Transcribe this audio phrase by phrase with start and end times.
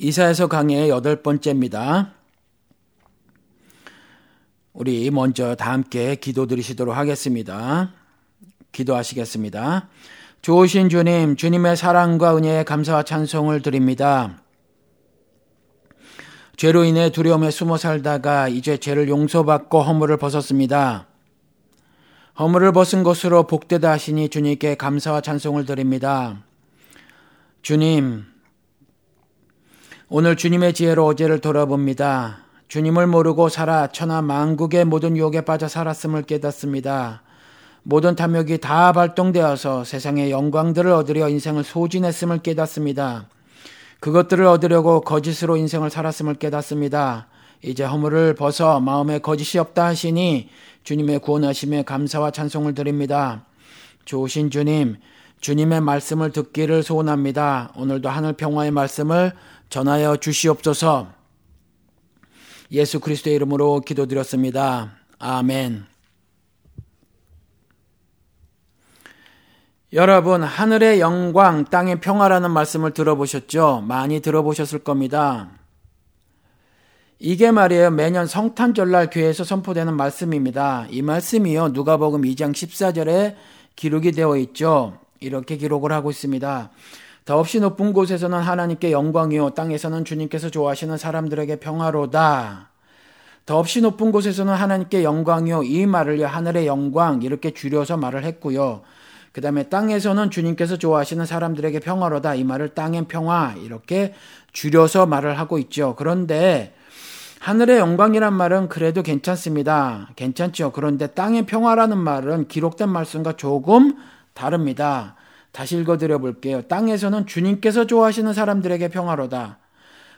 [0.00, 2.12] 이사에서 강의 여덟 번째입니다.
[4.72, 7.92] 우리 먼저 다 함께 기도 드리시도록 하겠습니다.
[8.70, 9.88] 기도하시겠습니다.
[10.40, 14.40] 좋으신 주님, 주님의 사랑과 은혜에 감사와 찬송을 드립니다.
[16.56, 21.08] 죄로 인해 두려움에 숨어 살다가 이제 죄를 용서받고 허물을 벗었습니다.
[22.38, 26.44] 허물을 벗은 것으로 복되다 하시니 주님께 감사와 찬송을 드립니다.
[27.62, 28.37] 주님,
[30.10, 32.38] 오늘 주님의 지혜로 어제를 돌아봅니다.
[32.68, 37.20] 주님을 모르고 살아 천하 만국의 모든 유혹에 빠져 살았음을 깨닫습니다.
[37.82, 43.28] 모든 탐욕이 다 발동되어서 세상의 영광들을 얻으려 인생을 소진했음을 깨닫습니다.
[44.00, 47.26] 그것들을 얻으려고 거짓으로 인생을 살았음을 깨닫습니다.
[47.60, 50.48] 이제 허물을 벗어 마음에 거짓이 없다 하시니
[50.84, 53.44] 주님의 구원하심에 감사와 찬송을 드립니다.
[54.06, 54.96] 좋으신 주님,
[55.40, 57.72] 주님의 말씀을 듣기를 소원합니다.
[57.76, 59.32] 오늘도 하늘 평화의 말씀을
[59.68, 61.12] 전하여 주시옵소서.
[62.72, 64.96] 예수 그리스도의 이름으로 기도드렸습니다.
[65.18, 65.86] 아멘.
[69.94, 73.84] 여러분, 하늘의 영광, 땅의 평화라는 말씀을 들어보셨죠?
[73.86, 75.50] 많이 들어보셨을 겁니다.
[77.18, 77.90] 이게 말이에요.
[77.90, 80.86] 매년 성탄절날 교회에서 선포되는 말씀입니다.
[80.90, 81.68] 이 말씀이요.
[81.68, 83.34] 누가복음 2장 14절에
[83.76, 84.98] 기록이 되어 있죠.
[85.20, 86.70] 이렇게 기록을 하고 있습니다.
[87.28, 92.70] 더없이 높은 곳에서는 하나님께 영광이요 땅에서는 주님께서 좋아하시는 사람들에게 평화로다.
[93.44, 98.80] 더없이 높은 곳에서는 하나님께 영광이요 이 말을요 하늘의 영광 이렇게 줄여서 말을 했고요.
[99.32, 104.14] 그 다음에 땅에서는 주님께서 좋아하시는 사람들에게 평화로다 이 말을 땅의 평화 이렇게
[104.54, 105.96] 줄여서 말을 하고 있죠.
[105.98, 106.74] 그런데
[107.40, 110.08] 하늘의 영광이란 말은 그래도 괜찮습니다.
[110.16, 110.72] 괜찮죠.
[110.72, 113.98] 그런데 땅의 평화라는 말은 기록된 말씀과 조금
[114.32, 115.17] 다릅니다.
[115.58, 116.62] 다시 읽어드려 볼게요.
[116.62, 119.58] 땅에서는 주님께서 좋아하시는 사람들에게 평화로다.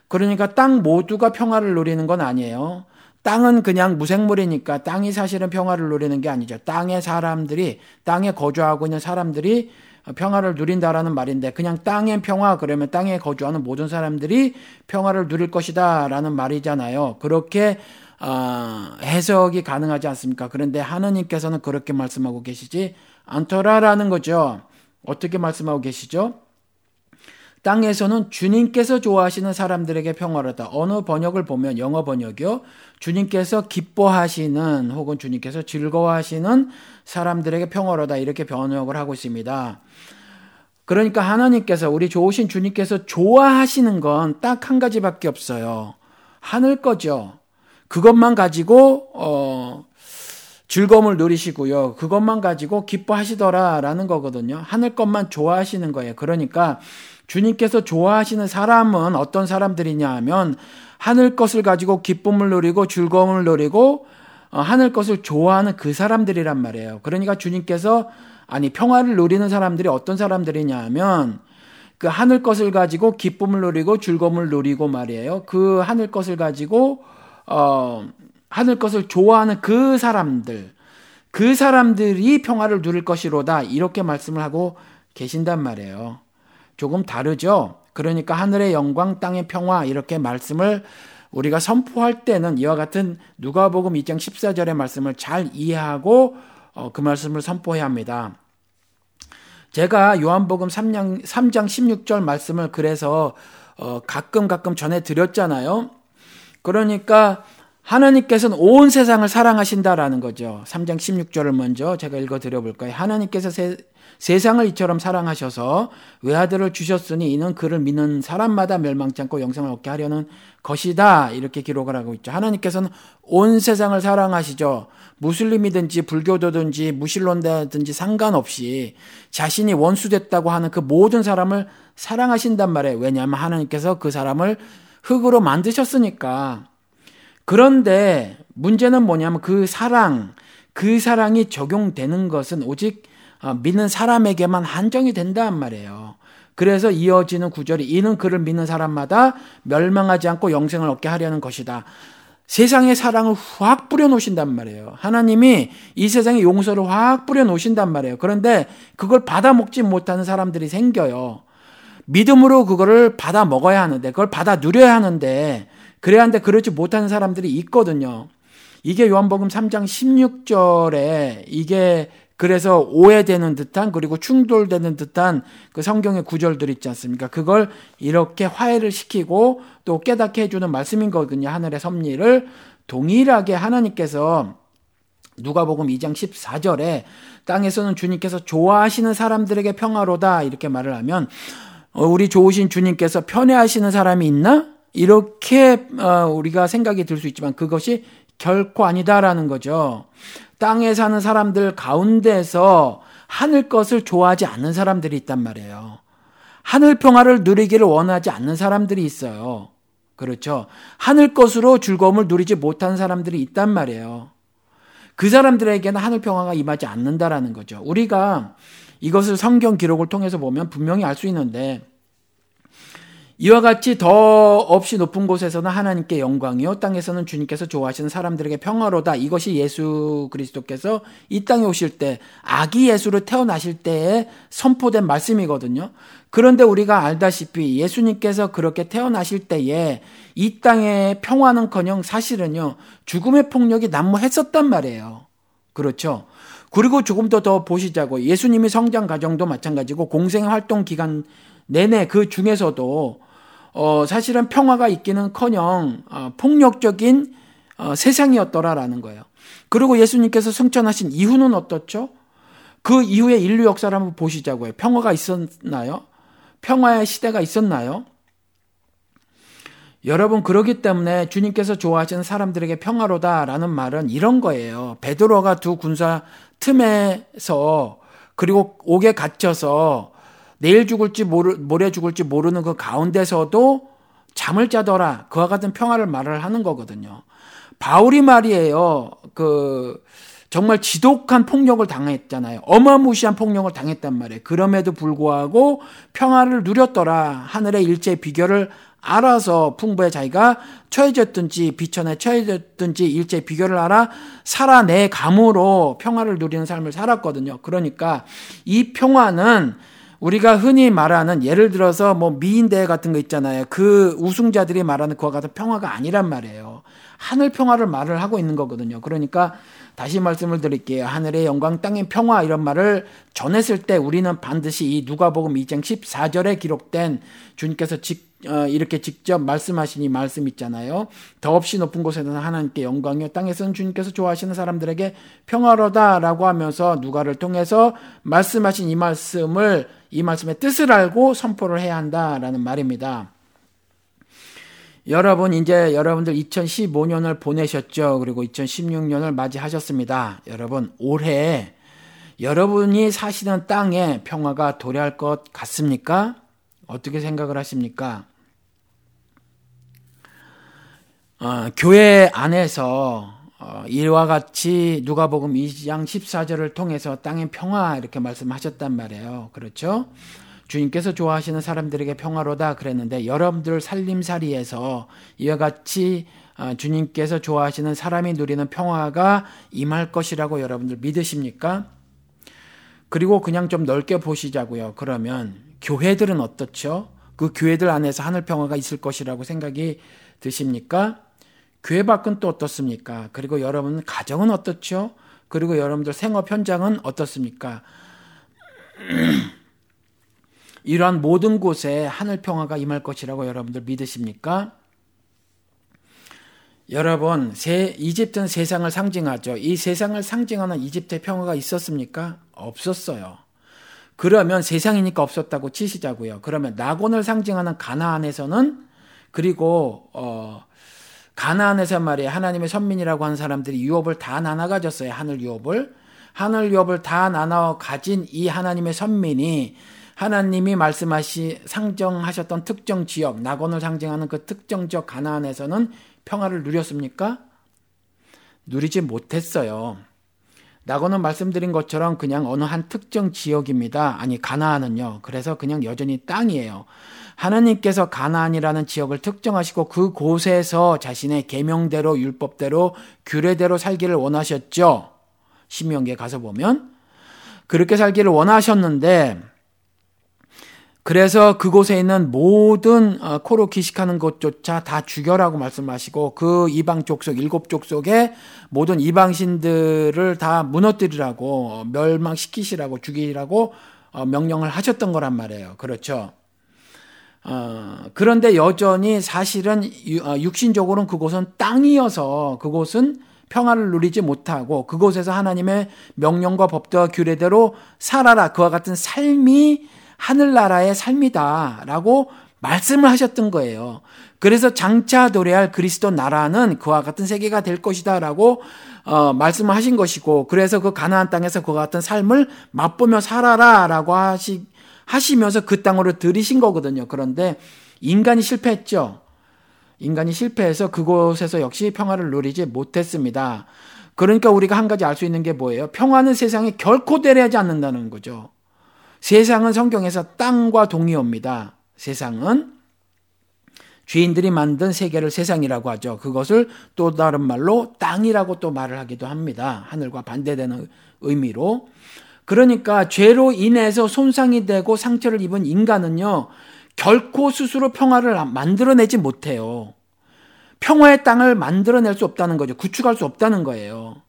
[0.07, 2.85] 그러니까 땅 모두가 평화를 누리는 건 아니에요.
[3.23, 6.59] 땅은 그냥 무생물이니까 땅이 사실은 평화를 누리는 게 아니죠.
[6.59, 9.71] 땅의 사람들이, 땅에 거주하고 있는 사람들이
[10.15, 14.53] 평화를 누린다라는 말인데 그냥 땅의 평화 그러면 땅에 거주하는 모든 사람들이
[14.89, 17.17] 평화를 누릴 것이다라는 말이잖아요.
[17.19, 17.79] 그렇게
[18.21, 20.49] 어, 해석이 가능하지 않습니까?
[20.49, 22.95] 그런데 하느님께서는 그렇게 말씀하고 계시지
[23.25, 24.61] 않더라라는 거죠.
[25.05, 26.35] 어떻게 말씀하고 계시죠?
[27.63, 30.71] 땅에서는 주님께서 좋아하시는 사람들에게 평화로다.
[30.73, 32.63] 어느 번역을 보면 영어 번역이요.
[33.01, 36.71] 주님께서 기뻐하시는 혹은 주님께서 즐거워하시는
[37.05, 38.17] 사람들에게 평화로다.
[38.17, 39.81] 이렇게 번역을 하고 있습니다.
[40.87, 45.95] 그러니까 하나님께서 우리 좋으신 주님께서 좋아하시는 건 딱 한 가지밖에 없어요.
[46.41, 47.35] 하늘 거죠.
[47.89, 49.60] 그것만 가지고 어
[50.71, 51.97] 즐거움을 누리시고요.
[51.97, 54.63] 그것만 가지고 기뻐하시더라라는 거거든요.
[54.65, 56.15] 하늘 것만 좋아하시는 거예요.
[56.15, 56.79] 그러니까
[57.27, 60.55] 주님께서 좋아하시는 사람은 어떤 사람들이냐 하면
[60.97, 64.07] 하늘 것을 가지고 기쁨을 누리고 즐거움을 누리고
[64.53, 67.01] 어, 하늘 것을 좋아하는 그 사람들이란 말이에요.
[67.03, 68.09] 그러니까 주님께서
[68.47, 71.41] 아니 평화를 누리는 사람들이 어떤 사람들이냐 하면
[71.99, 75.43] 그 하늘 것을 가지고 기쁨을 누리고 즐거움을 누리고 말이에요.
[75.47, 77.03] 그 하늘 것을 가지고
[77.47, 78.09] 어
[78.51, 80.75] 하늘 것을 좋아하는 그 사람들,
[81.31, 83.63] 그 사람들이 평화를 누릴 것이로다.
[83.63, 84.77] 이렇게 말씀을 하고
[85.15, 86.19] 계신단 말이에요.
[86.77, 87.77] 조금 다르죠?
[87.93, 90.85] 그러니까 하늘의 영광, 땅의 평화, 이렇게 말씀을
[91.31, 96.37] 우리가 선포할 때는 이와 같은 누가복음 2장 14절의 말씀을 잘 이해하고
[96.75, 98.35] 어, 그 말씀을 선포해야 합니다.
[99.71, 103.35] 제가 요한복음 3장, 3장 16절 말씀을 그래서
[103.77, 105.91] 어, 가끔 가끔 전해 드렸잖아요.
[106.63, 107.45] 그러니까
[107.83, 110.63] 하나님께서는 온 세상을 사랑하신다라는 거죠.
[110.67, 112.93] 3장 16절을 먼저 제가 읽어 드려 볼까요?
[112.93, 113.77] 하나님께서 세,
[114.19, 115.91] 세상을 이처럼 사랑하셔서
[116.23, 120.29] 외아들을 주셨으니 이는 그를 믿는 사람마다 멸망치 않고 영생을 얻게 하려는
[120.63, 121.31] 것이다.
[121.31, 122.31] 이렇게 기록을 하고 있죠.
[122.31, 122.91] 하나님께서는
[123.23, 124.89] 온 세상을 사랑하시죠.
[125.19, 128.95] 무슬림이든지 불교도든지 무신론자든지 상관없이
[129.31, 131.67] 자신이 원수됐다고 하는 그 모든 사람을
[131.97, 132.99] 사랑하신단 말이에요.
[132.99, 134.59] 왜냐하면 하나님께서 그 사람을
[135.03, 136.70] 흙으로 만드셨으니까.
[137.51, 140.35] 그런데 문제는 뭐냐면 그 사랑,
[140.73, 143.03] 그 사랑이 적용되는 것은 오직
[143.43, 146.15] 어, 믿는 사람에게만 한정이 된단 말이에요.
[146.55, 151.85] 그래서 이어지는 구절이 이는 그를 믿는 사람마다 멸망하지 않고 영생을 얻게 하려는 것이다.
[152.47, 154.93] 세상의 사랑을 확 뿌려 놓으신단 말이에요.
[154.97, 158.19] 하나님이 이 세상에 용서를 확 뿌려 놓으신단 말이에요.
[158.19, 161.43] 그런데 그걸 받아 먹지 못하는 사람들이 생겨요.
[162.05, 165.69] 믿음으로 그거를 받아 먹어야 하는데, 그걸 받아 누려야 하는데,
[166.01, 168.29] 그래야 하는데 그러지 못하는 사람들이 있거든요.
[168.83, 175.43] 이게 요한복음 3장 16절에 이게 그래서 오해되는 듯한 그리고 충돌되는 듯한
[175.75, 177.29] 그 성경의 구절들 있지 않습니까?
[177.29, 177.69] 그걸
[177.99, 181.51] 이렇게 화해를 시키고 또 깨닫게 해주는 말씀인 거거든요.
[181.51, 182.49] 하늘의 섭리를
[182.87, 184.57] 동일하게 하나님께서
[185.37, 187.05] 누가복음 2장 14절에
[187.45, 191.29] 땅에서는 주님께서 좋아하시는 사람들에게 평화로다 이렇게 말을 하면
[191.93, 194.80] 어, 우리 좋으신 주님께서 편애하시는 사람이 있나?
[194.93, 198.05] 이렇게 어, 우리가 생각이 들 수 있지만 그것이
[198.39, 200.07] 결코 아니다라는 거죠.
[200.59, 205.99] 땅에 사는 사람들 가운데서 하늘 것을 좋아하지 않는 사람들이 있단 말이에요.
[206.63, 209.69] 하늘 평화를 누리기를 원하지 않는 사람들이 있어요.
[210.17, 210.67] 그렇죠.
[210.99, 214.31] 하늘 것으로 즐거움을 누리지 못하는 사람들이 있단 말이에요.
[215.17, 217.81] 그 사람들에게는 하늘 평화가 임하지 않는다라는 거죠.
[217.85, 218.57] 우리가
[219.01, 221.83] 이것을 성경 기록을 통해서 보면 분명히 알 수 있는데
[223.43, 229.17] 이와 같이 더 없이 높은 곳에서는 하나님께 영광이요 땅에서는 주님께서 좋아하시는 사람들에게 평화로다.
[229.17, 231.01] 이것이 예수 그리스도께서
[231.31, 235.89] 이 땅에 오실 때 아기 예수로 태어나실 때에 선포된 말씀이거든요.
[236.29, 240.03] 그런데 우리가 알다시피 예수님께서 그렇게 태어나실 때에
[240.35, 242.75] 이 땅의 평화는커녕 사실은요
[243.07, 245.25] 죽음의 폭력이 난무했었단 말이에요.
[245.73, 246.27] 그렇죠.
[246.71, 251.25] 그리고 조금 더 더 보시자고 예수님이 성장 과정도 마찬가지고 공생 활동 기간
[251.65, 253.30] 내내 그 중에서도
[253.73, 257.35] 어, 사실은 평화가 있기는커녕 어, 폭력적인
[257.79, 259.23] 어, 세상이었더라라는 거예요.
[259.69, 262.11] 그리고 예수님께서 승천하신 이후는 어떻죠?
[262.83, 264.73] 그 이후에 인류 역사를 한번 보시자고요.
[264.73, 266.05] 평화가 있었나요?
[266.63, 268.05] 평화의 시대가 있었나요?
[270.07, 274.97] 여러분 그러기 때문에 주님께서 좋아하시는 사람들에게 평화로다라는 말은 이런 거예요.
[275.03, 276.23] 베드로가 두 군사
[276.59, 277.99] 틈에서
[278.35, 280.13] 그리고 옥에 갇혀서
[280.61, 283.89] 내일 죽을지 모르, 모레 죽을지 모르는 그 가운데서도
[284.35, 285.27] 잠을 자더라.
[285.31, 287.23] 그와 같은 평화를 말을 하는 거거든요.
[287.79, 289.11] 바울이 말이에요.
[289.33, 290.05] 그,
[290.51, 292.61] 정말 지독한 폭력을 당했잖아요.
[292.65, 294.41] 어마무시한 폭력을 당했단 말이에요.
[294.45, 295.81] 그럼에도 불구하고
[296.13, 297.45] 평화를 누렸더라.
[297.47, 298.69] 하늘의 일체 비결을
[299.01, 300.59] 알아서 풍부에 자기가
[300.91, 304.11] 처해졌든지 비천에 처해졌든지 일체 비결을 알아
[304.45, 307.61] 살아내 감으로 평화를 누리는 삶을 살았거든요.
[307.63, 308.25] 그러니까
[308.67, 309.77] 이 평화는
[310.21, 313.65] 우리가 흔히 말하는 예를 들어서 뭐 미인 대회 같은 거 있잖아요.
[313.71, 316.83] 그 우승자들이 말하는 그와 같은 평화가 아니란 말이에요.
[317.21, 319.03] 하늘 평화를 말을 하고 있는 거거든요.
[319.03, 319.53] 그러니까
[319.95, 321.05] 다시 말씀을 드릴게요.
[321.05, 327.21] 하늘의 영광, 땅의 평화 이런 말을 전했을 때 우리는 반드시 이 누가복음 2장 14절에 기록된
[327.57, 331.09] 주님께서 직 어, 이렇게 직접 말씀하신 이 말씀 있잖아요.
[331.43, 335.15] 더없이 높은 곳에는 하나님께 영광이요 땅에서는 주님께서 좋아하시는 사람들에게
[335.45, 343.31] 평화로다라고 하면서 누가를 통해서 말씀하신 이 말씀을 이 말씀의 뜻을 알고 선포를 해야 한다라는 말입니다.
[345.11, 348.21] 여러분 이제 여러분들 2015년을 보내셨죠.
[348.21, 350.43] 그리고 2016년을 맞이하셨습니다.
[350.47, 351.75] 여러분 올해
[352.39, 356.37] 여러분이 사시는 땅에 평화가 도래할 것 같습니까?
[356.87, 358.27] 어떻게 생각을 하십니까?
[361.41, 369.51] 어, 교회 안에서 어, 이와 같이 누가복음 2장 14절을 통해서 땅의 평화 이렇게 말씀하셨단 말이에요.
[369.53, 370.07] 그렇죠?
[370.71, 375.09] 주님께서 좋아하시는 사람들에게 평화로다 그랬는데 여러분들 살림살이에서
[375.39, 376.27] 이와 같이
[376.57, 381.87] 어, 주님께서 좋아하시는 사람이 누리는 평화가 임할 것이라고 여러분들 믿으십니까?
[383.09, 384.95] 그리고 그냥 좀 넓게 보시자고요.
[384.95, 387.09] 그러면 교회들은 어떻죠?
[387.35, 389.99] 그 교회들 안에서 하늘 평화가 있을 것이라고 생각이
[390.39, 391.23] 드십니까?
[391.83, 393.29] 교회 밖은 또 어떻습니까?
[393.33, 395.15] 그리고 여러분 가정은 어떻죠?
[395.49, 397.83] 그리고 여러분들 생업 현장은 어떻습니까?
[400.85, 404.73] 이러한 모든 곳에 하늘 평화가 임할 것이라고 여러분들 믿으십니까?
[406.91, 409.57] 여러분, 세, 이집트는 세상을 상징하죠.
[409.57, 412.39] 이 세상을 상징하는 이집트의 평화가 있었습니까?
[412.53, 413.39] 없었어요.
[414.17, 416.41] 그러면 세상이니까 없었다고 치시자고요.
[416.43, 418.85] 그러면 낙원을 상징하는 가나안에서는
[419.31, 420.65] 그리고 어
[421.37, 422.29] 가나안에서 말이에요.
[422.29, 425.11] 하나님의 선민이라고 하는 사람들이 유업을 다 나눠 가졌어요.
[425.11, 425.95] 하늘 유업을.
[426.35, 429.77] 하늘 유업을 다 나눠 가진 이 하나님의 선민이
[430.21, 435.91] 하나님이 말씀하시 상정하셨던 특정 지역, 낙원을 상징하는 그 특정 지역 가나안에서는
[436.27, 437.39] 평화를 누렸습니까?
[438.67, 439.97] 누리지 못했어요.
[440.83, 444.21] 낙원은 말씀드린 것처럼 그냥 어느 한 특정 지역입니다.
[444.21, 445.21] 아니 가나안은요.
[445.23, 446.85] 그래서 그냥 여전히 땅이에요.
[447.37, 455.13] 하나님께서 가나안이라는 지역을 특정하시고 그 곳에서 자신의 계명대로 율법대로 규례대로 살기를 원하셨죠.
[455.69, 456.95] 신명기에 가서 보면
[457.67, 459.49] 그렇게 살기를 원하셨는데
[461.11, 467.69] 그래서 그곳에 있는 모든 어, 코로 기식하는 것조차 다 죽여라고 말씀하시고 그 이방 족속 일곱
[467.69, 468.33] 족속의
[468.69, 473.75] 모든 이방신들을 다 무너뜨리라고 멸망시키시라고 죽이라고
[474.13, 475.75] 어, 명령을 하셨던 거란 말이에요.
[475.79, 476.31] 그렇죠.
[477.43, 487.09] 어, 그런데 여전히 사실은 육신적으로는 그곳은 땅이어서 그곳은 평화를 누리지 못하고 그곳에서 하나님의 명령과 법도와
[487.09, 494.03] 규례대로 살아라 그와 같은 삶이 하늘나라의 삶이다라고 말씀을 하셨던 거예요.
[494.39, 498.63] 그래서 장차 도래할 그리스도 나라는 그와 같은 세계가 될 것이다라고
[499.05, 504.67] 어, 말씀을 하신 것이고 그래서 그 가나안 땅에서 그와 같은 삶을 맛보며 살아라라고 하시
[505.07, 507.07] 하시면서 그 땅으로 들이신 거거든요.
[507.07, 507.59] 그런데
[508.01, 509.23] 인간이 실패했죠.
[509.99, 513.67] 인간이 실패해서 그곳에서 역시 평화를 누리지 못했습니다.
[514.15, 515.89] 그러니까 우리가 한 가지 알 수 있는 게 뭐예요?
[515.89, 518.51] 평화는 세상에 결코 되려하지 않는다는 거죠.
[519.21, 521.77] 세상은 성경에서 땅과 동의어입니다.
[521.97, 522.73] 세상은
[524.07, 526.19] 죄인들이 만든 세계를 세상이라고 하죠.
[526.19, 529.85] 그것을 또 다른 말로 땅이라고 또 말을 하기도 합니다.
[529.87, 530.89] 하늘과 반대되는
[531.21, 531.89] 의미로.
[532.45, 536.49] 그러니까 죄로 인해서 손상이 되고 상처를 입은 인간은요,
[536.97, 539.95] 결코 스스로 평화를 만들어내지 못해요.
[540.81, 542.75] 평화의 땅을 만들어낼 수 없다는 거죠.
[542.77, 544.23] 구축할 수 없다는 거예요.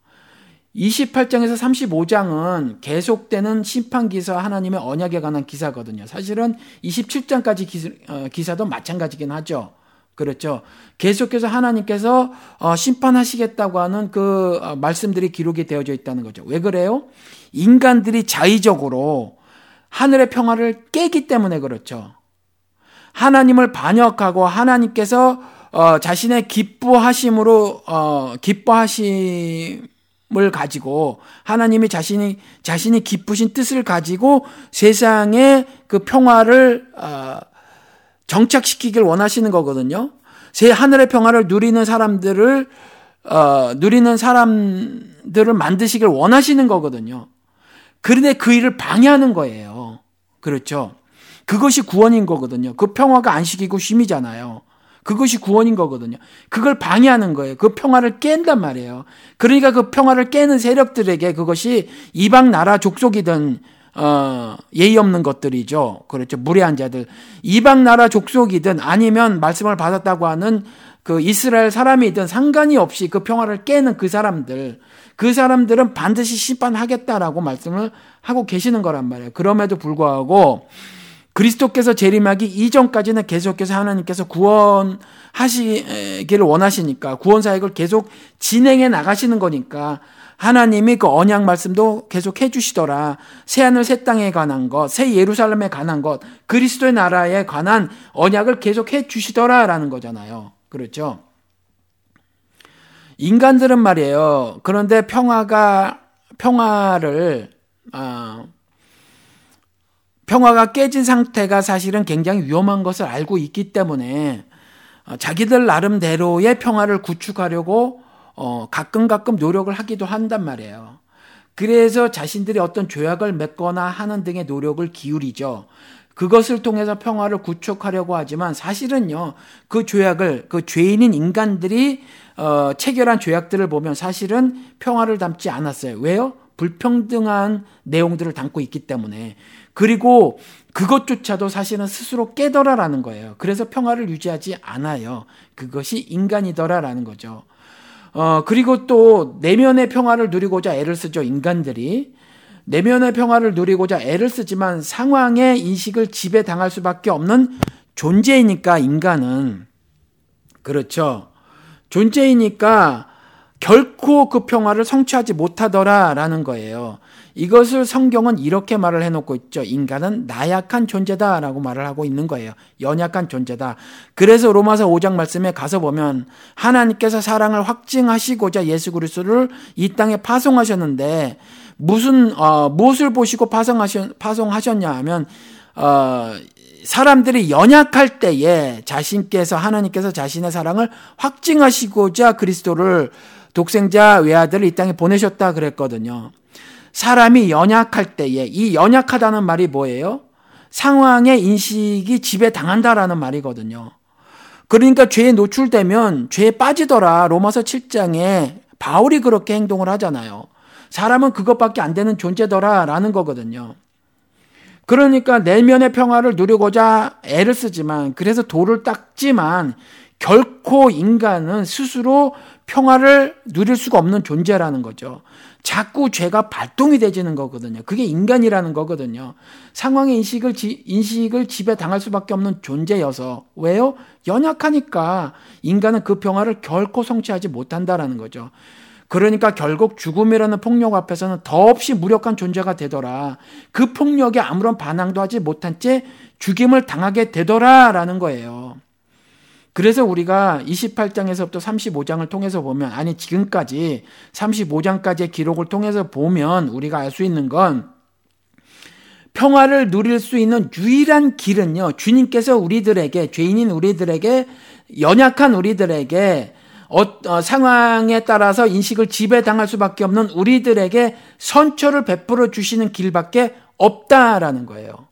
[0.75, 6.05] 28장에서 35장은 계속되는 심판 기사 하나님의 언약에 관한 기사거든요.
[6.07, 9.73] 사실은 27장까지 어, 기사, 도 마찬가지긴 하죠.
[10.15, 10.61] 그렇죠.
[10.97, 16.43] 계속해서 하나님께서 어, 심판하시겠다고 하는 그 어, 말씀들이 기록이 되어져 있다는 거죠.
[16.45, 17.03] 왜 그래요?
[17.51, 19.37] 인간들이 자의적으로
[19.89, 22.13] 하늘의 평화를 깨기 때문에 그렇죠.
[23.11, 25.41] 하나님을 반역하고 하나님께서
[26.01, 27.83] 자신의 기뻐하심으로
[28.39, 29.90] 기뻐하심
[30.37, 37.39] 을 가지고 하나님이 자신이 자신이 기쁘신 뜻을 가지고 세상에 그 평화를 어,
[38.27, 40.11] 정착시키길 원하시는 거거든요.
[40.53, 42.69] 새 하늘의 평화를 누리는 사람들을
[43.25, 47.27] 어, 누리는 사람들을 만드시길 원하시는 거거든요.
[47.99, 49.99] 그런데 그 일을 방해하는 거예요.
[50.39, 50.95] 그렇죠.
[51.45, 52.73] 그것이 구원인 거거든요.
[52.73, 54.61] 그 평화가 안식이고 쉼이잖아요.
[55.03, 56.17] 그것이 구원인 거거든요.
[56.49, 57.55] 그걸 방해하는 거예요.
[57.55, 59.05] 그 평화를 깬단 말이에요.
[59.37, 63.59] 그러니까 그 평화를 깨는 세력들에게 그것이 이방 나라 족속이든
[63.93, 66.01] 어, 예의 없는 것들이죠.
[66.07, 66.37] 그렇죠.
[66.37, 67.07] 무례한 자들.
[67.41, 70.63] 이방 나라 족속이든 아니면 말씀을 받았다고 하는
[71.03, 74.79] 그 이스라엘 사람이든 상관이 없이 그 평화를 깨는 그 사람들.
[75.15, 77.91] 그 사람들은 반드시 심판하겠다라고 말씀을
[78.21, 79.31] 하고 계시는 거란 말이에요.
[79.31, 80.67] 그럼에도 불구하고
[81.33, 84.99] 그리스도께서 재림하기 이전까지는 계속해서 하나님께서 구원하시기를
[86.45, 88.09] 원하시니까 구원 사역을 계속
[88.39, 90.01] 진행해 나가시는 거니까
[90.35, 93.17] 하나님이 그 언약 말씀도 계속 해 주시더라.
[93.45, 98.91] 새 하늘 새 땅에 관한 것, 새 예루살렘에 관한 것, 그리스도의 나라에 관한 언약을 계속
[98.91, 100.51] 해 주시더라라는 거잖아요.
[100.67, 101.19] 그렇죠?
[103.19, 104.61] 인간들은 말이에요.
[104.63, 105.99] 그런데 평화가
[106.39, 107.51] 평화를
[107.91, 108.45] 아
[110.31, 114.45] 평화가 깨진 상태가 사실은 굉장히 위험한 것을 알고 있기 때문에
[115.05, 117.99] 어, 자기들 나름대로의 평화를 구축하려고
[118.35, 120.99] 어, 가끔 가끔 노력을 하기도 한단 말이에요.
[121.53, 125.65] 그래서 자신들이 어떤 조약을 맺거나 하는 등의 노력을 기울이죠.
[126.15, 129.33] 그것을 통해서 평화를 구축하려고 하지만 사실은요,
[129.67, 132.03] 그 조약을, 그 죄인인 인간들이,
[132.37, 135.99] 어, 체결한 조약들을 보면 사실은 평화를 담지 않았어요.
[135.99, 136.33] 왜요?
[136.61, 139.35] 불평등한 내용들을 담고 있기 때문에.
[139.73, 140.39] 그리고
[140.73, 143.35] 그것조차도 사실은 스스로 깨더라라는 거예요.
[143.37, 145.25] 그래서 평화를 유지하지 않아요.
[145.55, 147.43] 그것이 인간이더라라는 거죠.
[148.13, 152.13] 어, 그리고 또 내면의 평화를 누리고자 애를 쓰죠, 인간들이.
[152.65, 157.59] 내면의 평화를 누리고자 애를 쓰지만 상황의 인식을 지배당할 수밖에 없는
[157.95, 159.67] 존재이니까 인간은.
[160.61, 161.31] 그렇죠.
[161.89, 163.07] 존재이니까
[163.59, 166.99] 결코 그 평화를 성취하지 못하더라라는 거예요.
[167.35, 169.63] 이것을 성경은 이렇게 말을 해놓고 있죠.
[169.63, 172.53] 인간은 나약한 존재다라고 말을 하고 있는 거예요.
[172.81, 173.75] 연약한 존재다.
[174.15, 181.37] 그래서 로마서 5장 말씀에 가서 보면 하나님께서 사랑을 확증하시고자 예수 그리스도를 이 땅에 파송하셨는데
[181.77, 185.25] 무슨 어, 무엇을 보시고 파송하셨, 파송하셨냐 하면
[185.75, 186.33] 어,
[186.83, 193.11] 사람들이 연약할 때에 자신께서 하나님께서 자신의 사랑을 확증하시고자 그리스도를
[193.53, 196.31] 독생자 외아들을 이 땅에 보내셨다 그랬거든요.
[196.93, 200.21] 사람이 연약할 때에 이 연약하다는 말이 뭐예요?
[200.69, 203.91] 상황의 인식이 지배당한다라는 말이거든요.
[204.67, 207.27] 그러니까 죄에 노출되면 죄에 빠지더라.
[207.27, 210.45] 로마서 7장에 바울이 그렇게 행동을 하잖아요.
[210.89, 213.75] 사람은 그것밖에 안 되는 존재더라라는 거거든요.
[214.85, 219.75] 그러니까 내면의 평화를 누리고자 애를 쓰지만 그래서 돌을 닦지만
[220.19, 225.21] 결코 인간은 스스로 평화를 누릴 수가 없는 존재라는 거죠.
[225.63, 227.81] 자꾸 죄가 발동이 되지는 거거든요.
[227.85, 229.35] 그게 인간이라는 거거든요.
[229.73, 230.53] 상황의 인식을,
[230.85, 233.45] 인식을 지배 당할 수밖에 없는 존재여서.
[233.55, 233.95] 왜요?
[234.27, 238.49] 연약하니까 인간은 그 평화를 결코 성취하지 못한다라는 거죠.
[239.07, 243.37] 그러니까 결국 죽음이라는 폭력 앞에서는 더없이 무력한 존재가 되더라.
[243.71, 246.05] 그 폭력에 아무런 반항도 하지 못한 채
[246.39, 248.77] 죽임을 당하게 되더라라는 거예요.
[249.73, 257.23] 그래서 우리가 28장에서부터 35장을 통해서 보면, 아니, 지금까지 35장까지의 기록을 통해서 보면 우리가 알 수
[257.23, 257.89] 있는 건
[259.33, 264.47] 평화를 누릴 수 있는 유일한 길은요, 주님께서 우리들에게, 죄인인 우리들에게,
[264.99, 266.53] 연약한 우리들에게,
[266.89, 275.07] 어, 어, 상황에 따라서 인식을 지배당할 수밖에 없는 우리들에게 선처를 베풀어 주시는 길밖에 없다라는 거예요.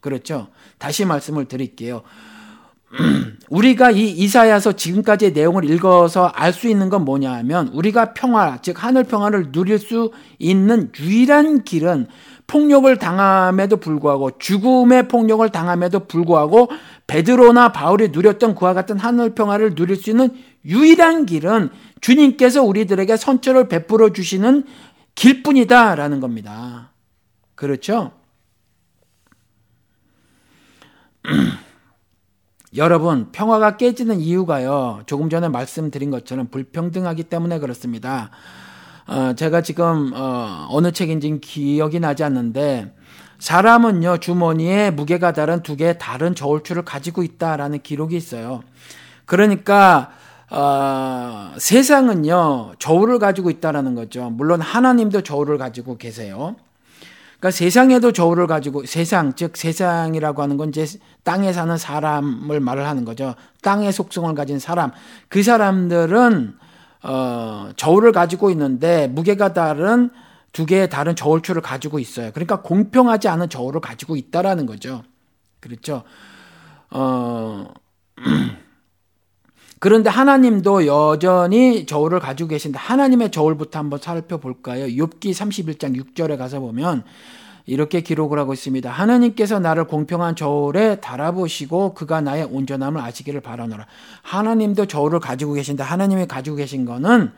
[0.00, 0.48] 그렇죠?
[0.78, 2.02] 다시 말씀을 드릴게요.
[3.50, 8.82] 우리가 이 이사야서 지금까지의 내용을 읽어서 알 수 있는 건 뭐냐 하면 우리가 평화, 즉
[8.82, 12.08] 하늘 평화를 누릴 수 있는 유일한 길은
[12.46, 16.68] 폭력을 당함에도 불구하고 죽음의 폭력을 당함에도 불구하고
[17.06, 20.30] 베드로나 바울이 누렸던 그와 같은 하늘 평화를 누릴 수 있는
[20.64, 21.70] 유일한 길은
[22.00, 24.64] 주님께서 우리들에게 선처를 베풀어 주시는
[25.14, 26.90] 길뿐이다라는 겁니다.
[27.54, 28.10] 그렇죠?
[32.76, 35.02] 여러분, 평화가 깨지는 이유가요.
[35.06, 38.30] 조금 전에 말씀드린 것처럼 불평등하기 때문에 그렇습니다.
[39.08, 42.94] 어, 제가 지금 어, 어느 책인지 기억이 나지 않는데
[43.40, 48.62] 사람은요 주머니에 무게가 다른 두 개의 다른 저울추를 가지고 있다라는 기록이 있어요.
[49.24, 50.12] 그러니까
[50.48, 54.30] 어, 세상은요 저울을 가지고 있다라는 거죠.
[54.30, 56.54] 물론 하나님도 저울을 가지고 계세요.
[57.40, 60.86] 그러니까 세상에도 저울을 가지고 세상 즉 세상이라고 하는 건 이제
[61.24, 63.34] 땅에 사는 사람을 말을 하는 거죠.
[63.62, 64.92] 땅의 속성을 가진 사람
[65.28, 66.54] 그 사람들은
[67.02, 70.10] 어, 저울을 가지고 있는데 무게가 다른
[70.52, 72.30] 두 개의 다른 저울추를 가지고 있어요.
[72.32, 75.02] 그러니까 공평하지 않은 저울을 가지고 있다라는 거죠.
[75.60, 76.02] 그렇죠.
[76.90, 77.72] 어,
[79.80, 84.84] 그런데 하나님도 여전히 저울을 가지고 계신데 하나님의 저울부터 한번 살펴볼까요?
[84.86, 87.02] 욥기 31장 6절에 가서 보면
[87.64, 88.90] 이렇게 기록을 하고 있습니다.
[88.90, 93.86] 하나님께서 나를 공평한 저울에 달아보시고 그가 나의 온전함을 아시기를 바라노라.
[94.20, 97.32] 하나님도 저울을 가지고 계신데 하나님이 가지고 계신 거는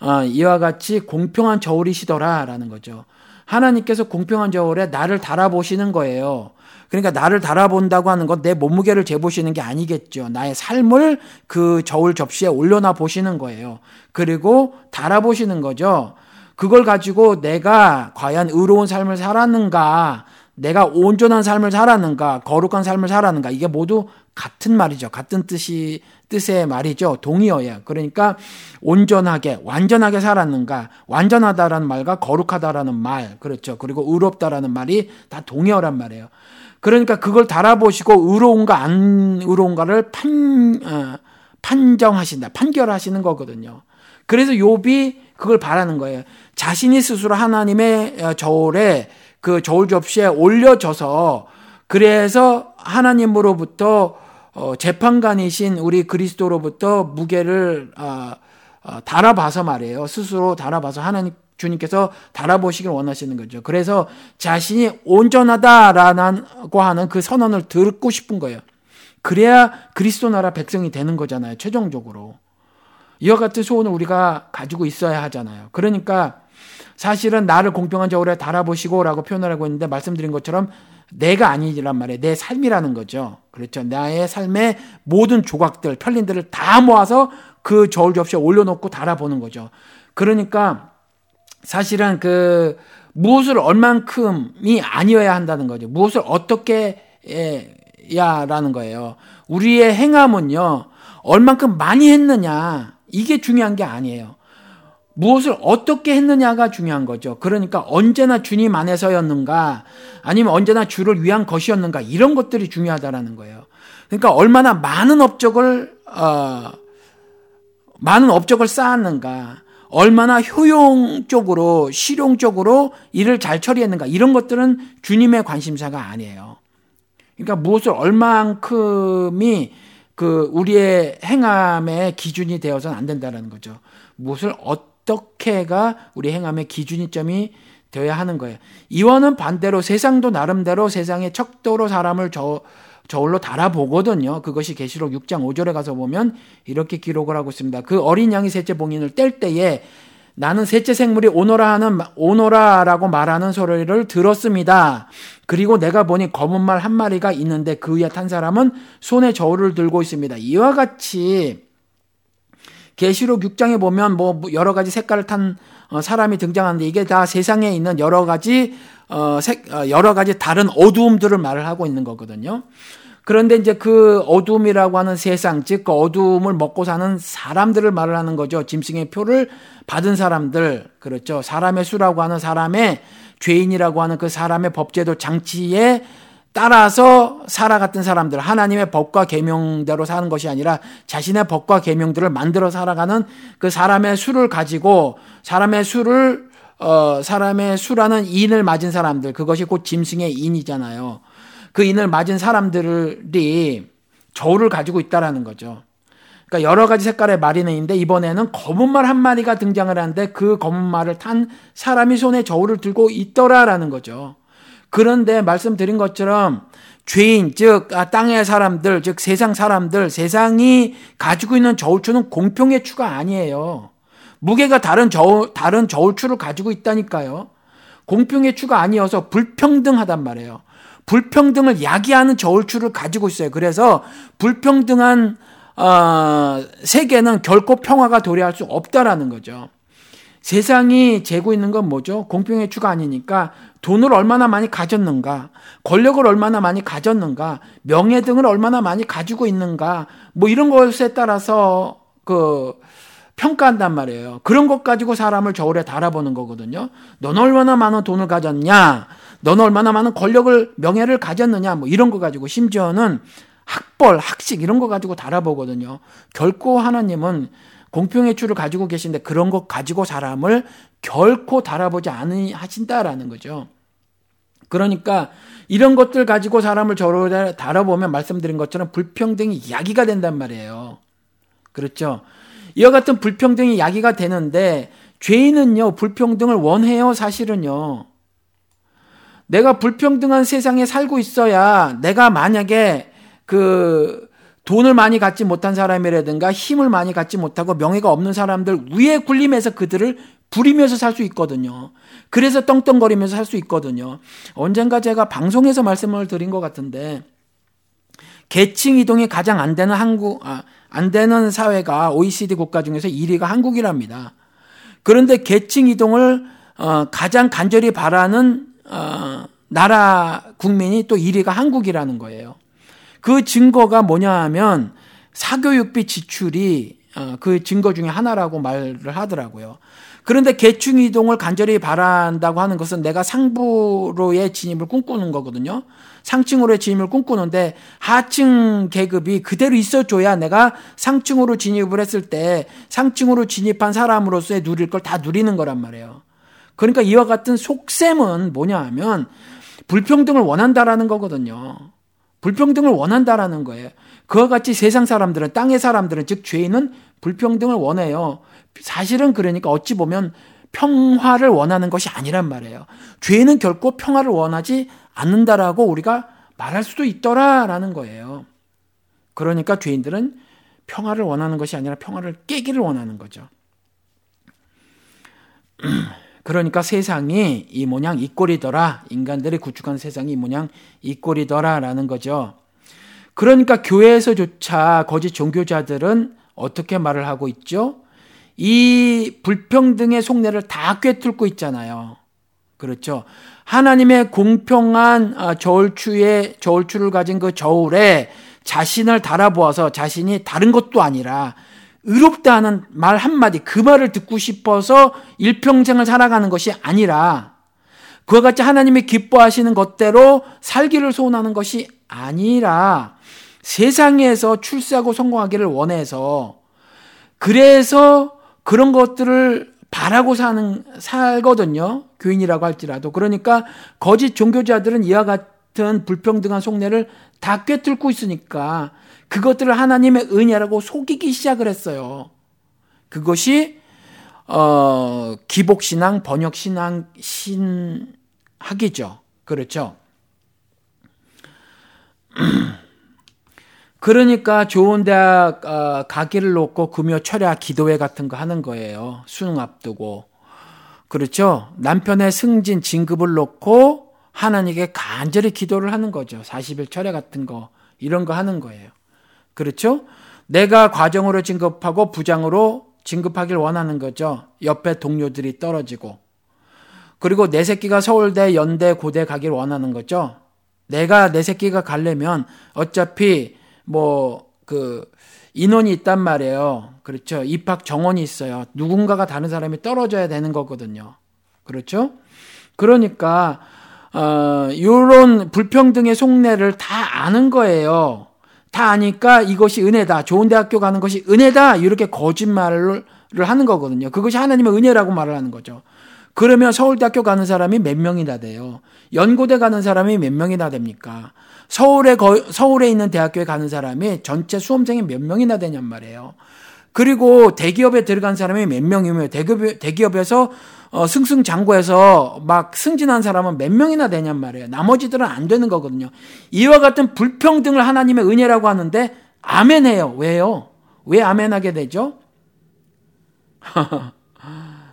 [0.00, 3.04] 어, 이와 같이 공평한 저울이시더라라는 거죠.
[3.44, 6.52] 하나님께서 공평한 저울에 나를 달아보시는 거예요.
[6.92, 10.28] 그러니까 나를 달아본다고 하는 건 내 몸무게를 재보시는 게 아니겠죠.
[10.28, 13.78] 나의 삶을 그 저울 접시에 올려놔 보시는 거예요.
[14.10, 16.14] 그리고 달아보시는 거죠.
[16.56, 23.66] 그걸 가지고 내가 과연 의로운 삶을 살았는가, 내가 온전한 삶을 살았는가, 거룩한 삶을 살았는가, 이게
[23.68, 25.08] 모두 같은 말이죠.
[25.08, 27.18] 같은 뜻이, 뜻의 말이죠.
[27.20, 27.80] 동의어예요.
[27.84, 28.36] 그러니까
[28.80, 33.78] 온전하게, 완전하게 살았는가, 완전하다라는 말과 거룩하다라는 말, 그렇죠.
[33.78, 36.28] 그리고 의롭다라는 말이 다 동의어란 말이에요.
[36.82, 41.16] 그러니까 그걸 달아보시고 의로운가 안 의로운가를 판 어,
[41.62, 43.82] 판정하신다, 판결하시는 거거든요.
[44.26, 46.24] 그래서 욥이 그걸 바라는 거예요.
[46.56, 49.08] 자신이 스스로 하나님의 어, 저울에
[49.40, 51.46] 그 저울 접시에 올려져서
[51.86, 54.16] 그래서 하나님으로부터
[54.52, 57.92] 어, 재판관이신 우리 그리스도로부터 무게를
[59.04, 60.08] 달아봐서 말이에요.
[60.08, 61.32] 스스로 달아봐서 하나님
[61.62, 63.62] 주님께서 달아보시길 원하시는 거죠.
[63.62, 68.58] 그래서 자신이 온전하다라고 하는 그 선언을 듣고 싶은 거예요.
[69.22, 71.56] 그래야 그리스도 나라 백성이 되는 거잖아요.
[71.56, 72.34] 최종적으로.
[73.20, 75.68] 이와 같은 소원을 우리가 가지고 있어야 하잖아요.
[75.70, 76.40] 그러니까
[76.96, 80.68] 사실은 나를 공평한 저울에 달아보시고 라고 표현을 하고 있는데 말씀드린 것처럼
[81.10, 82.20] 내가 아니란 말이에요.
[82.20, 83.38] 내 삶이라는 거죠.
[83.50, 83.82] 그렇죠.
[83.84, 87.30] 나의 삶의 모든 조각들, 편린들을 다 모아서
[87.62, 89.70] 그 저울 접시에 올려놓고 달아보는 거죠.
[90.14, 90.91] 그러니까
[91.62, 92.76] 사실은 그
[93.12, 95.88] 무엇을 얼만큼이 아니어야 한다는 거죠.
[95.88, 97.02] 무엇을 어떻게
[98.14, 99.16] 야라는 거예요.
[99.48, 100.86] 우리의 행함은요,
[101.22, 104.36] 얼만큼 많이 했느냐, 이게 중요한 게 아니에요.
[105.14, 107.38] 무엇을 어떻게 했느냐가 중요한 거죠.
[107.38, 109.84] 그러니까 언제나 주님 안에서였는가,
[110.22, 113.66] 아니면 언제나 주를 위한 것이었는가, 이런 것들이 중요하다라는 거예요.
[114.08, 116.70] 그러니까 얼마나 많은 업적을, 어,
[118.00, 119.58] 많은 업적을 쌓았는가,
[119.92, 126.56] 얼마나 효용적으로 실용적으로 일을 잘 처리했는가 이런 것들은 주님의 관심사가 아니에요.
[127.36, 129.72] 그러니까 무엇을 얼만큼이
[130.14, 133.78] 그 우리의 행함의 기준이 되어서는 안 된다는 거죠.
[134.16, 137.52] 무엇을 어떻게가 우리 행함의 기준이점이
[137.90, 138.56] 되어야 하는 거예요.
[138.88, 142.62] 이와는 반대로 세상도 나름대로 세상의 척도로 사람을 저,
[143.08, 144.42] 저울로 달아보거든요.
[144.42, 147.82] 그것이 계시록 6장 5절에 가서 보면 이렇게 기록을 하고 있습니다.
[147.82, 149.82] 그 어린 양이 셋째 봉인을 뗄 때에
[150.34, 155.08] 나는 셋째 생물이 오노라 하는 오노라라고 말하는 소리를 들었습니다.
[155.46, 160.00] 그리고 내가 보니 검은 말 한 마리가 있는데 그 위에 탄 사람은 손에 저울을 들고
[160.00, 160.36] 있습니다.
[160.38, 161.66] 이와 같이
[162.96, 165.54] 계시록 6장에 보면 뭐 여러 가지 색깔을 탄 어,
[166.00, 168.74] 사람이 등장하는데 이게 다 세상에 있는 여러 가지
[169.08, 169.38] 어,
[169.72, 172.62] 어, 여러 가지 다른 어두움들을 말을 하고 있는 거거든요.
[173.24, 178.64] 그런데 이제 그 어둠이라고 하는 세상, 즉, 그 어둠을 먹고 사는 사람들을 말을 하는 거죠.
[178.64, 179.48] 짐승의 표를
[179.86, 181.40] 받은 사람들, 그렇죠.
[181.40, 183.00] 사람의 수라고 하는 사람의
[183.38, 186.04] 죄인이라고 하는 그 사람의 법제도 장치에
[186.52, 193.24] 따라서 살아갔던 사람들, 하나님의 법과 계명대로 사는 것이 아니라 자신의 법과 계명들을 만들어 살아가는
[193.58, 200.32] 그 사람의 수를 가지고 사람의 수를 어 사람의 수라는 인을 맞은 사람들, 그것이 곧 짐승의
[200.32, 201.20] 인이잖아요.
[201.72, 203.90] 그 인을 맞은 사람들이
[204.34, 205.82] 저울을 가지고 있다라는 거죠.
[206.48, 210.82] 그러니까 여러 가지 색깔의 말이 있는데 이번에는 검은 말 한 마리가 등장을 하는데 그 검은
[210.82, 214.36] 말을 탄 사람이 손에 저울을 들고 있더라라는 거죠.
[214.92, 216.66] 그런데 말씀드린 것처럼
[217.06, 223.88] 죄인, 즉, 아, 땅의 사람들, 즉, 세상 사람들, 세상이 가지고 있는 저울추는 공평의 추가 아니에요.
[224.38, 227.48] 무게가 다른 저울, 다른 저울추를 가지고 있다니까요.
[228.04, 230.60] 공평의 추가 아니어서 불평등하단 말이에요.
[231.06, 233.50] 불평등을 야기하는 저울추를 가지고 있어요.
[233.50, 234.04] 그래서
[234.36, 235.38] 불평등한
[235.74, 239.70] 어, 세계는 결코 평화가 도래할 수 없다라는 거죠.
[240.42, 242.26] 세상이 재고 있는 건 뭐죠?
[242.28, 245.50] 공평의 추가 아니니까 돈을 얼마나 많이 가졌는가,
[245.84, 252.74] 권력을 얼마나 많이 가졌는가, 명예 등을 얼마나 많이 가지고 있는가, 뭐 이런 것에 따라서 그
[253.36, 254.40] 평가한단 말이에요.
[254.42, 256.90] 그런 것 가지고 사람을 저울에 달아보는 거거든요.
[257.18, 259.08] 넌 얼마나 많은 돈을 가졌냐?
[259.40, 261.74] 넌 얼마나 많은 권력을, 명예를 가졌느냐?
[261.76, 263.20] 뭐 이런 거 가지고 심지어는
[263.64, 266.00] 학벌, 학식 이런 거 가지고 달아보거든요.
[266.34, 267.48] 결코 하나님은
[267.92, 270.64] 공평의 추를 가지고 계신데 그런 것 가지고 사람을
[271.02, 273.68] 결코 달아보지 않으신다라는 거죠.
[274.68, 275.30] 그러니까
[275.68, 280.98] 이런 것들 가지고 사람을 저로 달아보면 말씀드린 것처럼 불평등이 야기가 된단 말이에요.
[281.72, 282.22] 그렇죠.
[282.74, 288.06] 이와 같은 불평등이 야기가 되는데 죄인은요, 불평등을 원해요, 사실은요.
[289.46, 293.12] 내가 불평등한 세상에 살고 있어야 내가 만약에
[293.44, 294.30] 그
[294.64, 300.18] 돈을 많이 갖지 못한 사람이라든가 힘을 많이 갖지 못하고 명예가 없는 사람들 위에 굴림해서 그들을
[300.50, 301.92] 부리면서 살 수 있거든요.
[302.30, 304.20] 그래서 떵떵거리면서 살 수 있거든요.
[304.54, 307.22] 언젠가 제가 방송에서 말씀을 드린 것 같은데
[308.48, 314.34] 계층 이동이 가장 안 되는 한국 아, 안 되는 사회가 OECD 국가 중에서 1위가 한국이랍니다.
[315.02, 316.44] 그런데 계층 이동을
[316.78, 322.54] 어, 가장 간절히 바라는 어, 나라 국민이 또 1위가 한국이라는 거예요.
[323.22, 324.92] 그 증거가 뭐냐 하면
[325.32, 329.78] 사교육비 지출이 어, 그 증거 중에 하나라고 말을 하더라고요.
[330.24, 335.82] 그런데 계층 이동을 간절히 바란다고 하는 것은 내가 상부로의 진입을 꿈꾸는 거거든요.
[336.22, 344.62] 상층으로의 진입을 꿈꾸는데 하층 계급이 그대로 있어줘야 내가 상층으로 진입을 했을 때 상층으로 진입한 사람으로서의
[344.62, 346.22] 누릴 걸 다 누리는 거란 말이에요.
[346.76, 349.26] 그러니까 이와 같은 속셈은 뭐냐 하면
[349.88, 351.76] 불평등을 원한다라는 거거든요.
[352.42, 353.88] 불평등을 원한다라는 거예요.
[354.26, 358.40] 그와 같이 세상 사람들은 땅의 사람들은 즉 죄인은 불평등을 원해요.
[358.80, 360.34] 사실은 그러니까 어찌 보면
[360.72, 362.86] 평화를 원하는 것이 아니란 말이에요.
[363.20, 368.44] 죄인은 결코 평화를 원하지 않는다라고 우리가 말할 수도 있더라라는 거예요.
[369.34, 370.40] 그러니까 죄인들은
[370.86, 373.48] 평화를 원하는 것이 아니라 평화를 깨기를 원하는 거죠.
[376.42, 379.04] 그러니까 세상이 이 모양 이 꼴이더라.
[379.10, 380.68] 인간들이 구축한 세상이 이 모양
[381.00, 382.54] 이 꼴이더라라는 거죠.
[383.34, 387.96] 그러니까 교회에서조차 거짓 종교자들은 어떻게 말을 하고 있죠?
[388.56, 392.16] 이 불평등의 속내를 다 꿰뚫고 있잖아요.
[392.76, 393.24] 그렇죠.
[393.64, 398.30] 하나님의 공평한 아, 저울추에 저울추를 가진 그 저울에
[398.64, 401.54] 자신을 달아보아서 자신이 다른 것도 아니라
[402.04, 407.54] 의롭다 하는 말 한마디 그 말을 듣고 싶어서 일평생을 살아가는 것이 아니라
[408.24, 413.16] 그와 같이 하나님이 기뻐하시는 것대로 살기를 소원하는 것이 아니라
[413.62, 416.60] 세상에서 출세하고 성공하기를 원해서
[417.38, 422.04] 그래서 그런 것들을 바라고 사는 살거든요.
[422.18, 423.12] 교인이라고 할지라도.
[423.12, 423.64] 그러니까
[424.00, 427.08] 거짓 종교자들은 이와 같 은 불평등한 속내를
[427.40, 428.92] 다 꿰뚫고 있으니까
[429.28, 432.30] 그것들을 하나님의 은혜라고 속이기 시작을 했어요.
[433.08, 433.80] 그것이
[434.46, 438.10] 어, 기복 신앙, 번역 신앙, 신학이죠.
[439.44, 439.96] 그렇죠.
[443.98, 449.22] 그러니까 좋은 대학 어, 가기를 놓고 금요 철야 기도회 같은 거 하는 거예요.
[449.26, 450.24] 수능 앞두고.
[451.08, 451.72] 그렇죠?
[451.76, 456.40] 남편의 승진 진급을 놓고 하나님께 간절히 기도를 하는 거죠.
[456.42, 458.90] 40일 철야 같은 거 이런 거 하는 거예요.
[459.54, 460.04] 그렇죠?
[460.46, 464.48] 내가 과정으로 진급하고 부장으로 진급하길 원하는 거죠.
[464.62, 466.18] 옆에 동료들이 떨어지고.
[467.18, 470.36] 그리고 내 새끼가 서울대, 연대, 고대 가길 원하는 거죠.
[470.88, 475.04] 내가 내 새끼가 가려면 어차피 뭐 그
[475.54, 476.94] 인원이 있단 말이에요.
[477.02, 477.42] 그렇죠.
[477.44, 478.64] 입학 정원이 있어요.
[478.72, 481.16] 누군가가 다른 사람이 떨어져야 되는 거거든요.
[481.64, 482.12] 그렇죠?
[482.76, 483.60] 그러니까
[484.14, 488.26] 어 요런 불평등의 속내를 다 아는 거예요.
[488.70, 490.24] 다 아니까 이것이 은혜다.
[490.24, 491.76] 좋은 대학교 가는 것이 은혜다.
[491.76, 493.04] 이렇게 거짓말을
[493.38, 494.10] 하는 거거든요.
[494.10, 495.82] 그것이 하나님의 은혜라고 말을 하는 거죠.
[496.34, 498.80] 그러면 서울대학교 가는 사람이 몇 명이나 돼요?
[499.12, 501.32] 연고대 가는 사람이 몇 명이나 됩니까?
[501.68, 506.34] 서울에 거, 서울에 있는 대학교에 가는 사람이 전체 수험생이 몇 명이나 되냔 말이에요.
[506.92, 510.50] 그리고 대기업에 들어간 사람이 몇 명이며 대기업, 대기업에서
[510.92, 514.68] 어, 승승장구해서 막 승진한 사람은 몇 명이나 되냔 말이에요.
[514.68, 516.10] 나머지들은 안 되는 거거든요.
[516.50, 520.14] 이와 같은 불평등을 하나님의 은혜라고 하는데 아멘해요.
[520.18, 520.68] 왜요?
[521.06, 522.18] 왜 아멘하게 되죠?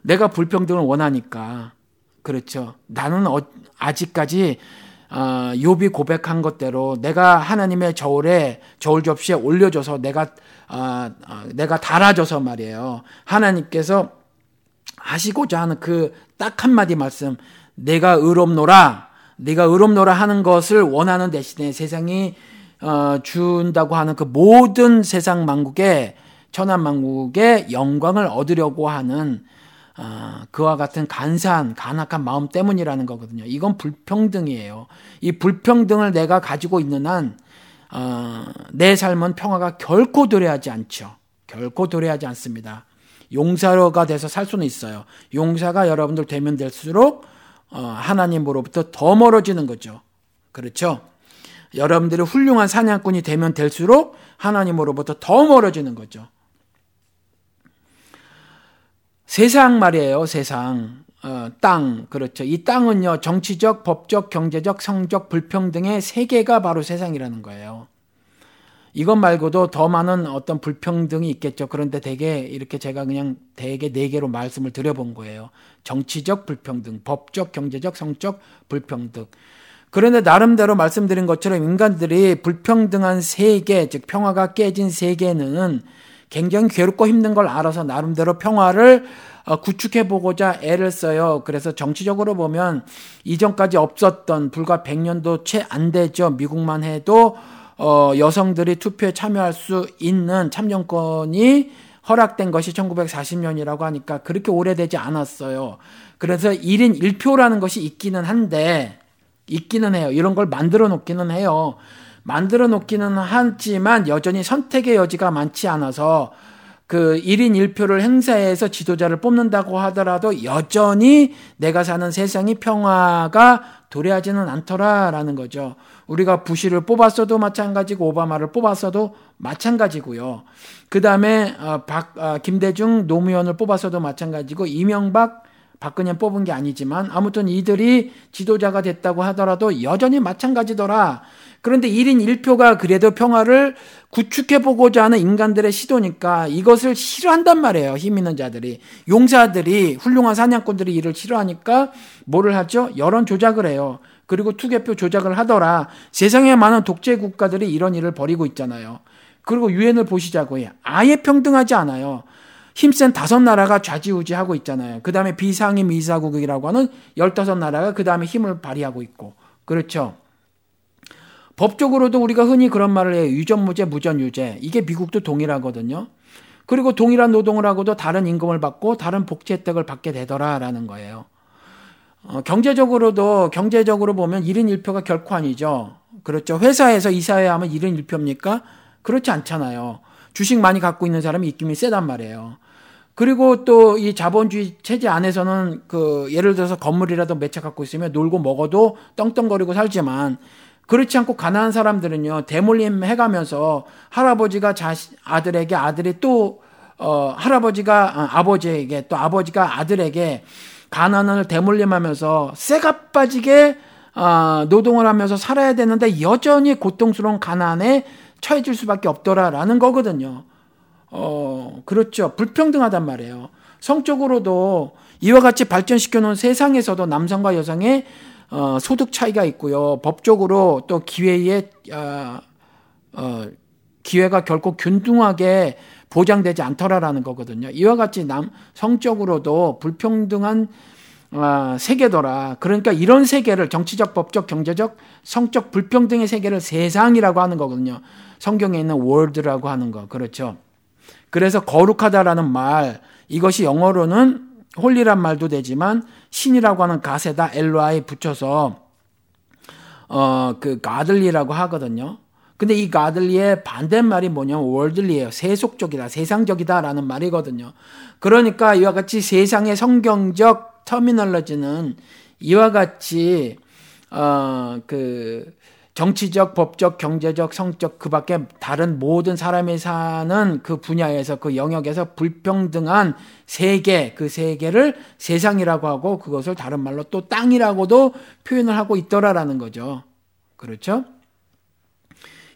[0.01, 1.73] 내가 불평등을 원하니까.
[2.21, 2.75] 그렇죠.
[2.87, 3.41] 나는 어,
[3.77, 4.57] 아직까지
[5.11, 10.27] 어, 욥이 고백한 것대로 내가 하나님의 저울에 저울 접시에 올려줘서 내가
[10.69, 13.01] 어, 어, 내가 달아줘서 말이에요.
[13.25, 14.18] 하나님께서
[14.99, 17.35] 하시고자 하는 그 딱 한마디 말씀
[17.75, 22.33] 내가 의롭노라 내가 의롭노라 하는 것을 원하는 대신에 세상이
[22.81, 26.15] 어, 준다고 하는 그 모든 세상 만국의
[26.51, 29.43] 천한 만국의 영광을 얻으려고 하는
[29.97, 33.43] 어, 그와 같은 간사한 간악한 마음 때문이라는 거거든요.
[33.45, 34.87] 이건 불평등이에요.
[35.19, 37.37] 이 불평등을 내가 가지고 있는 한,
[37.91, 41.15] 어, 내 삶은 평화가 결코 도래하지 않죠.
[41.47, 42.85] 결코 도래하지 않습니다.
[43.33, 45.05] 용사가 돼서 살 수는 있어요.
[45.33, 47.25] 용사가 여러분들 되면 될수록
[47.69, 50.01] 어, 하나님으로부터 더 멀어지는 거죠.
[50.51, 51.01] 그렇죠?
[51.75, 56.27] 여러분들이 훌륭한 사냥꾼이 되면 될수록 하나님으로부터 더 멀어지는 거죠.
[59.25, 61.03] 세상 말이에요, 세상.
[61.21, 62.43] 어, 땅, 그렇죠.
[62.43, 67.87] 이 땅은요, 정치적, 법적, 경제적, 성적, 불평등의 세계가 바로 세상이라는 거예요.
[68.93, 71.67] 이것 말고도 더 많은 어떤 불평등이 있겠죠.
[71.67, 75.49] 그런데 대개 이렇게 제가 그냥 대개 네 개로 말씀을 드려본 거예요.
[75.83, 79.25] 정치적 불평등, 법적, 경제적, 성적 불평등.
[79.91, 85.81] 그런데 나름대로 말씀드린 것처럼 인간들이 불평등한 세계, 즉 평화가 깨진 세계는
[86.29, 89.05] 굉장히 괴롭고 힘든 걸 알아서 나름대로 평화를
[89.45, 91.41] 어, 구축해 보고자 애를 써요.
[91.43, 92.85] 그래서 정치적으로 보면
[93.23, 96.29] 이전까지 없었던 불과 100년도 채 안 되죠.
[96.29, 97.35] 미국만 해도
[97.81, 101.71] 어, 여성들이 투표에 참여할 수 있는 참정권이
[102.09, 105.77] 허락된 것이 1940년이라고 하니까 그렇게 오래되지 않았어요.
[106.17, 108.99] 그래서 1인 1표라는 것이 있기는 한데,
[109.47, 110.11] 있기는 해요.
[110.11, 111.77] 이런 걸 만들어 놓기는 해요.
[112.23, 116.33] 만들어 놓기는 하지만 여전히 선택의 여지가 많지 않아서
[116.85, 125.75] 그 1인 1표를 행사해서 지도자를 뽑는다고 하더라도 여전히 내가 사는 세상이 평화가 도래하지는 않더라라는 거죠.
[126.09, 130.43] 우리가 부시를 뽑았어도 마찬가지고 오바마를 뽑았어도 마찬가지고요.
[130.89, 135.43] 그 다음에 어, 박 어, 김대중 노무현을 뽑았어도 마찬가지고 이명박
[135.79, 141.21] 박근혜 뽑은 게 아니지만 아무튼 이들이 지도자가 됐다고 하더라도 여전히 마찬가지더라.
[141.61, 143.75] 그런데 1인 1표가 그래도 평화를
[144.09, 147.95] 구축해 보고자 하는 인간들의 시도니까 이것을 싫어한단 말이에요.
[147.95, 148.79] 힘 있는 자들이.
[149.07, 151.91] 용사들이, 훌륭한 사냥꾼들이 이를 싫어하니까
[152.25, 152.89] 뭐를 하죠?
[152.97, 153.99] 여론 조작을 해요.
[154.29, 155.87] 그리고 투개표 조작을 하더라.
[156.11, 158.99] 세상에 많은 독재 국가들이 이런 일을 벌이고 있잖아요.
[159.41, 160.69] 그리고 유엔을 보시자고요.
[160.83, 162.21] 아예 평등하지 않아요.
[162.75, 164.99] 힘센 다섯 나라가 좌지우지하고 있잖아요.
[165.01, 169.33] 그 다음에 비상임 이사국이라고 하는 열다섯 나라가 그 다음에 힘을 발휘하고 있고.
[169.65, 170.15] 그렇죠.
[171.55, 173.25] 법적으로도 우리가 흔히 그런 말을 해요.
[173.25, 174.59] 유전무죄, 무전유죄.
[174.61, 176.05] 이게 미국도 동일하거든요.
[176.67, 181.25] 그리고 동일한 노동을 하고도 다른 임금을 받고 다른 복지 혜택을 받게 되더라라는 거예요.
[182.31, 185.95] 어, 경제적으로도 경제적으로 보면 1인 1표가 결코 아니죠.
[186.23, 186.59] 그렇죠.
[186.59, 188.61] 회사에서 이사회 하면 1인 1표입니까?
[189.01, 190.01] 그렇지 않잖아요.
[190.33, 192.57] 주식 많이 갖고 있는 사람이 입김이 세단 말이에요.
[193.15, 198.39] 그리고 또 이 자본주의 체제 안에서는 그 예를 들어서 건물이라도 몇 채 갖고 있으면 놀고
[198.39, 200.37] 먹어도 떵떵거리고 살지만
[200.87, 206.61] 그렇지 않고 가난한 사람들은요 대물림 해가면서 할아버지가 자식 아들에게 아들이 또
[206.97, 210.43] 어, 할아버지가 아, 아버지에게 또 아버지가 아들에게
[210.89, 213.77] 가난을 대물림하면서 쇠가 빠지게
[214.15, 218.05] 어, 노동을 하면서 살아야 되는데 여전히 고통스러운 가난에
[218.41, 220.43] 처해질 수밖에 없더라라는 거거든요.
[221.11, 222.35] 어, 그렇죠.
[222.35, 223.49] 불평등하단 말이에요.
[223.79, 228.05] 성적으로도 이와 같이 발전시켜 놓은 세상에서도 남성과 여성의
[228.51, 229.99] 어, 소득 차이가 있고요.
[230.01, 232.39] 법적으로 또 기회의 어,
[233.13, 233.45] 어,
[234.03, 235.77] 기회가 결코 균등하게
[236.09, 237.69] 보장되지 않더라라는 거거든요.
[237.69, 240.67] 이와 같이 남 성적으로도 불평등한
[241.31, 242.57] 어, 세계더라.
[242.59, 248.01] 그러니까 이런 세계를 정치적, 법적, 경제적, 성적 불평등의 세계를 세상이라고 하는 거거든요.
[248.39, 250.07] 성경에 있는 월드라고 하는 거.
[250.07, 250.57] 그렇죠.
[251.29, 254.47] 그래서 거룩하다라는 말, 이것이 영어로는
[254.81, 258.87] 홀리란 말도 되지만 신이라고 하는 가세다 엘로아에 붙여서
[260.07, 262.17] 어 그 가들리라고 하거든요.
[262.59, 265.31] 근데 이 가들리의 반대말이 뭐냐면 월들리예요.
[265.31, 267.73] 세속적이다, 세상적이다라는 말이거든요.
[268.19, 271.95] 그러니까 이와 같이 세상의 성경적 터미널러지는
[272.41, 273.57] 이와 같이
[274.11, 275.57] 어 그
[275.99, 283.15] 정치적, 법적, 경제적, 성적 그 밖에 다른 모든 사람이 사는 그 분야에서 그 영역에서 불평등한
[283.45, 288.13] 세계 그 세계를 세상이라고 하고 그것을 다른 말로 또 땅이라고도
[288.45, 290.03] 표현을 하고 있더라라는 거죠.
[290.55, 291.03] 그렇죠?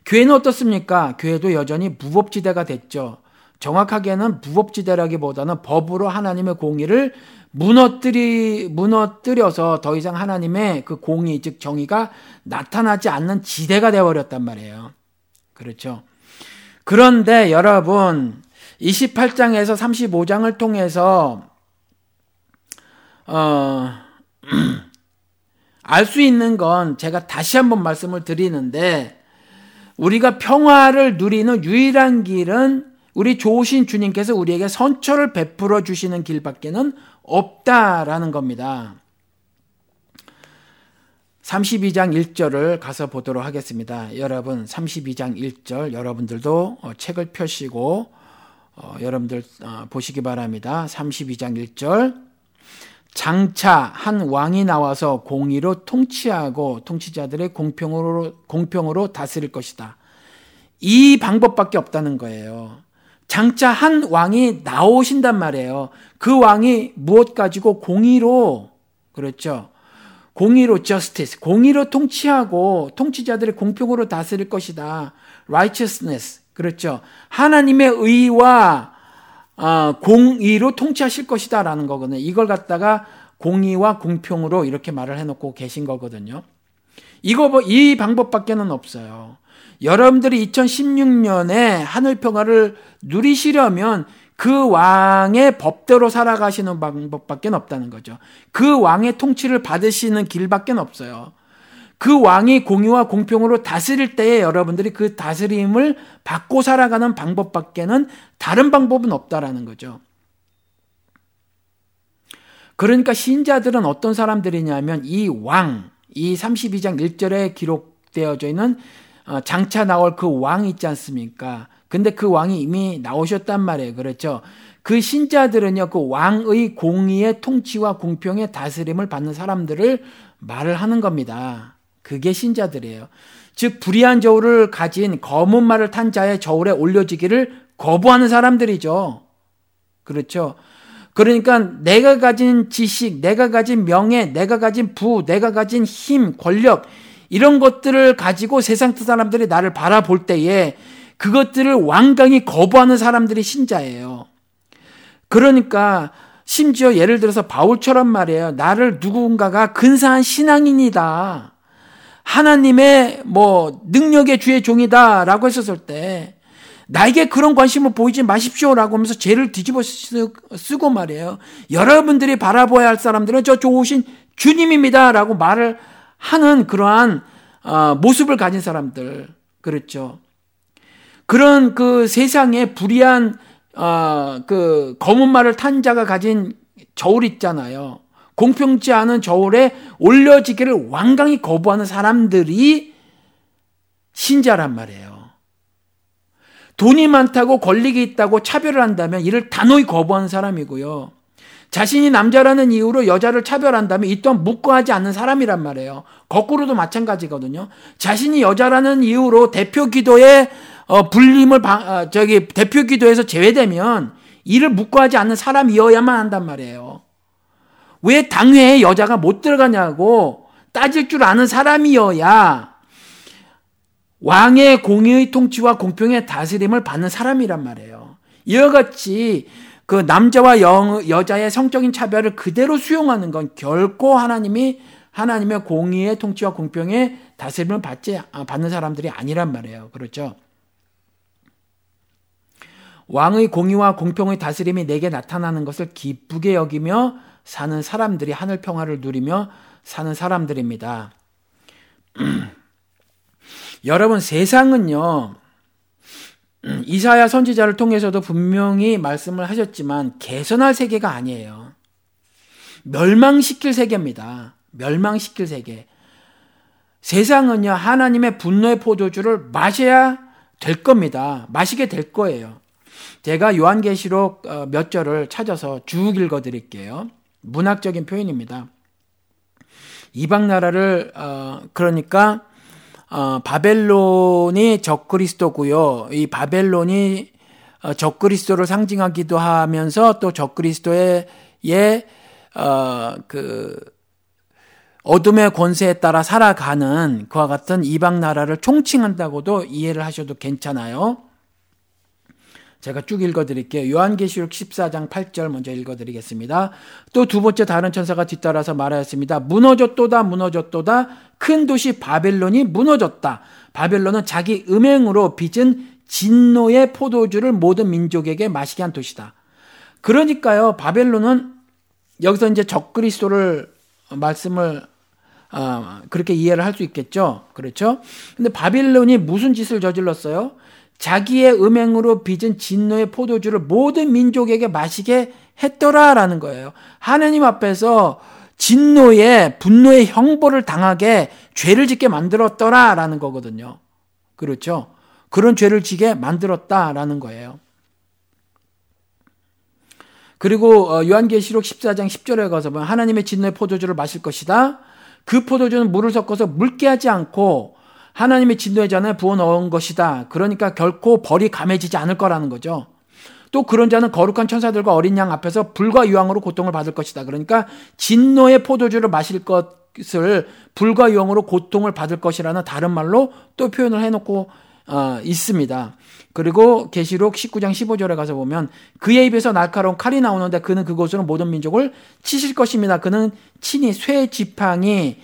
[0.06, 1.16] 교회는 어떻습니까?
[1.18, 3.18] 교회도 여전히 무법지대가 됐죠.
[3.60, 7.14] 정확하게는 무법지대라기보다는 법으로 하나님의 공의를
[7.52, 12.12] 무너뜨리, 무너뜨려서 더 이상 하나님의 그 공의, 즉 정의가
[12.44, 14.92] 나타나지 않는 지대가 되어 버렸단 말이에요.
[15.54, 16.04] 그렇죠.
[16.84, 18.42] 그런데 여러분,
[18.82, 21.48] 28장에서 35장을 통해서,
[23.28, 23.90] 어,
[25.84, 29.23] 알 수 있는 건 제가 다시 한번 말씀을 드리는데,
[29.98, 38.96] 우리가 평화를 누리는 유일한 길은 우리 좋으신 주님께서 우리에게 선처를 베풀어 주시는 길밖에는 없다라는 겁니다.
[41.44, 44.16] 32장 1절을 가서 보도록 하겠습니다.
[44.18, 48.12] 여러분 32장 1절 여러분들도 어, 책을 펴시고
[48.76, 50.86] 어, 여러분들 어, 보시기 바랍니다.
[50.88, 52.33] 32장 1절
[53.14, 59.98] 장차 한 왕이 나와서 공의로 통치하고 통치자들의 공평으로 공평으로 다스릴 것이다.
[60.80, 62.78] 이 방법밖에 없다는 거예요.
[63.28, 65.90] 장차 한 왕이 나오신단 말이에요.
[66.18, 68.72] 그 왕이 무엇 가지고 공의로
[69.12, 69.70] 그렇죠.
[70.34, 75.14] 공의로 justice, 공의로 통치하고 통치자들의 공평으로 다스릴 것이다.
[75.48, 77.02] righteousness, 그렇죠.
[77.30, 78.93] 하나님의 의와
[79.56, 82.20] 어, 공의로 통치하실 것이다라는 거거든요.
[82.20, 83.06] 이걸 갖다가
[83.38, 86.44] 공의와 공평으로 이렇게 말을 해놓고 계신 거거든요.
[87.22, 89.38] 이거 뭐, 이 방법밖에는 없어요.
[89.82, 98.18] 여러분들이 2016년에 하늘 평화를 누리시려면 그 왕의 법대로 살아가시는 방법밖에 없다는 거죠.
[98.52, 101.34] 그 왕의 통치를 받으시는 길밖에 없어요.
[102.04, 109.64] 그 왕이 공의와 공평으로 다스릴 때에 여러분들이 그 다스림을 받고 살아가는 방법밖에는 다른 방법은 없다라는
[109.64, 110.02] 거죠.
[112.76, 118.78] 그러니까 신자들은 어떤 사람들이냐면 이 왕, 이 32장 1절에 기록되어져 있는
[119.26, 121.70] 어, 장차 나올 그 왕 있지 않습니까?
[121.88, 123.96] 근데 그 왕이 이미 나오셨단 말이에요.
[123.96, 124.42] 그렇죠?
[124.82, 130.04] 그 신자들은요, 그 왕의 공의의 통치와 공평의 다스림을 받는 사람들을
[130.40, 131.73] 말을 하는 겁니다.
[132.14, 133.08] 그게 신자들이에요.
[133.56, 139.24] 즉 불의한 저울을 가진 검은 말을 탄 자의 저울에 올려지기를 거부하는 사람들이죠.
[140.04, 140.54] 그렇죠.
[141.16, 146.86] 그러니까 내가 가진 지식, 내가 가진 명예, 내가 가진 부, 내가 가진 힘, 권력
[147.30, 150.78] 이런 것들을 가지고 세상 사람들이 나를 바라볼 때에
[151.18, 154.28] 그것들을 완강히 거부하는 사람들이 신자예요.
[155.30, 156.12] 그러니까
[156.46, 158.52] 심지어 예를 들어서 바울처럼 말이에요.
[158.52, 161.53] 나를 누군가가 근사한 신앙인이다.
[162.24, 166.36] 하나님의 뭐 능력의 주의 종이다라고 했었을 때
[166.88, 171.40] 나에게 그런 관심을 보이지 마십시오라고 하면서 죄를 뒤집어 쓰고 말이에요.
[171.72, 174.04] 여러분들이 바라보아야 할 사람들은 저 좋으신
[174.36, 175.78] 주님입니다라고 말을
[176.18, 177.24] 하는 그러한
[177.64, 179.30] 어, 모습을 가진 사람들
[179.62, 180.20] 그렇죠.
[181.26, 183.38] 그런 그 세상에 불의한
[183.76, 186.54] 어, 그 검은 말을 탄 자가 가진
[186.96, 188.03] 저울 있잖아요.
[188.36, 192.94] 공평치 않은 저울에 올려지기를 완강히 거부하는 사람들이
[194.14, 195.14] 신자란 말이에요.
[196.78, 201.12] 돈이 많다고 권력이 있다고 차별을 한다면 이를 단호히 거부하는 사람이고요.
[201.74, 206.04] 자신이 남자라는 이유로 여자를 차별한다면 이 또한 묵과하지 않는 사람이란 말이에요.
[206.30, 207.68] 거꾸로도 마찬가지거든요.
[207.98, 210.50] 자신이 여자라는 이유로 대표 기도에
[210.86, 214.14] 어, 불림을 방, 어, 저기 대표 기도에서 제외되면
[214.44, 217.03] 이를 묵과하지 않는 사람이어야만 한단 말이에요.
[218.04, 222.74] 왜 당회에 여자가 못 들어가냐고 따질 줄 아는 사람이어야
[224.20, 228.18] 왕의 공의의 통치와 공평의 다스림을 받는 사람이란 말이에요.
[228.46, 229.48] 이와 같이
[229.86, 234.80] 그 남자와 여, 여자의 성적인 차별을 그대로 수용하는 건 결코 하나님이
[235.12, 239.90] 하나님의 공의의 통치와 공평의 다스림을 받지 아, 받는 사람들이 아니란 말이에요.
[239.92, 240.36] 그렇죠?
[243.08, 249.50] 왕의 공의와 공평의 다스림이 내게 나타나는 것을 기쁘게 여기며 사는 사람들이 하늘 평화를 누리며
[249.84, 251.12] 사는 사람들입니다.
[253.86, 255.36] 여러분 세상은요.
[256.86, 261.74] 이사야 선지자를 통해서도 분명히 말씀을 하셨지만 개선할 세계가 아니에요.
[262.84, 264.56] 멸망시킬 세계입니다.
[264.72, 265.88] 멸망시킬 세계.
[267.02, 270.20] 세상은요, 하나님의 분노의 포도주를 마셔야
[270.60, 271.46] 될 겁니다.
[271.50, 272.62] 마시게 될 거예요.
[273.24, 277.10] 제가 요한계시록 어, 몇 절을 찾아서 쭉 읽어 드릴게요.
[277.44, 278.68] 문학적인 표현입니다.
[280.14, 282.42] 이방 나라를, 어, 그러니까,
[283.10, 286.10] 어, 바벨론이 적그리스도고요.
[286.12, 287.32] 이 바벨론이
[287.98, 291.28] 적그리스도를 상징하기도 하면서 또 적그리스도의
[291.66, 292.08] 예,
[292.56, 293.78] 어, 그
[295.04, 301.18] 어둠의 권세에 따라 살아가는 그와 같은 이방 나라를 총칭한다고도 이해를 하셔도 괜찮아요.
[302.84, 303.90] 제가 쭉 읽어드릴게요.
[303.96, 306.72] 요한계시록 14장 8절 먼저 읽어드리겠습니다.
[307.14, 309.40] 또 두 번째 다른 천사가 뒤따라서 말하였습니다.
[309.40, 311.08] 무너졌도다 무너졌도다
[311.38, 313.42] 큰 도시 바벨론이 무너졌다.
[313.72, 319.34] 바벨론은 자기 음행으로 빚은 진노의 포도주를 모든 민족에게 마시게 한 도시다.
[320.02, 321.54] 그러니까요 바벨론은
[322.22, 323.74] 여기서 이제 적그리스도를
[324.12, 324.82] 말씀을
[325.54, 327.46] 어, 그렇게 이해를 할 수 있겠죠.
[327.54, 328.02] 그렇죠?
[328.36, 330.52] 근데 바빌론이 무슨 짓을 저질렀어요?
[330.98, 336.74] 자기의 음행으로 빚은 진노의 포도주를 모든 민족에게 마시게 했더라라는 거예요.
[337.00, 338.20] 하나님 앞에서
[338.58, 343.80] 진노의 분노의 형벌을 당하게 죄를 짓게 만들었더라라는 거거든요.
[344.36, 344.94] 그렇죠?
[345.30, 347.60] 그런 죄를 지게 만들었다라는 거예요.
[350.38, 354.80] 그리고 어, 요한계시록 14장 10절에 가서 보면 하나님의 진노의 포도주를 마실 것이다.
[355.26, 357.76] 그 포도주는 물을 섞어서 묽게 하지 않고
[358.14, 360.28] 하나님의 진노의 잔에 부어 넣은 것이다.
[360.30, 362.88] 그러니까 결코 벌이 감해지지 않을 거라는 거죠.
[363.52, 367.24] 또 그런 자는 거룩한 천사들과 어린 양 앞에서 불과 유황으로 고통을 받을 것이다.
[367.24, 374.50] 그러니까 진노의 포도주를 마실 것을 불과 유황으로 고통을 받을 것이라는 다른 말로 또 표현을 해놓고
[374.88, 375.96] 어, 있습니다.
[376.34, 381.94] 그리고 계시록 19장 15절에 가서 보면 그의 입에서 날카로운 칼이 나오는데 그는 그곳으로 모든 민족을
[382.24, 383.00] 치실 것입니다.
[383.00, 385.18] 그는 친히 쇠 지팡이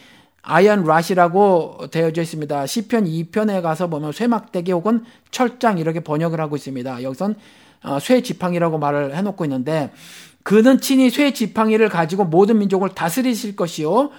[0.49, 2.65] iron rod이라고 되어져 있습니다.
[2.65, 7.03] 시편 2편에 가서 보면 쇠막대기 혹은 철장 이렇게 번역을 하고 있습니다.
[7.03, 7.35] 여기선
[7.83, 9.91] 어, 쇠 지팡이라고 말을 해놓고 있는데
[10.41, 14.09] 그는 친히 쇠 지팡이를 가지고 모든 민족을 다스리실 것이요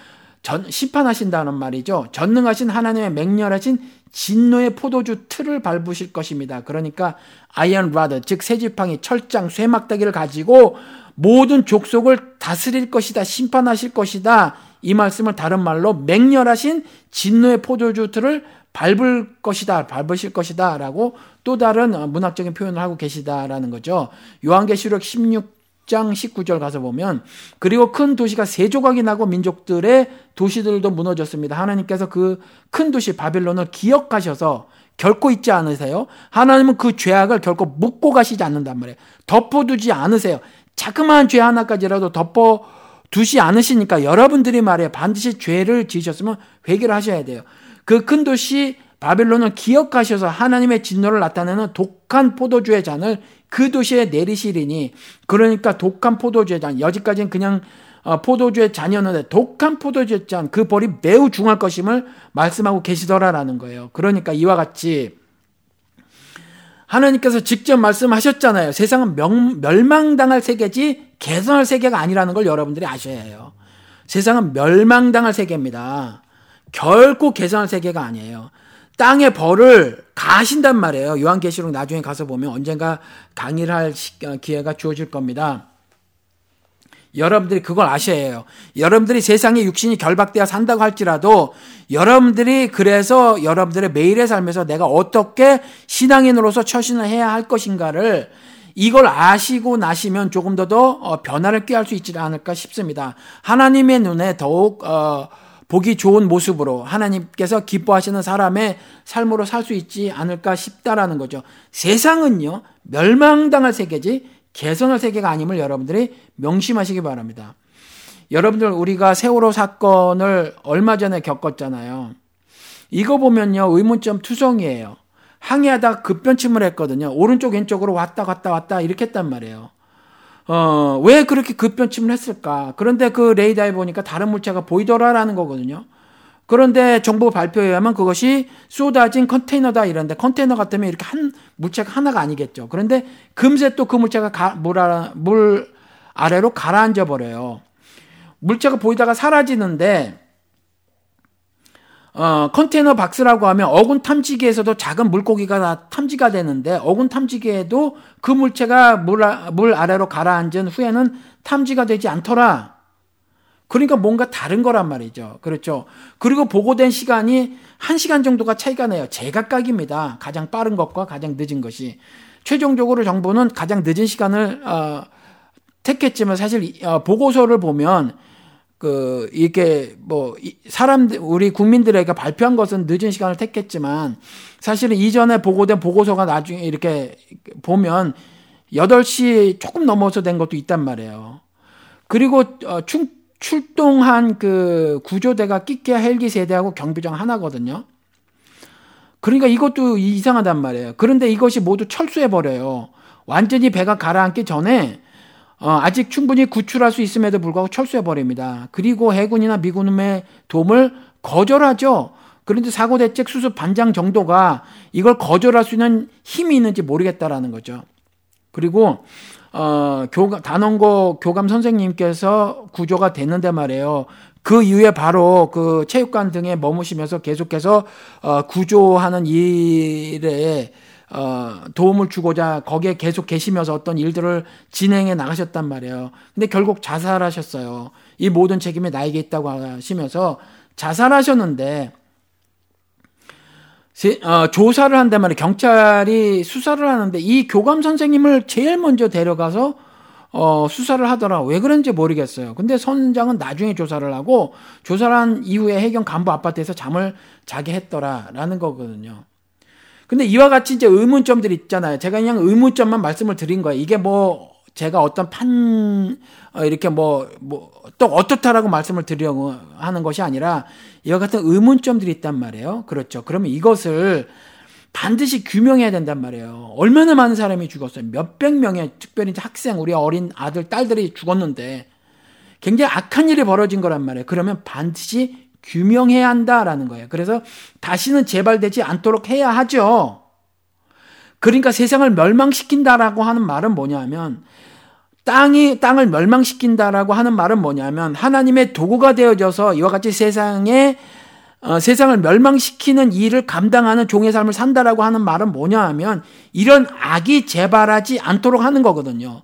[0.43, 2.07] 전, 심판하신다는 말이죠.
[2.13, 3.79] 전능하신 하나님의 맹렬하신
[4.13, 6.63] 진노의 포도주 틀을 밟으실 것입니다.
[6.63, 7.17] 그러니까
[7.55, 10.79] iron rod 즉 쇠지팡이 철장 쇠막대기를 가지고
[11.17, 19.37] 모든 족속을 다스릴 것이다 심판하실 것이다 이 말씀을 다른 말로 맹렬하신 진노의 포도주 틀을 밟을
[19.43, 24.09] 것이다 밟으실 것이다 라고 또 다른 문학적인 표현을 하고 계시다라는 거죠.
[24.45, 25.61] 요한계시록 16
[25.91, 27.25] 10장 19절 가서 보면
[27.59, 31.59] 그리고 큰 도시가 세 조각이 나고 민족들의 도시들도 무너졌습니다.
[31.59, 32.39] 하나님께서 그
[32.71, 36.07] 큰 도시 바빌론을 기억하셔서 결코 잊지 않으세요.
[36.31, 38.97] 하나님은 그 죄악을 결코 묻고 가시지 않는단 말이에요.
[39.27, 40.41] 덮어두지 않으세요.
[40.77, 42.65] 자그마한 죄 하나까지라도 덮어
[43.11, 46.37] 두지 않으시니까 여러분들이 말해 반드시 죄를 지으셨으면
[46.69, 47.43] 회개를 하셔야 돼요.
[47.85, 54.93] 그 큰 도시 바빌론을 기억하셔서 하나님의 진노를 나타내는 독한 포도주의 잔을 그 도시에 내리시리니
[55.27, 57.63] 그러니까 독한 포도주의 잔 여지까지는 그냥
[58.03, 63.91] 어, 포도주의 잔이었는데 독한 포도주의 잔 그 벌이 매우 중할 것임을 말씀하고 계시더라라는 거예요.
[63.93, 65.19] 그러니까 이와 같이
[66.91, 68.73] 하나님께서 직접 말씀하셨잖아요.
[68.73, 73.53] 세상은 명, 멸망당할 세계지 개선할 세계가 아니라는 걸 여러분들이 아셔야 해요.
[74.07, 76.23] 세상은 멸망당할 세계입니다.
[76.73, 78.51] 결코 개선할 세계가 아니에요.
[78.97, 81.21] 땅의 벌을 가신단 말이에요.
[81.21, 82.99] 요한계시록 나중에 가서 보면 언젠가
[83.37, 83.95] 강의를 할
[84.27, 85.70] 어, 기회가 주어질 겁니다.
[87.17, 88.45] 여러분들이 그걸 아셔야 해요.
[88.77, 91.55] 여러분들이 세상에 육신이 결박되어 산다고 할지라도
[91.91, 98.31] 여러분들이 그래서 여러분들의 매일의 삶에서 내가 어떻게 신앙인으로서 처신을 해야 할 것인가를
[98.77, 103.17] 이걸 아시고 나시면 조금 더더 어, 변화를 꾀할 수 있지 않을까 싶습니다.
[103.43, 105.29] 하나님의 눈에 더욱 어,
[105.71, 111.43] 보기 좋은 모습으로 하나님께서 기뻐하시는 사람의 삶으로 살 수 있지 않을까 싶다라는 거죠.
[111.71, 117.55] 세상은요, 멸망당할 세계지 개선할 세계가 아님을 여러분들이 명심하시기 바랍니다.
[118.31, 122.13] 여러분들 우리가 세월호 사건을 얼마 전에 겪었잖아요.
[122.91, 124.97] 이거 보면요 의문점 투성이에요.
[125.39, 127.13] 항해하다 급변침을 했거든요.
[127.13, 129.71] 오른쪽 왼쪽으로 왔다 갔다 왔다 이렇게 했단 말이에요.
[130.47, 132.75] 어, 왜 그렇게 급변침을 했을까?
[132.77, 135.85] 그런데 그 레이더에 보니까 다른 물체가 보이더라라는 거거든요.
[136.51, 142.69] 그런데 정부 발표에 의하면 그것이 쏟아진 컨테이너다 이런데 컨테이너 같으면 이렇게 한 물체가 하나가 아니겠죠.
[142.69, 145.73] 그런데 금세 또 그 물체가 가, 물, 아래, 물
[146.13, 147.61] 아래로 가라앉아 버려요.
[148.41, 150.19] 물체가 보이다가 사라지는데
[152.15, 159.23] 어, 컨테이너 박스라고 하면 어군 탐지기에서도 작은 물고기가 탐지가 되는데 어군 탐지기에도 그 물체가 물,
[159.53, 162.80] 물 아래로 가라앉은 후에는 탐지가 되지 않더라.
[163.71, 165.39] 그러니까 뭔가 다른 거란 말이죠.
[165.43, 165.85] 그렇죠.
[166.19, 169.07] 그리고 보고된 시간이 1시간 정도가 차이가 나요.
[169.09, 170.17] 제각각입니다.
[170.19, 172.01] 가장 빠른 것과 가장 늦은 것이.
[172.43, 175.05] 최종적으로 정부는 가장 늦은 시간을 어,
[175.85, 178.17] 택했지만 사실 어, 보고서를 보면
[178.77, 180.35] 그 이게 뭐
[180.69, 184.17] 사람들 우리 국민들에게 발표한 것은 늦은 시간을 택했지만
[184.59, 187.15] 사실은 이전에 보고된 보고서가 나중에 이렇게
[187.63, 188.15] 보면
[188.73, 191.41] 8시 조금 넘어서 된 것도 있단 말이에요.
[192.09, 197.85] 그리고 어, 충, 출동한 그 구조대가 끼케 헬기 세대하고 경비정 하나거든요.
[199.21, 200.95] 그러니까 이것도 이상하단 말이에요.
[200.97, 202.91] 그런데 이것이 모두 철수해 버려요.
[203.27, 205.01] 완전히 배가 가라앉기 전에
[205.59, 208.69] 어, 아직 충분히 구출할 수 있음에도 불구하고 철수해 버립니다.
[208.71, 212.13] 그리고 해군이나 미군의 도움을 거절하죠.
[212.45, 217.83] 그런데 사고 대책 수습 반장 정도가 이걸 거절할 수 있는 힘이 있는지 모르겠다라는 거죠.
[218.53, 219.05] 그리고
[219.53, 224.07] 어, 교감, 단원고 교감 선생님께서 구조가 됐는데 말이에요.
[224.43, 227.85] 그 이후에 바로 그 체육관 등에 머무시면서 계속해서
[228.23, 230.73] 어, 구조하는 일에
[231.11, 236.13] 어, 도움을 주고자 거기에 계속 계시면서 어떤 일들을 진행해 나가셨단 말이에요.
[236.35, 237.91] 근데 결국 자살하셨어요.
[238.19, 240.39] 이 모든 책임이 나에게 있다고 하시면서
[240.77, 241.93] 자살하셨는데
[244.23, 245.37] 어, 조사를 한단 말이에요.
[245.37, 249.75] 경찰이 수사를 하는데 이 교감 선생님을 제일 먼저 데려가서
[250.33, 251.43] 어, 수사를 하더라.
[251.43, 252.55] 왜 그런지 모르겠어요.
[252.55, 257.15] 근데 선장은 나중에 조사를 하고 조사를 한 이후에 해경 간부 아파트에서 잠을
[257.47, 259.25] 자게 했더라라는 거거든요.
[260.07, 261.99] 근데 이와 같이 이제 의문점들이 있잖아요.
[261.99, 263.81] 제가 그냥 의문점만 말씀을 드린 거예요.
[263.81, 266.19] 이게 뭐 제가 어떤 판
[266.53, 270.65] 어, 이렇게 뭐 뭐 또 어떻다라고 말씀을 드리려고 하는 것이 아니라
[271.05, 272.85] 이와 같은 의문점들이 있단 말이에요.
[272.87, 273.23] 그렇죠.
[273.23, 274.27] 그러면 이것을
[274.95, 276.73] 반드시 규명해야 된단 말이에요.
[276.77, 278.07] 얼마나 많은 사람이 죽었어요.
[278.11, 281.89] 몇백 명의 특별히 학생, 우리 어린 아들, 딸들이 죽었는데
[282.61, 284.25] 굉장히 악한 일이 벌어진 거란 말이에요.
[284.27, 287.07] 그러면 반드시 규명해야 한다라는 거예요.
[287.11, 287.43] 그래서
[287.81, 290.23] 다시는 재발되지 않도록 해야 하죠.
[291.39, 294.43] 그러니까 세상을 멸망시킨다라고 하는 말은 뭐냐면
[295.25, 300.97] 땅이 땅을 멸망시킨다라고 하는 말은 뭐냐면 하나님의 도구가 되어져서 이와 같이 세상에
[301.61, 308.21] 어, 세상을 멸망시키는 일을 감당하는 종의 삶을 산다라고 하는 말은 뭐냐 하면 이런 악이 재발하지
[308.21, 309.43] 않도록 하는 거거든요.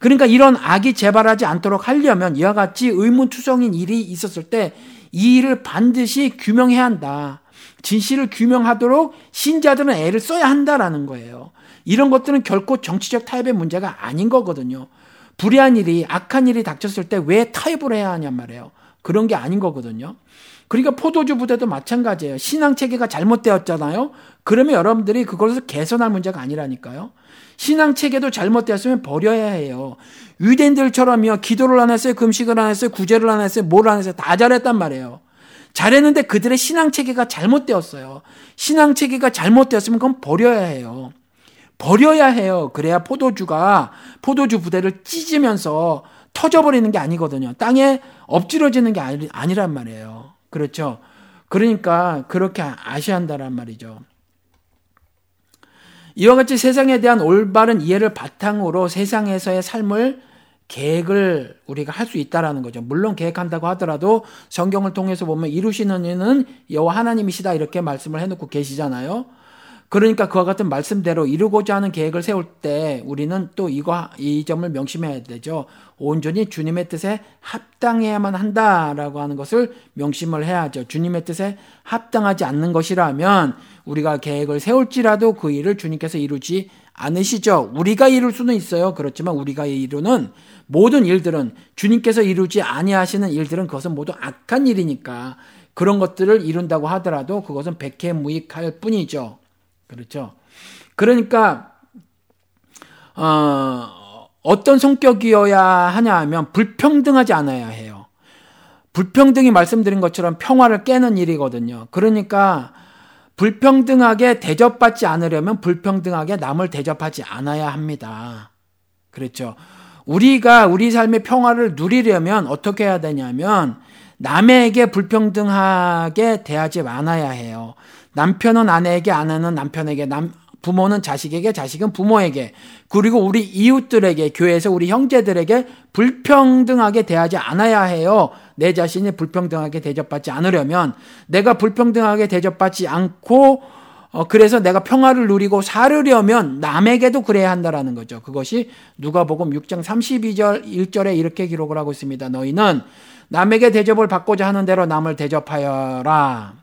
[0.00, 4.74] 그러니까 이런 악이 재발하지 않도록 하려면 이와 같이 의문투성인 일이 있었을 때
[5.12, 7.40] 이 일을 반드시 규명해야 한다.
[7.82, 11.52] 진실을 규명하도록 신자들은 애를 써야 한다라는 거예요.
[11.84, 14.88] 이런 것들은 결코 정치적 타협의 문제가 아닌 거거든요.
[15.42, 18.70] 불의한 일이, 악한 일이 닥쳤을 때 왜 타협을 해야 하냔 말이에요.
[19.02, 20.14] 그런 게 아닌 거거든요.
[20.68, 22.38] 그러니까 포도주 부대도 마찬가지예요.
[22.38, 24.12] 신앙 체계가 잘못되었잖아요.
[24.44, 27.10] 그러면 여러분들이 그것을 개선할 문제가 아니라니까요.
[27.56, 29.96] 신앙 체계도 잘못되었으면 버려야 해요.
[30.40, 31.38] 유대인들처럼요.
[31.40, 32.14] 기도를 안 했어요.
[32.14, 32.90] 금식을 안 했어요.
[32.90, 33.64] 구제를 안 했어요.
[33.64, 34.14] 뭘 안 했어요.
[34.16, 35.20] 다 잘했단 말이에요.
[35.72, 38.22] 잘했는데 그들의 신앙 체계가 잘못되었어요.
[38.54, 41.12] 신앙 체계가 잘못되었으면 그건 버려야 해요.
[41.82, 42.70] 버려야 해요.
[42.72, 43.90] 그래야 포도주가
[44.22, 47.54] 포도주 부대를 찢으면서 터져버리는 게 아니거든요.
[47.54, 50.32] 땅에 엎질러지는 게 아니, 아니란 말이에요.
[50.48, 51.00] 그렇죠.
[51.48, 53.98] 그러니까 그렇게 아셔야 한다란 말이죠.
[56.14, 60.22] 이와 같이 세상에 대한 올바른 이해를 바탕으로 세상에서의 삶을
[60.68, 62.80] 계획을 우리가 할 수 있다라는 거죠.
[62.80, 69.26] 물론 계획한다고 하더라도 성경을 통해서 보면 이루시는 이는 여호와 하나님이시다 이렇게 말씀을 해놓고 계시잖아요.
[69.92, 75.22] 그러니까 그와 같은 말씀대로 이루고자 하는 계획을 세울 때 우리는 또 이거 이 점을 명심해야
[75.24, 75.66] 되죠.
[75.98, 80.88] 온전히 주님의 뜻에 합당해야만 한다라고 하는 것을 명심을 해야죠.
[80.88, 87.72] 주님의 뜻에 합당하지 않는 것이라면 우리가 계획을 세울지라도 그 일을 주님께서 이루지 않으시죠.
[87.74, 88.94] 우리가 이룰 수는 있어요.
[88.94, 90.30] 그렇지만 우리가 이루는
[90.68, 95.36] 모든 일들은 주님께서 이루지 아니하시는 일들은 그것은 모두 악한 일이니까
[95.74, 99.41] 그런 것들을 이룬다고 하더라도 그것은 백해무익할 뿐이죠.
[99.92, 100.32] 그렇죠.
[100.96, 101.72] 그러니까
[103.14, 108.06] 어, 어떤 성격이어야 하냐 하면 불평등하지 않아야 해요.
[108.94, 111.88] 불평등이 말씀드린 것처럼 평화를 깨는 일이거든요.
[111.90, 112.72] 그러니까
[113.36, 118.50] 불평등하게 대접받지 않으려면 불평등하게 남을 대접하지 않아야 합니다.
[119.10, 119.56] 그렇죠.
[120.04, 123.78] 우리가 우리 삶의 평화를 누리려면 어떻게 해야 되냐면
[124.18, 127.74] 남에게 불평등하게 대하지 않아야 해요.
[128.14, 132.52] 남편은 아내에게, 아내는 남편에게, 남, 부모는 자식에게, 자식은 부모에게,
[132.88, 138.30] 그리고 우리 이웃들에게, 교회에서 우리 형제들에게 불평등하게 대하지 않아야 해요.
[138.54, 140.94] 내 자신이 불평등하게 대접받지 않으려면
[141.26, 143.62] 내가 불평등하게 대접받지 않고
[144.12, 148.20] 어, 그래서 내가 평화를 누리고 살으려면 남에게도 그래야 한다라는 거죠.
[148.20, 152.28] 그것이 누가복음 6장 32절 1절에 이렇게 기록을 하고 있습니다.
[152.28, 152.82] 너희는
[153.28, 156.54] 남에게 대접을 받고자 하는 대로 남을 대접하여라.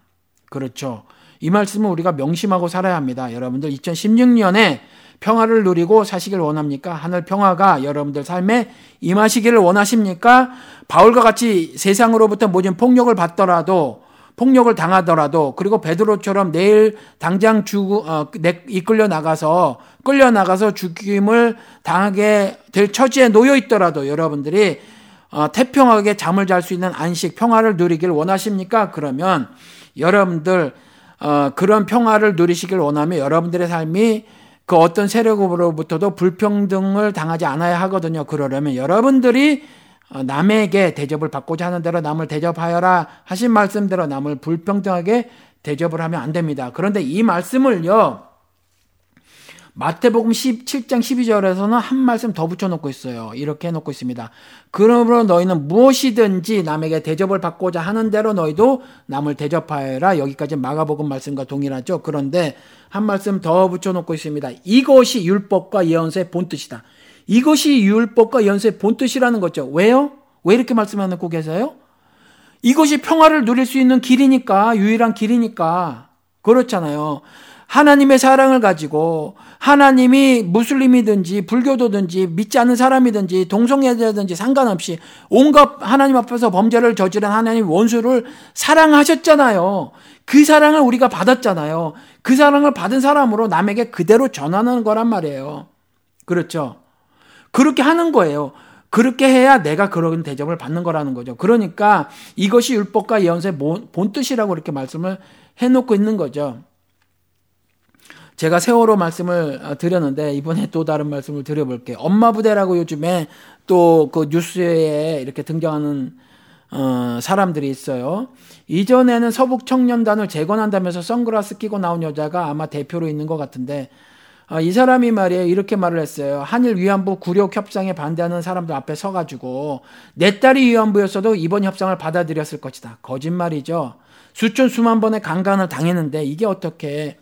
[0.52, 1.04] 그렇죠.
[1.41, 3.33] 이 말씀은 우리가 명심하고 살아야 합니다.
[3.33, 4.79] 여러분들 2016년에
[5.19, 6.93] 평화를 누리고 사시길 원합니까?
[6.93, 8.69] 하늘 평화가 여러분들 삶에
[9.01, 10.51] 임하시기를 원하십니까?
[10.87, 14.03] 바울과 같이 세상으로부터 모진 폭력을 받더라도
[14.35, 18.27] 폭력을 당하더라도 그리고 베드로처럼 내일 당장 죽 어,
[18.69, 24.79] 이끌려 나가서 끌려 나가서 죽임을 당하게 될 처지에 놓여 있더라도 여러분들이
[25.31, 28.91] 어, 태평하게 잠을 잘 수 있는 안식 평화를 누리길 원하십니까?
[28.91, 29.49] 그러면
[29.97, 30.73] 여러분들
[31.20, 34.26] 어, 그런 평화를 누리시길 원하면 여러분들의 삶이
[34.65, 38.24] 그 어떤 세력으로부터도 불평등을 당하지 않아야 하거든요.
[38.24, 39.63] 그러려면 여러분들이
[40.11, 45.30] 어, 남에게 대접을 받고자 하는 대로 남을 대접하여라 하신 말씀대로 남을 불평등하게
[45.63, 46.72] 대접을 하면 안 됩니다.
[46.74, 48.28] 그런데 이 말씀을요,
[49.80, 53.32] 마태복음 17장 12절에서는 한 말씀 더 붙여놓고 있어요.
[53.34, 54.30] 이렇게 해놓고 있습니다.
[54.71, 60.17] 그러므로 너희는 무엇이든지 남에게 대접을 받고자 하는 대로 너희도 남을 대접하여라.
[60.17, 62.01] 여기까지 마가복음 말씀과 동일하죠.
[62.01, 62.57] 그런데
[62.89, 64.49] 한 말씀 더 붙여놓고 있습니다.
[64.65, 66.84] 이것이 율법과 예언서의 본뜻이다.
[67.27, 69.65] 이것이 율법과 예언서의 본뜻이라는 거죠.
[69.65, 70.11] 왜요?
[70.43, 71.75] 왜 이렇게 말씀해놓고 계세요?
[72.61, 76.09] 이것이 평화를 누릴 수 있는 길이니까, 유일한 길이니까.
[76.41, 77.21] 그렇잖아요.
[77.70, 84.97] 하나님의 사랑을 가지고 하나님이 무슬림이든지 불교도든지 믿지 않는 사람이든지 동성애자든지 상관없이
[85.30, 89.91] 온갖 하나님 앞에서 범죄를 저지른 하나님 원수를 사랑하셨잖아요.
[90.26, 91.93] 그 사랑을 우리가 받았잖아요.
[92.24, 95.67] 그 사랑을 받은 사람으로 남에게 그대로 전하는 거란 말이에요.
[96.26, 96.78] 그렇죠?
[97.51, 98.51] 그렇게 하는 거예요.
[98.89, 101.36] 그렇게 해야 내가 그런 대접을 받는 거라는 거죠.
[101.36, 103.59] 그러니까 이것이 율법과 예언서의
[103.91, 105.20] 본뜻이라고 이렇게 말씀을
[105.61, 106.63] 해놓고 있는 거죠.
[108.39, 111.97] 제가 세월호 말씀을 어, 드렸는데 이번에 또 다른 말씀을 드려볼게요.
[111.99, 113.27] 엄마 부대라고 요즘에
[113.67, 116.13] 또 그 뉴스에 이렇게 등장하는
[116.71, 118.29] 어, 사람들이 있어요.
[118.69, 123.89] 이전에는 서북 청년단을 재건한다면서 선글라스 끼고 나온 여자가 아마 대표로 있는 것 같은데
[124.49, 125.43] 어, 이 사람이 말이에요.
[125.45, 126.41] 이렇게 말을 했어요.
[126.45, 129.81] 한일 위안부 구력 협상에 반대하는 사람들 앞에 서가지고
[130.13, 132.99] 내 딸이 위안부였어도 이번 협상을 받아들였을 것이다.
[133.01, 133.95] 거짓말이죠.
[134.31, 137.17] 수천 수만 번의 강간을 당했는데 이게 어떻게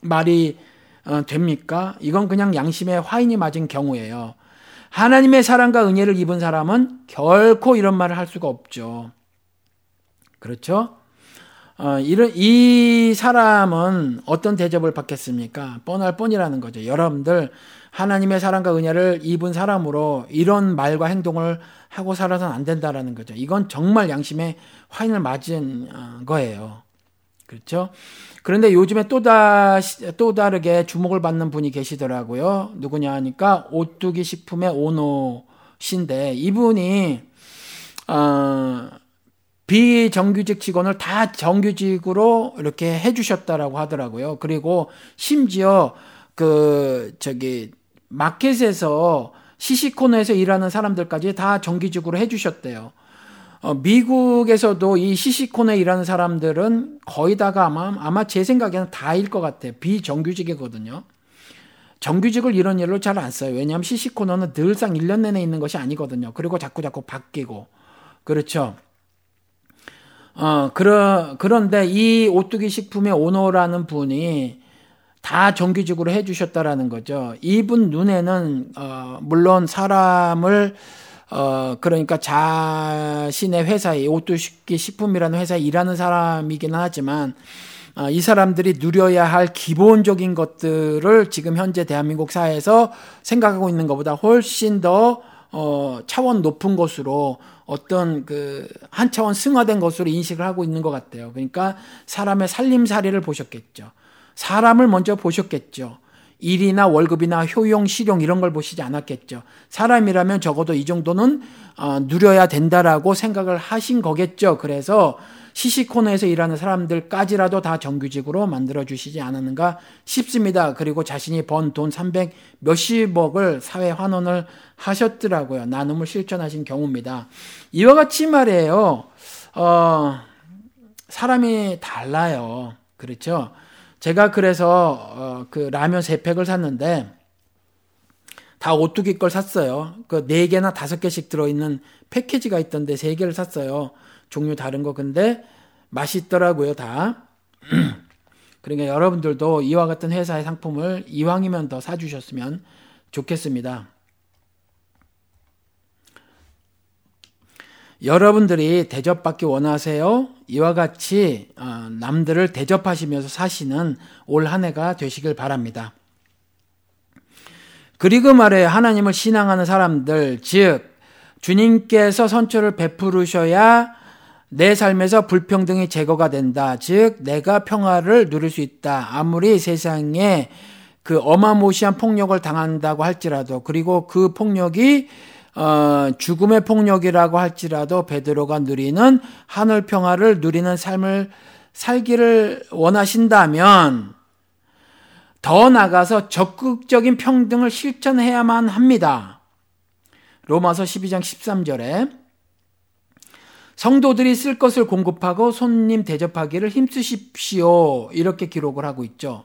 [0.00, 0.58] 말이
[1.04, 1.96] 어, 됩니까?
[2.00, 4.34] 이건 그냥 양심에 화인이 맞은 경우예요.
[4.90, 9.12] 하나님의 사랑과 은혜를 입은 사람은 결코 이런 말을 할 수가 없죠.
[10.38, 10.96] 그렇죠?
[11.78, 15.80] 어, 이런, 이 사람은 어떤 대접을 받겠습니까?
[15.84, 16.86] 뻔할 뻔이라는 거죠.
[16.86, 17.50] 여러분들,
[17.90, 23.34] 하나님의 사랑과 은혜를 입은 사람으로 이런 말과 행동을 하고 살아서는 안 된다라는 거죠.
[23.36, 24.56] 이건 정말 양심에
[24.88, 26.82] 화인을 맞은 어, 거예요.
[27.46, 27.90] 그렇죠?
[28.46, 32.74] 그런데 요즘에 또 다시, 또 다르게 주목을 받는 분이 계시더라고요.
[32.76, 35.42] 누구냐 하니까 오뚜기 식품의 오노
[35.80, 37.22] 씨인데 이분이,
[38.06, 38.88] 어,
[39.66, 44.36] 비정규직 직원을 다 정규직으로 이렇게 해주셨다라고 하더라고요.
[44.36, 45.96] 그리고 심지어
[46.36, 47.72] 그, 저기,
[48.06, 52.92] 마켓에서 시시코너에서 일하는 사람들까지 다 정규직으로 해주셨대요.
[53.62, 59.72] 어, 미국에서도 이 시시콘에 일하는 사람들은 거의 다가 아마, 아마 제 생각에는 다일 것 같아요.
[59.80, 61.02] 비정규직이거든요.
[62.00, 63.54] 정규직을 이런 일로 잘 안 써요.
[63.54, 66.32] 왜냐하면 시시코너는 늘상 1년 내내 있는 것이 아니거든요.
[66.34, 67.66] 그리고 자꾸 자꾸 바뀌고.
[68.24, 68.76] 그렇죠.
[70.34, 74.60] 어, 그러, 그런데 이 오뚜기 식품의 오너라는 분이
[75.22, 77.34] 다 정규직으로 해주셨다라는 거죠.
[77.40, 80.76] 이분 눈에는, 어, 물론 사람을
[81.30, 87.34] 어, 그러니까 자신의 회사에, 오뚜기 식품이라는 회사에 일하는 사람이기는 하지만,
[87.96, 94.80] 어, 이 사람들이 누려야 할 기본적인 것들을 지금 현재 대한민국 사회에서 생각하고 있는 것보다 훨씬
[94.80, 100.90] 더, 어, 차원 높은 것으로 어떤 그, 한 차원 승화된 것으로 인식을 하고 있는 것
[100.90, 101.32] 같아요.
[101.32, 103.90] 그러니까 사람의 살림살이를 보셨겠죠.
[104.34, 105.98] 사람을 먼저 보셨겠죠.
[106.38, 109.42] 일이나 월급이나 효용, 실용 이런 걸 보시지 않았겠죠.
[109.70, 111.42] 사람이라면 적어도 이 정도는
[111.78, 114.58] 어, 누려야 된다라고 생각을 하신 거겠죠.
[114.58, 115.18] 그래서
[115.56, 120.74] 시시코너에서 일하는 사람들까지라도 다 정규직으로 만들어 주시지 않았는가 싶습니다.
[120.74, 125.64] 그리고 자신이 번 돈 300 몇십억을 사회 환원을 하셨더라고요.
[125.64, 127.28] 나눔을 실천하신 경우입니다.
[127.72, 129.04] 이와 같이 말이에요.
[129.54, 130.20] 어,
[131.08, 132.74] 사람이 달라요.
[132.98, 133.50] 그렇죠?
[134.06, 137.12] 제가 그래서 어, 그 라면 세 팩을 샀는데
[138.60, 139.96] 다 오뚜기 걸 샀어요.
[140.06, 141.80] 그 네 개나 다섯 개씩 들어있는
[142.10, 143.90] 패키지가 있던데 세 개를 샀어요.
[144.30, 145.42] 종류 다른 거 근데
[145.88, 147.24] 맛있더라고요 다.
[148.62, 152.62] 그러니까 여러분들도 이와 같은 회사의 상품을 이왕이면 더 사주셨으면
[153.10, 153.88] 좋겠습니다.
[158.04, 160.28] 여러분들이 대접받기 원하세요?
[160.48, 165.92] 이와 같이 어, 남들을 대접하시면서 사시는 올 한 해가 되시길 바랍니다.
[167.98, 170.94] 그리고 말해 하나님을 신앙하는 사람들, 즉
[171.40, 173.94] 주님께서 선처를 베푸르셔야
[174.48, 176.76] 내 삶에서 불평등이 제거가 된다.
[176.76, 179.08] 즉 내가 평화를 누릴 수 있다.
[179.12, 180.50] 아무리 세상에
[181.02, 185.08] 그 어마무시한 폭력을 당한다고 할지라도 그리고 그 폭력이
[185.56, 191.30] 어, 죽음의 폭력이라고 할지라도 베드로가 누리는 하늘 평화를 누리는 삶을
[191.72, 194.14] 살기를 원하신다면
[195.40, 199.40] 더 나가서 적극적인 평등을 실천해야만 합니다.
[200.46, 202.10] 로마서 12장 13절에
[203.76, 208.10] 성도들이 쓸 것을 공급하고 손님 대접하기를 힘쓰십시오.
[208.12, 209.44] 이렇게 기록을 하고 있죠.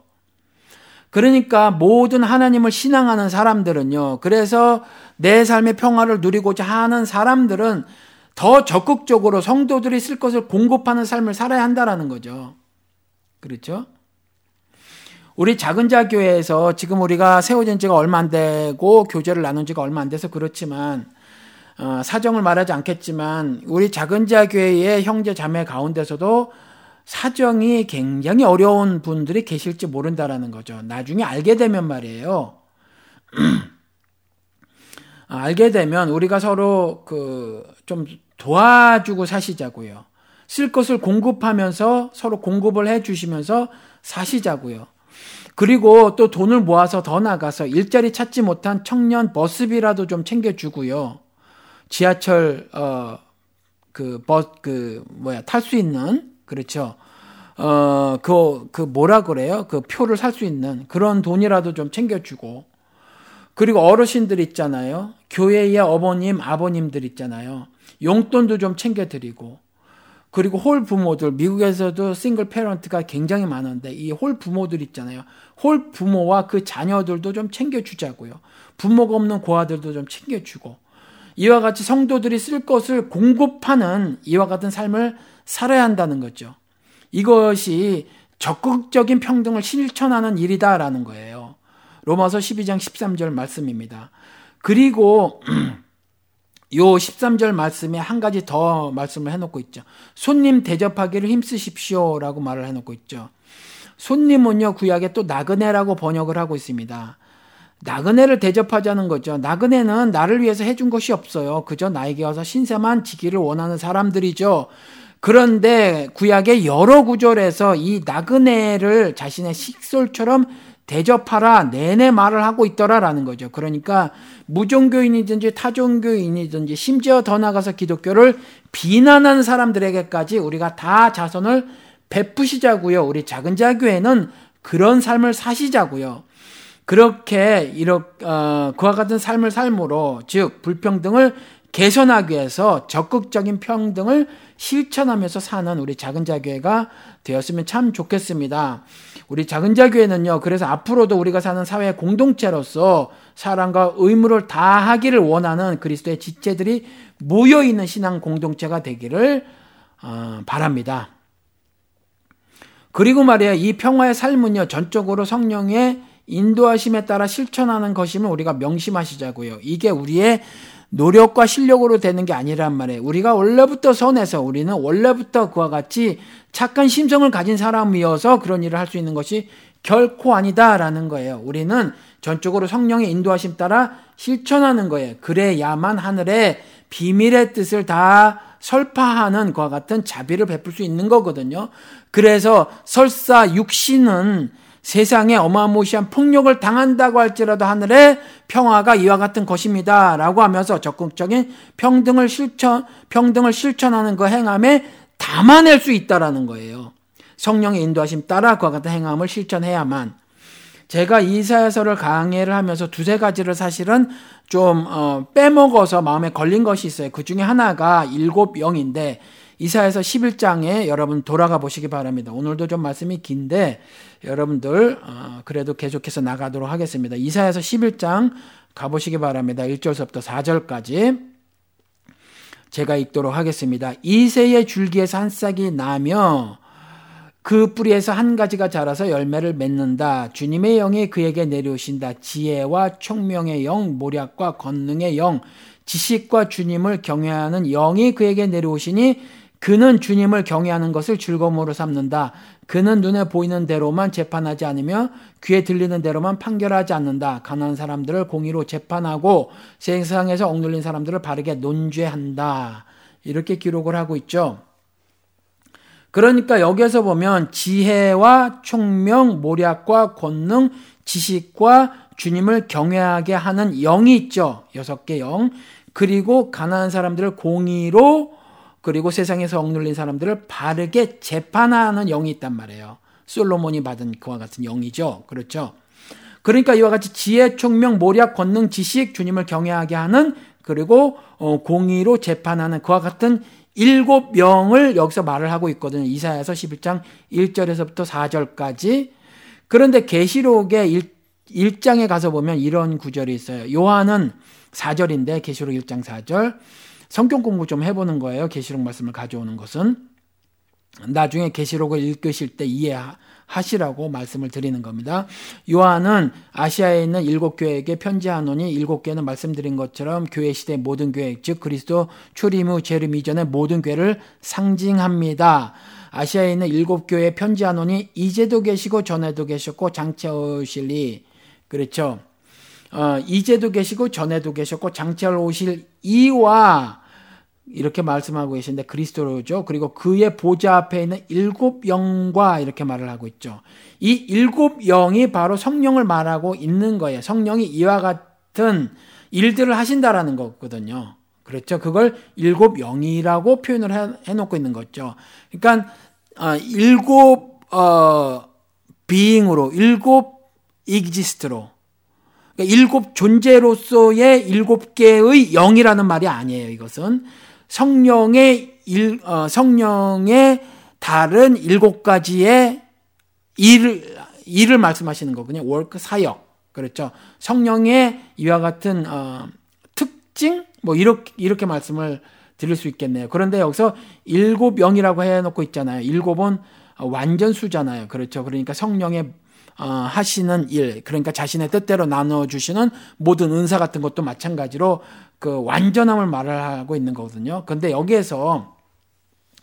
[1.11, 4.21] 그러니까 모든 하나님을 신앙하는 사람들은요.
[4.21, 4.83] 그래서
[5.17, 7.83] 내 삶의 평화를 누리고자 하는 사람들은
[8.33, 12.55] 더 적극적으로 성도들이 쓸 것을 공급하는 삶을 살아야 한다라는 거죠.
[13.41, 13.85] 그렇죠?
[15.35, 19.99] 우리 작은 자 교회에서 지금 우리가 세워진 지가 얼마 안 되고 교제를 나눈 지가 얼마
[19.99, 21.05] 안 돼서 그렇지만
[21.77, 26.51] 어, 사정을 말하지 않겠지만 우리 작은 자 교회의 형제 자매 가운데서도
[27.11, 30.81] 사정이 굉장히 어려운 분들이 계실지 모른다라는 거죠.
[30.81, 32.55] 나중에 알게 되면 말이에요.
[35.27, 38.05] 아, 알게 되면 우리가 서로 그 좀
[38.37, 40.05] 도와주고 사시자고요.
[40.47, 43.67] 쓸 것을 공급하면서 서로 공급을 해 주시면서
[44.01, 44.87] 사시자고요.
[45.55, 51.19] 그리고 또 돈을 모아서 더 나가서 일자리 찾지 못한 청년 버스비라도 좀 챙겨주고요.
[51.89, 53.19] 지하철 어
[53.91, 56.95] 그 버스 그 뭐야 탈 수 있는 그렇죠.
[57.57, 59.67] 어, 그, 그 뭐라 그래요?
[59.69, 62.65] 그 표를 살 수 있는 그런 돈이라도 좀 챙겨주고.
[63.53, 65.13] 그리고 어르신들 있잖아요.
[65.29, 67.67] 교회의 어머님, 아버님들 있잖아요.
[68.03, 69.59] 용돈도 좀 챙겨드리고.
[70.29, 75.23] 그리고 홀 부모들, 미국에서도 single parent가 굉장히 많은데 이 홀 부모들 있잖아요.
[75.63, 78.41] 홀 부모와 그 자녀들도 좀 챙겨주자고요.
[78.75, 80.75] 부모가 없는 고아들도 좀 챙겨주고.
[81.37, 85.15] 이와 같이 성도들이 쓸 것을 공급하는 이와 같은 삶을
[85.51, 86.55] 살아야 한다는 거죠.
[87.11, 88.07] 이것이
[88.39, 91.55] 적극적인 평등을 실천하는 일이다라는 거예요.
[92.03, 94.11] 로마서 12장 13절 말씀입니다.
[94.59, 95.41] 그리고
[96.75, 99.81] 요 13절 말씀에 한 가지 더 말씀을 해놓고 있죠.
[100.15, 103.27] 손님 대접하기를 힘쓰십시오라고 말을 해놓고 있죠.
[103.97, 107.17] 손님은요 구약에 또 나그네라고 번역을 하고 있습니다.
[107.81, 109.37] 나그네를 대접하자는 거죠.
[109.37, 111.65] 나그네는 나를 위해서 해준 것이 없어요.
[111.65, 114.67] 그저 나에게 와서 신세만 지기를 원하는 사람들이죠.
[115.21, 120.45] 그런데 구약의 여러 구절에서 이 나그네를 자신의 식솔처럼
[120.87, 123.49] 대접하라 내내 말을 하고 있더라라는 거죠.
[123.49, 124.11] 그러니까
[124.47, 128.37] 무종교인이든지 타종교인이든지 심지어 더 나가서 기독교를
[128.73, 131.67] 비난하는 사람들에게까지 우리가 다 자선을
[132.09, 133.05] 베푸시자고요.
[133.05, 134.29] 우리 작은 자교회는
[134.61, 136.23] 그런 삶을 사시자고요.
[136.85, 141.35] 그렇게 이렇게 어, 그와 같은 삶을 삶으로 즉 불평등을
[141.71, 146.89] 개선하기 위해서 적극적인 평등을 실천하면서 사는 우리 작은 자교회가
[147.23, 148.83] 되었으면 참 좋겠습니다.
[149.27, 156.85] 우리 작은 자교회는요, 그래서 앞으로도 우리가 사는 사회 공동체로서 사랑과 의무를 다하기를 원하는 그리스도의 지체들이
[157.19, 159.45] 모여있는 신앙 공동체가 되기를
[160.03, 161.09] 어, 바랍니다.
[162.91, 169.59] 그리고 말이야, 이 평화의 삶은요, 전적으로 성령의 인도하심에 따라 실천하는 것임을 우리가 명심하시자고요.
[169.61, 170.41] 이게 우리의
[170.93, 173.01] 노력과 실력으로 되는 게 아니란 말이에요.
[173.01, 176.19] 우리가 원래부터 선해서 우리는 원래부터 그와 같이
[176.51, 179.47] 착한 심성을 가진 사람이어서 그런 일을 할 수 있는 것이
[179.83, 181.41] 결코 아니다라는 거예요.
[181.43, 185.15] 우리는 전적으로 성령의 인도하심 따라 실천하는 거예요.
[185.21, 191.69] 그래야만 하늘의 비밀의 뜻을 다 설파하는 그와 같은 자비를 베풀 수 있는 거거든요.
[192.11, 194.51] 그래서 설사 육신은
[194.81, 200.17] 세상에 어마무시한 폭력을 당한다고 할지라도 하늘의 평화가 이와 같은 것입니다.
[200.17, 204.85] 라고 하면서 적극적인 평등을 실천, 평등을 실천하는 그 행함에
[205.17, 206.93] 담아낼 수 있다라는 거예요.
[207.37, 210.15] 성령의 인도하심 따라 그와 같은 행함을 실천해야만
[210.87, 214.09] 제가 이사야서를 강의를 하면서 두세 가지를 사실은
[214.47, 217.09] 좀 어, 빼먹어서 마음에 걸린 것이 있어요.
[217.11, 219.21] 그 중에 하나가 일곱 영인데
[219.61, 222.31] 이사야서 11장에 여러분 돌아가 보시기 바랍니다.
[222.31, 223.79] 오늘도 좀 말씀이 긴데
[224.23, 227.15] 여러분들 어, 그래도 계속해서 나가도록 하겠습니다.
[227.15, 228.31] 이사야서 11장
[228.73, 229.61] 가보시기 바랍니다.
[229.61, 231.29] 1절서부터 4절까지
[232.71, 233.93] 제가 읽도록 하겠습니다.
[234.01, 236.57] 이새의 줄기에서 한 싹이 나며
[237.43, 240.29] 그 뿌리에서 한 가지가 자라서 열매를 맺는다.
[240.33, 242.13] 주님의 영이 그에게 내려오신다.
[242.13, 245.41] 지혜와 총명의 영, 모략과 권능의 영,
[245.85, 252.31] 지식과 주님을 경외하는 영이 그에게 내려오시니 그는 주님을 경외하는 것을 즐거움으로 삼는다.
[252.65, 255.09] 그는 눈에 보이는 대로만 재판하지 않으며
[255.43, 257.41] 귀에 들리는 대로만 판결하지 않는다.
[257.43, 262.85] 가난한 사람들을 공의로 재판하고 세상에서 억눌린 사람들을 바르게 논죄한다.
[263.23, 264.57] 이렇게 기록을 하고 있죠.
[266.09, 270.71] 그러니까 여기에서 보면 지혜와 총명, 모략과 권능,
[271.05, 274.63] 지식과 주님을 경외하게 하는 영이 있죠.
[274.73, 275.51] 여섯 개 영.
[275.93, 278.40] 그리고 가난한 사람들을 공의로
[278.81, 282.97] 그리고 세상에서 억눌린 사람들을 바르게 재판하는 영이 있단 말이에요.
[283.25, 285.23] 솔로몬이 받은 그와 같은 영이죠.
[285.27, 285.73] 그렇죠.
[286.41, 292.81] 그러니까 이와 같이 지혜, 총명, 모략, 권능, 지식, 주님을 경외하게 하는 그리고 어, 공의로 재판하는
[292.81, 293.43] 그와 같은
[293.75, 296.03] 일곱 영을 여기서 말을 하고 있거든요.
[296.03, 297.01] 이사야서 11장
[297.31, 299.11] 1절에서부터 4절까지.
[299.67, 300.91] 그런데 계시록의
[301.49, 303.71] 1, 장에 가서 보면 이런 구절이 있어요.
[303.71, 304.31] 요한은
[304.71, 306.57] 4절인데 계시록 1장 4절.
[307.11, 308.47] 성경 공부 좀 해보는 거예요.
[308.47, 309.97] 계시록 말씀을 가져오는 것은.
[311.09, 315.27] 나중에 계시록을 읽으실 때 이해하시라고 말씀을 드리는 겁니다.
[315.69, 321.59] 요한은 아시아에 있는 일곱 교회에게 편지하노니 일곱 교회는 말씀드린 것처럼 교회 시대 모든 교회 즉
[321.59, 325.73] 그리스도 출임 후 재림 이전의 모든 교회를 상징합니다.
[326.11, 331.25] 아시아에 있는 일곱 교회에 편지하노니 이제도 계시고 전에도 계셨고 장차 오실리
[331.67, 332.19] 그렇죠.
[332.93, 337.00] 어, 이제도 계시고 전에도 계셨고 장차 오실 이와
[337.73, 339.65] 이렇게 말씀하고 계신데 그리스도로죠.
[339.65, 343.61] 그리고 그의 보좌 앞에 있는 일곱 영과 이렇게 말을 하고 있죠.
[343.99, 347.21] 이 일곱 영이 바로 성령을 말하고 있는 거예요.
[347.21, 348.89] 성령이 이와 같은
[349.31, 351.15] 일들을 하신다라는 거거든요.
[351.43, 351.79] 그렇죠.
[351.79, 355.15] 그걸 일곱 영이라고 표현을 해, 놓고 있는 거죠.
[355.51, 355.91] 그러니까
[356.37, 358.45] 어, 일곱 어,
[359.07, 360.51] 비잉으로 일곱
[360.85, 361.69] 이기지스트로
[362.55, 366.69] 그러니까 일곱 존재로서의 일곱 개의 영이라는 말이 아니에요.
[366.69, 367.25] 이것은
[367.71, 370.61] 성령의 일, 어, 성령의
[370.99, 372.81] 다른 일곱 가지의
[373.55, 375.65] 일을, 일을 말씀하시는 거군요.
[375.65, 376.51] 월크 사역.
[376.73, 377.11] 그렇죠.
[377.39, 379.47] 성령의 이와 같은, 어,
[379.95, 380.65] 특징?
[380.81, 382.19] 뭐, 이렇게, 이렇게 말씀을
[382.57, 383.29] 드릴 수 있겠네요.
[383.29, 383.95] 그런데 여기서
[384.25, 386.01] 일곱 영이라고 해놓고 있잖아요.
[386.01, 386.57] 일곱은
[386.99, 388.09] 완전수잖아요.
[388.09, 388.43] 그렇죠.
[388.43, 389.31] 그러니까 성령의
[389.79, 395.01] 어, 하시는 일, 그러니까 자신의 뜻대로 나눠주시는 모든 은사 같은 것도 마찬가지로
[395.41, 397.63] 그 완전함을 말을 하고 있는 거거든요.
[397.65, 398.77] 근데 여기에서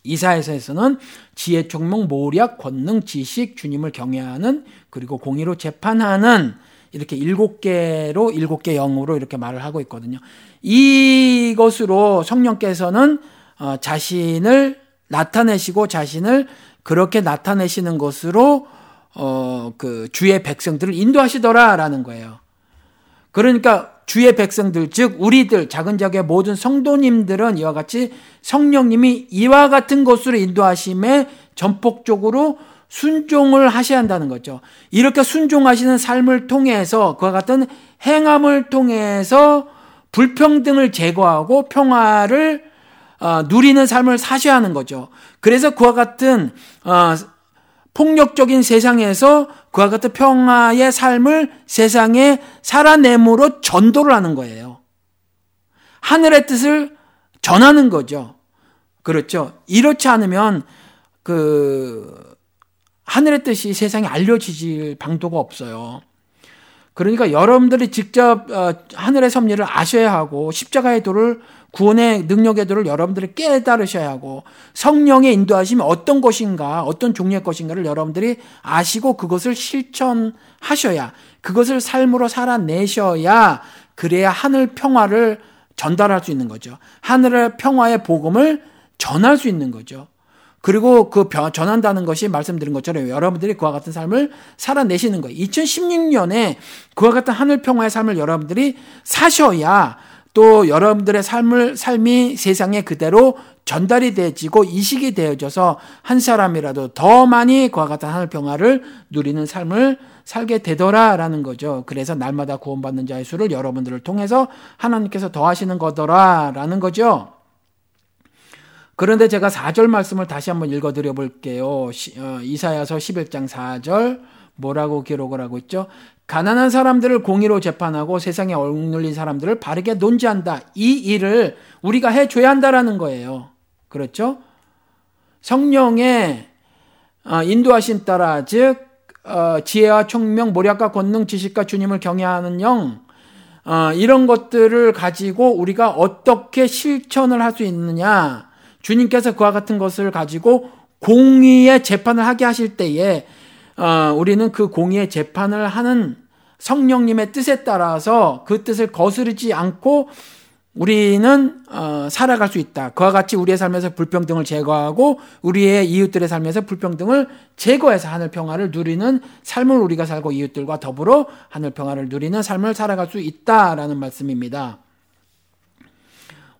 [0.02, 0.98] 이사에서는
[1.36, 6.56] 지혜, 총명, 모략, 권능, 지식, 주님을 경외하는 그리고 공의로 재판하는
[6.90, 10.18] 이렇게 일곱 개로 일곱 개 영으로 이렇게 말을 하고 있거든요.
[10.62, 13.20] 이것으로 성령께서는
[13.60, 16.48] 어, 자신을 나타내시고 자신을
[16.82, 18.66] 그렇게 나타내시는 것으로
[19.14, 22.40] 어, 그 주의 백성들을 인도하시더라라는 거예요.
[23.30, 30.38] 그러니까 주의 백성들, 즉 우리들 작은 작의 모든 성도님들은 이와 같이 성령님이 이와 같은 것으로
[30.38, 32.56] 인도하심에 전폭적으로
[32.88, 34.62] 순종을 하셔야 한다는 거죠.
[34.90, 37.66] 이렇게 순종하시는 삶을 통해서 그와 같은
[38.06, 39.68] 행함을 통해서
[40.10, 42.64] 불평등을 제거하고 평화를
[43.20, 45.08] 어, 누리는 삶을 사셔야 하는 거죠.
[45.40, 46.52] 그래서 그와 같은
[46.82, 47.14] 어,
[47.98, 54.78] 폭력적인 세상에서 그와 같은 평화의 삶을 세상에 살아내므로 전도를 하는 거예요.
[56.00, 56.96] 하늘의 뜻을
[57.42, 58.36] 전하는 거죠.
[59.02, 59.58] 그렇죠.
[59.66, 60.62] 이렇지 않으면
[61.24, 62.36] 그
[63.02, 66.00] 하늘의 뜻이 세상에 알려지질 방도가 없어요.
[66.94, 71.40] 그러니까 여러분들이 직접 어, 하늘의 섭리를 아셔야 하고 십자가의 도를
[71.72, 74.44] 구원의 능력의 도를 여러분들이 깨달으셔야 하고
[74.74, 81.12] 성령의 인도하심이 어떤 것인가 어떤 종류의 것인가를 여러분들이 아시고 그것을 실천하셔야
[81.42, 83.60] 그것을 삶으로 살아내셔야
[83.94, 85.40] 그래야 하늘 평화를
[85.76, 86.78] 전달할 수 있는 거죠.
[87.00, 88.62] 하늘의 평화의 복음을
[88.96, 90.08] 전할 수 있는 거죠.
[90.60, 95.36] 그리고 그 전한다는 것이 말씀드린 것처럼 여러분들이 그와 같은 삶을 살아내시는 거예요.
[95.46, 96.56] 2016년에
[96.94, 99.96] 그와 같은 하늘 평화의 삶을 여러분들이 사셔야
[100.38, 107.88] 또 여러분들의 삶을 삶이 세상에 그대로 전달이 되어지고 이식이 되어져서 한 사람이라도 더 많이 그와
[107.88, 111.82] 같은 하늘 평화를 누리는 삶을 살게 되더라라는 거죠.
[111.86, 117.32] 그래서 날마다 구원받는 자의 수를 여러분들을 통해서 하나님께서 더하시는 거더라라는 거죠.
[118.94, 121.66] 그런데 제가 4절 말씀을 다시 한번 읽어 드려 볼게요.
[121.66, 121.90] 어,
[122.42, 124.20] 이사야서 11장 4절
[124.58, 125.86] 뭐라고 기록을 하고 있죠?
[126.26, 130.60] 가난한 사람들을 공의로 재판하고 세상에 억눌린 사람들을 바르게 논지한다.
[130.74, 133.48] 이 일을 우리가 해줘야 한다라는 거예요.
[133.88, 134.38] 그렇죠?
[135.40, 136.48] 성령의
[137.24, 138.76] 어, 인도하신 따라 즉
[139.24, 143.00] 어, 지혜와 총명, 모략과 권능, 지식과 주님을 경외하는 영
[143.96, 148.48] 이런 것들을 가지고 우리가 어떻게 실천을 할 수 있느냐
[148.80, 153.26] 주님께서 그와 같은 것을 가지고 공의의 재판을 하게 하실 때에
[153.78, 156.16] 어, 우리는 그 공의의 재판을 하는
[156.58, 160.08] 성령님의 뜻에 따라서 그 뜻을 거스르지 않고
[160.74, 162.90] 우리는 어, 살아갈 수 있다.
[162.90, 169.76] 그와 같이 우리의 삶에서 불평등을 제거하고 우리의 이웃들의 삶에서 불평등을 제거해서 하늘 평화를 누리는 삶을
[169.78, 174.78] 우리가 살고 이웃들과 더불어 하늘 평화를 누리는 삶을 살아갈 수 있다라는 말씀입니다.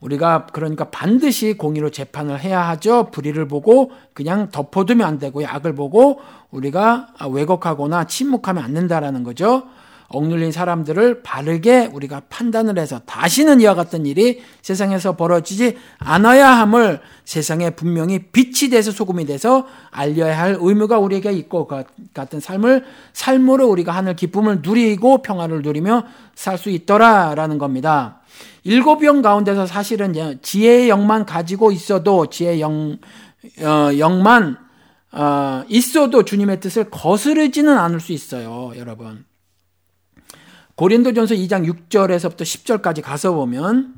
[0.01, 3.11] 우리가 그러니까 반드시 공의로 재판을 해야 하죠.
[3.11, 5.46] 불의를 보고 그냥 덮어두면 안 되고요.
[5.49, 6.20] 악을 보고
[6.51, 9.64] 우리가 왜곡하거나 침묵하면 안 된다라는 거죠.
[10.11, 17.70] 억눌린 사람들을 바르게 우리가 판단을 해서 다시는 이와 같은 일이 세상에서 벌어지지 않아야 함을 세상에
[17.70, 21.84] 분명히 빛이 돼서 소금이 돼서 알려야 할 의무가 우리에게 있고 그
[22.14, 28.18] 같은 삶을 삶으로 우리가 하늘 기쁨을 누리고 평화를 누리며 살 수 있더라라는 겁니다.
[28.64, 32.99] 일곱 영 가운데서 사실은 지혜의 영만 가지고 있어도 지혜의 영,
[33.61, 34.59] 어, 영만
[35.11, 39.24] 어, 있어도 주님의 뜻을 거스르지는 않을 수 있어요, 여러분.
[40.74, 43.95] 고린도전서 2장 6절에서부터 10절까지 가서 보면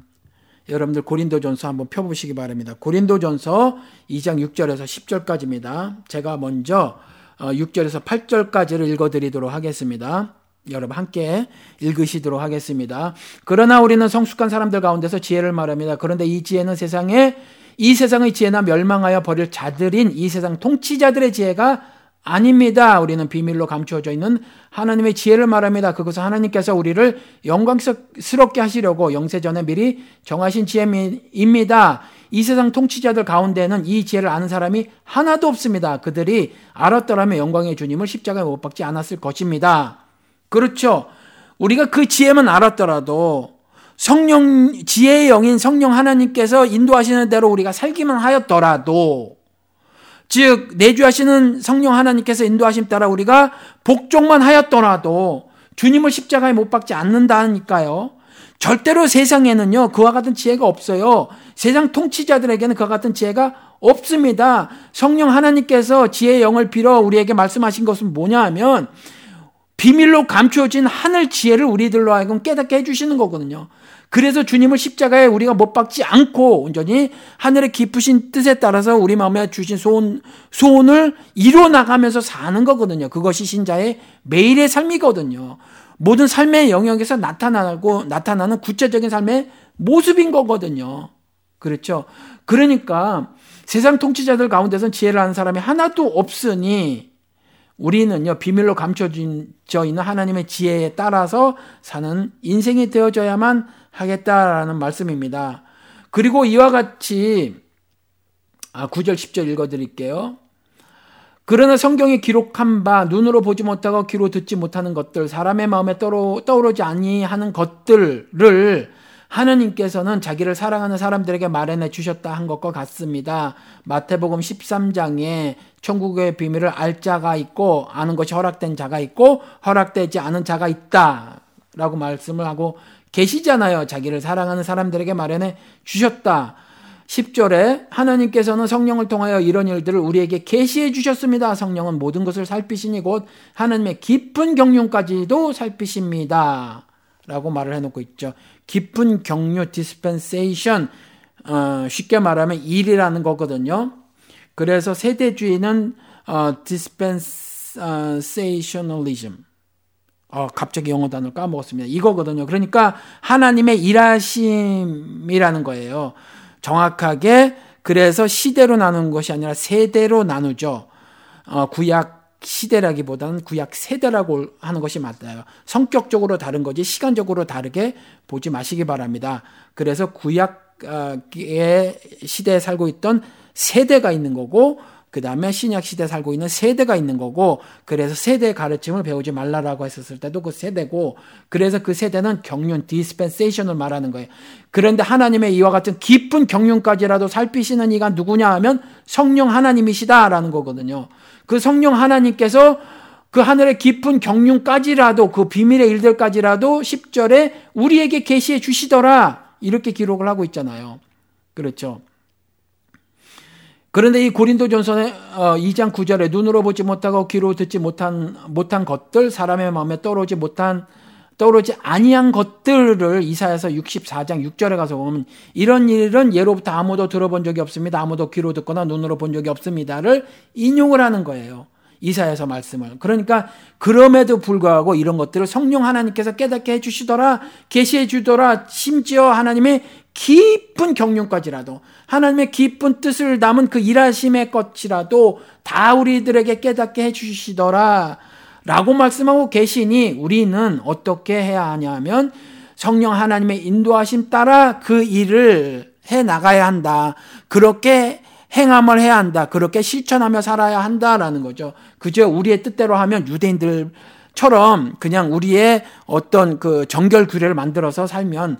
[0.68, 2.74] 여러분들 고린도전서 한번 펴보시기 바랍니다.
[2.78, 3.78] 고린도전서
[4.08, 6.08] 2장 6절에서 10절까지입니다.
[6.08, 6.98] 제가 먼저
[7.38, 10.34] 6절에서 어, 8절까지를 읽어드리도록 하겠습니다.
[10.68, 11.46] 여러분 함께
[11.80, 13.14] 읽으시도록 하겠습니다.
[13.44, 15.96] 그러나 우리는 성숙한 사람들 가운데서 지혜를 말합니다.
[15.96, 17.36] 그런데 이 지혜는 세상에
[17.78, 21.80] 이 세상의 지혜나 멸망하여 버릴 자들인 이 세상 통치자들의 지혜가
[22.22, 23.00] 아닙니다.
[23.00, 24.38] 우리는 비밀로 감추어져 있는
[24.68, 25.94] 하나님의 지혜를 말합니다.
[25.94, 32.02] 그것은 하나님께서 우리를 영광스럽게 하시려고 영세전에 미리 정하신 지혜입니다.
[32.30, 35.96] 이 세상 통치자들 가운데는 이 지혜를 아는 사람이 하나도 없습니다.
[35.96, 40.09] 그들이 알았더라면 영광의 주님을 십자가에 못 박지 않았을 것입니다.
[40.50, 41.06] 그렇죠.
[41.58, 43.60] 우리가 그 지혜만 알았더라도
[43.96, 49.36] 성령, 지혜의 영인 성령 하나님께서 인도하시는 대로 우리가 살기만 하였더라도
[50.30, 53.50] 즉, 내주하시는 성령 하나님께서 인도하심 따라 우리가
[53.82, 58.12] 복종만 하였더라도 주님을 십자가에 못 박지 않는다니까요.
[58.60, 61.28] 절대로 세상에는요, 그와 같은 지혜가 없어요.
[61.56, 64.68] 세상 통치자들에게는 그와 같은 지혜가 없습니다.
[64.92, 68.86] 성령 하나님께서 지혜의 영을 빌어 우리에게 말씀하신 것은 뭐냐 하면,
[69.80, 73.68] 비밀로 감추어진 하늘 지혜를 우리들로 하여금 깨닫게 해주시는 거거든요.
[74.10, 79.78] 그래서 주님을 십자가에 우리가 못 박지 않고 온전히 하늘의 깊으신 뜻에 따라서 우리 마음에 주신
[79.78, 80.20] 소원,
[80.50, 83.08] 소원을 이루어 나가면서 사는 거거든요.
[83.08, 85.56] 그것이 신자의 매일의 삶이거든요.
[85.96, 91.08] 모든 삶의 영역에서 나타나고 나타나는 구체적인 삶의 모습인 거거든요.
[91.58, 92.04] 그렇죠.
[92.44, 93.30] 그러니까
[93.64, 97.09] 세상 통치자들 가운데선 지혜를 아는 사람이 하나도 없으니
[97.80, 105.64] 우리는요, 비밀로 감춰져 있는 하나님의 지혜에 따라서 사는 인생이 되어져야만 하겠다라는 말씀입니다.
[106.10, 107.56] 그리고 이와 같이,
[108.74, 110.36] 아, 9절, 10절 읽어 드릴게요.
[111.46, 117.52] 그러나 성경에 기록한 바 눈으로 보지 못하고 귀로 듣지 못하는 것들 사람의 마음에 떠오르지 아니하는
[117.52, 118.28] 것들을
[119.30, 123.54] 하느님께서는 자기를 사랑하는 사람들에게 마련해 주셨다 한 것과 같습니다.
[123.84, 130.68] 마태복음 13장에 천국의 비밀을 알 자가 있고 아는 것이 허락된 자가 있고 허락되지 않은 자가
[130.68, 131.40] 있다.
[131.76, 132.76] 라고 말씀을 하고
[133.12, 133.86] 계시잖아요.
[133.86, 136.56] 자기를 사랑하는 사람들에게 마련해 주셨다.
[137.06, 141.54] 10절에 하나님께서는 성령을 통하여 이런 일들을 우리에게 계시해 주셨습니다.
[141.54, 146.84] 성령은 모든 것을 살피시니 곧 하나님의 깊은 경륜까지도 살피십니다.
[147.30, 148.32] 라고 말을 해놓고 있죠.
[148.66, 150.88] 깊은 경륜 dispensation
[151.48, 153.92] 어, 쉽게 말하면 일이라는 거거든요.
[154.56, 155.94] 그래서 세대주의는
[156.26, 159.44] 어, dispensationalism
[160.28, 161.88] 어, 갑자기 영어 단어를 까먹었습니다.
[161.88, 162.44] 이거거든요.
[162.46, 166.12] 그러니까 하나님의 일하심이라는 거예요.
[166.60, 170.88] 정확하게 그 그래서 시대로 나누는 것이 아니라 세대로 나누죠.
[171.46, 175.44] 어, 구약 시대라기보다는 구약 세대라고 하는 것이 맞아요.
[175.66, 177.94] 성격적으로 다른 거지 시간적으로 다르게
[178.26, 179.42] 보지 마시기 바랍니다.
[179.74, 183.22] 그래서 구약의 시대에 살고 있던
[183.54, 184.80] 세대가 있는 거고
[185.10, 189.84] 그 다음에 신약 시대 에 살고 있는 세대가 있는 거고, 그래서 세대 가르침을 배우지 말라라고
[189.84, 191.16] 했었을 때도 그 세대고,
[191.48, 194.28] 그래서 그 세대는 경륜, dispensation을 말하는 거예요.
[194.70, 201.08] 그런데 하나님의 이와 같은 깊은 경륜까지라도 살피시는 이가 누구냐 하면 성령 하나님이시다라는 거거든요.
[201.46, 202.78] 그 성령 하나님께서
[203.30, 209.56] 그 하늘의 깊은 경륜까지라도 그 비밀의 일들까지라도 10절에 우리에게 계시해 주시더라.
[209.60, 211.00] 이렇게 기록을 하고 있잖아요.
[211.54, 212.00] 그렇죠.
[213.92, 219.72] 그런데 이 고린도전서의 2장 어, 9절에 눈으로 보지 못하고 귀로 듣지 못한 못한 것들 사람의
[219.72, 220.86] 마음에 떠오르지 못한
[221.38, 225.24] 떠오르지 아니한 것들을 이사야서 64장 6절에 가서 보면
[225.54, 228.00] 이런 일은 예로부터 아무도 들어본 적이 없습니다.
[228.00, 231.66] 아무도 귀로 듣거나 눈으로 본 적이 없습니다를 인용을 하는 거예요.
[232.02, 232.98] 이사야서 말씀을.
[232.98, 239.82] 그러니까 그럼에도 불구하고 이런 것들을 성령 하나님께서 깨닫게 해 주시더라, 계시해 주더라, 심지어 하나님의
[240.14, 241.80] 깊은 경륜까지라도
[242.10, 248.18] 하나님의 깊은 뜻을 담은 그 일하심의 것이라도 다 우리들에게 깨닫게 해 주시더라.
[248.64, 252.32] 라고 말씀하고 계시니 우리는 어떻게 해야 하냐면
[252.74, 257.14] 성령 하나님의 인도하심 따라 그 일을 해 나가야 한다.
[257.46, 258.22] 그렇게
[258.56, 259.44] 행함을 해야 한다.
[259.44, 261.74] 그렇게 실천하며 살아야 한다라는 거죠.
[261.98, 268.58] 그저 우리의 뜻대로 하면 유대인들처럼 그냥 우리의 어떤 그 정결 규례를 만들어서 살면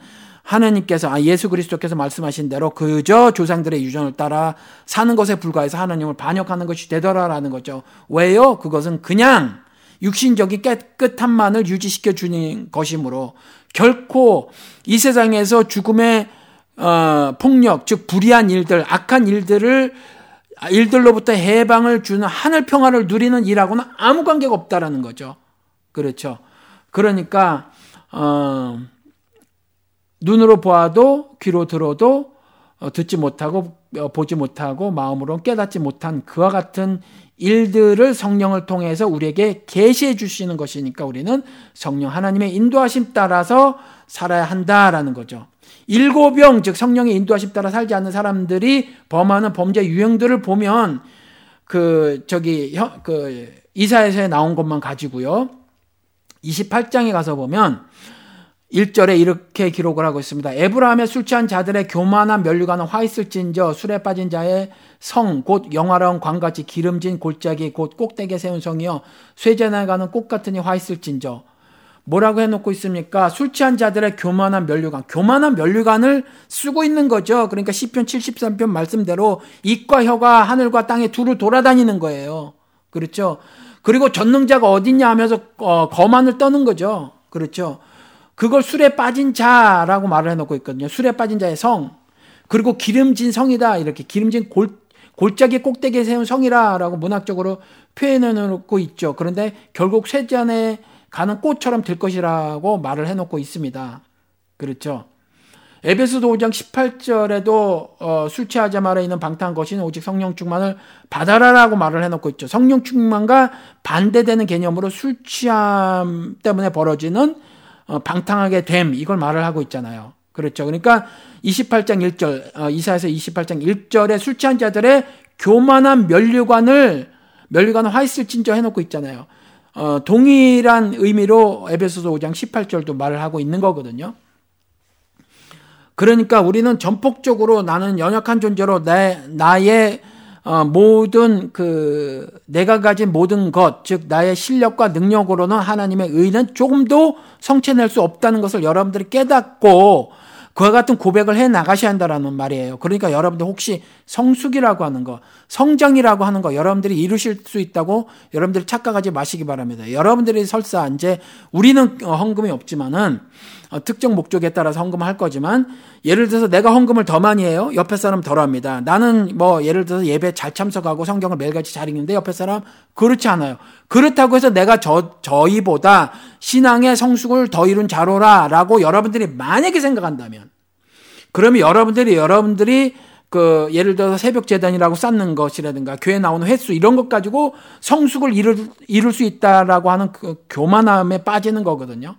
[0.50, 6.66] 하나님께서 아 예수 그리스도께서 말씀하신 대로 그저 조상들의 유전을 따라 사는 것에 불과해서 하나님을 반역하는
[6.66, 7.84] 것이 되더라라는 거죠.
[8.08, 8.58] 왜요?
[8.58, 9.60] 그것은 그냥
[10.02, 13.34] 육신적인 깨끗함만을 유지시켜 주는 것이므로
[13.72, 14.50] 결코
[14.86, 16.28] 이 세상에서 죽음의
[16.78, 19.92] 어, 폭력, 즉 불의한 일들, 악한 일들을
[20.70, 25.36] 일들로부터 해방을 주는 하늘 평화를 누리는 일하고는 아무 관계가 없다라는 거죠.
[25.92, 26.38] 그렇죠.
[26.90, 27.70] 그러니까
[28.10, 28.80] 어,
[30.20, 32.32] 눈으로 보아도 귀로 들어도
[32.78, 37.00] 어, 듣지 못하고 어, 보지 못하고 마음으로 깨닫지 못한 그와 같은
[37.36, 41.42] 일들을 성령을 통해서 우리에게 계시해 주시는 것이니까 우리는
[41.74, 45.46] 성령 하나님의 인도하심 따라서 살아야 한다라는 거죠.
[45.86, 51.00] 일고병 즉 성령의 인도하심 따라 살지 않는 사람들이 범하는 범죄 유형들을 보면
[51.64, 55.50] 그 저기 그 이사에서 나온 것만 가지고요.
[56.44, 57.84] 28장에 가서 보면
[58.72, 60.52] 1절에 이렇게 기록을 하고 있습니다.
[60.52, 66.64] 에브라함의 술 취한 자들의 교만한 면류관은 화 있을진저 술에 빠진 자의 성 곧 영화로운 광같이
[66.64, 69.00] 기름진 골짜기 곧 꼭대기에 세운 성이여
[69.34, 71.42] 쇠전에 가는 꽃 같으니 화 있을진저
[72.04, 73.28] 뭐라고 해놓고 있습니까?
[73.28, 77.48] 술 취한 자들의 교만한 면류관 교만한 면류관을 쓰고 있는 거죠.
[77.48, 82.54] 그러니까 시편 73편 말씀대로 입과 혀가 하늘과 땅에 두루 돌아다니는 거예요.
[82.90, 83.38] 그렇죠?
[83.82, 87.12] 그리고 전능자가 어딨냐 하면서 어, 거만을 떠는 거죠.
[87.30, 87.78] 그렇죠?
[88.40, 90.88] 그걸 술에 빠진 자라고 말을 해놓고 있거든요.
[90.88, 91.90] 술에 빠진 자의 성.
[92.48, 93.76] 그리고 기름진 성이다.
[93.76, 94.78] 이렇게 기름진 골,
[95.14, 97.60] 골짜기 꼭대기에 세운 성이라라고 문학적으로
[97.94, 99.12] 표현해 놓고 있죠.
[99.12, 100.78] 그런데 결국 쇠잔에
[101.10, 104.00] 가는 꽃처럼 될 것이라고 말을 해 놓고 있습니다.
[104.56, 105.04] 그렇죠.
[105.84, 110.78] 에베소도 5장 18절에도 어, 술 취하자마자 있는 방탕한 것인 오직 성령 충만을
[111.10, 112.46] 받아라라고 말을 해놓고 있죠.
[112.46, 113.50] 성령 충만과
[113.82, 117.49] 반대되는 개념으로 술 취함 때문에 벌어지는 어,
[117.98, 120.12] 방탕하게 됨 이걸 말을 하고 있잖아요.
[120.32, 120.64] 그렇죠.
[120.64, 121.06] 그러니까
[121.44, 125.04] 28장 1절 어, 이사에서 28장 1절에 술 취한 자들의
[125.38, 127.10] 교만한 면류관을
[127.48, 129.26] 면류관을 화이슬 진저 해놓고 있잖아요.
[129.74, 134.14] 어, 동일한 의미로 에베소서 5장 18절도 말을 하고 있는 거거든요.
[135.94, 140.00] 그러니까 우리는 전폭적으로 나는 연약한 존재로 내 나의
[140.42, 147.88] 어, 모든 그 내가 가진 모든 것, 즉 나의 실력과 능력으로는 하나님의 의는 조금도 성취낼
[147.88, 150.12] 수 없다는 것을 여러분들이 깨닫고
[150.54, 152.78] 그와 같은 고백을 해 나가셔야 한다라는 말이에요.
[152.78, 159.10] 그러니까 여러분들 혹시 성숙이라고 하는 거, 성장이라고 하는 거 여러분들이 이루실 수 있다고 여러분들 착각하지
[159.10, 159.90] 마시기 바랍니다.
[159.92, 161.18] 여러분들이 설사 이제
[161.52, 165.68] 우리는 헌금이 없지만은 어, 특정 목적에 따라서 헌금을 할 거지만
[166.04, 167.70] 예를 들어서 내가 헌금을 더 많이 해요.
[167.74, 168.80] 옆에 사람 덜 합니다.
[168.80, 172.62] 나는 뭐 예를 들어서 예배 잘 참석하고 성경을 매일같이 잘 읽는데 옆에 사람
[172.94, 173.56] 그렇지 않아요.
[173.86, 176.10] 그렇다고 해서 내가 저 저희보다
[176.40, 180.50] 신앙의 성숙을 더 이룬 자로라라고 여러분들이 만약에 생각한다면
[181.30, 182.94] 그러면 여러분들이 여러분들이
[183.28, 188.68] 그 예를 들어서 새벽 재단이라고 쌓는 것이라든가 교회 나오는 횟수 이런 것 가지고 성숙을 이룰
[188.88, 192.16] 이룰 수 있다라고 하는 그 교만함에 빠지는 거거든요.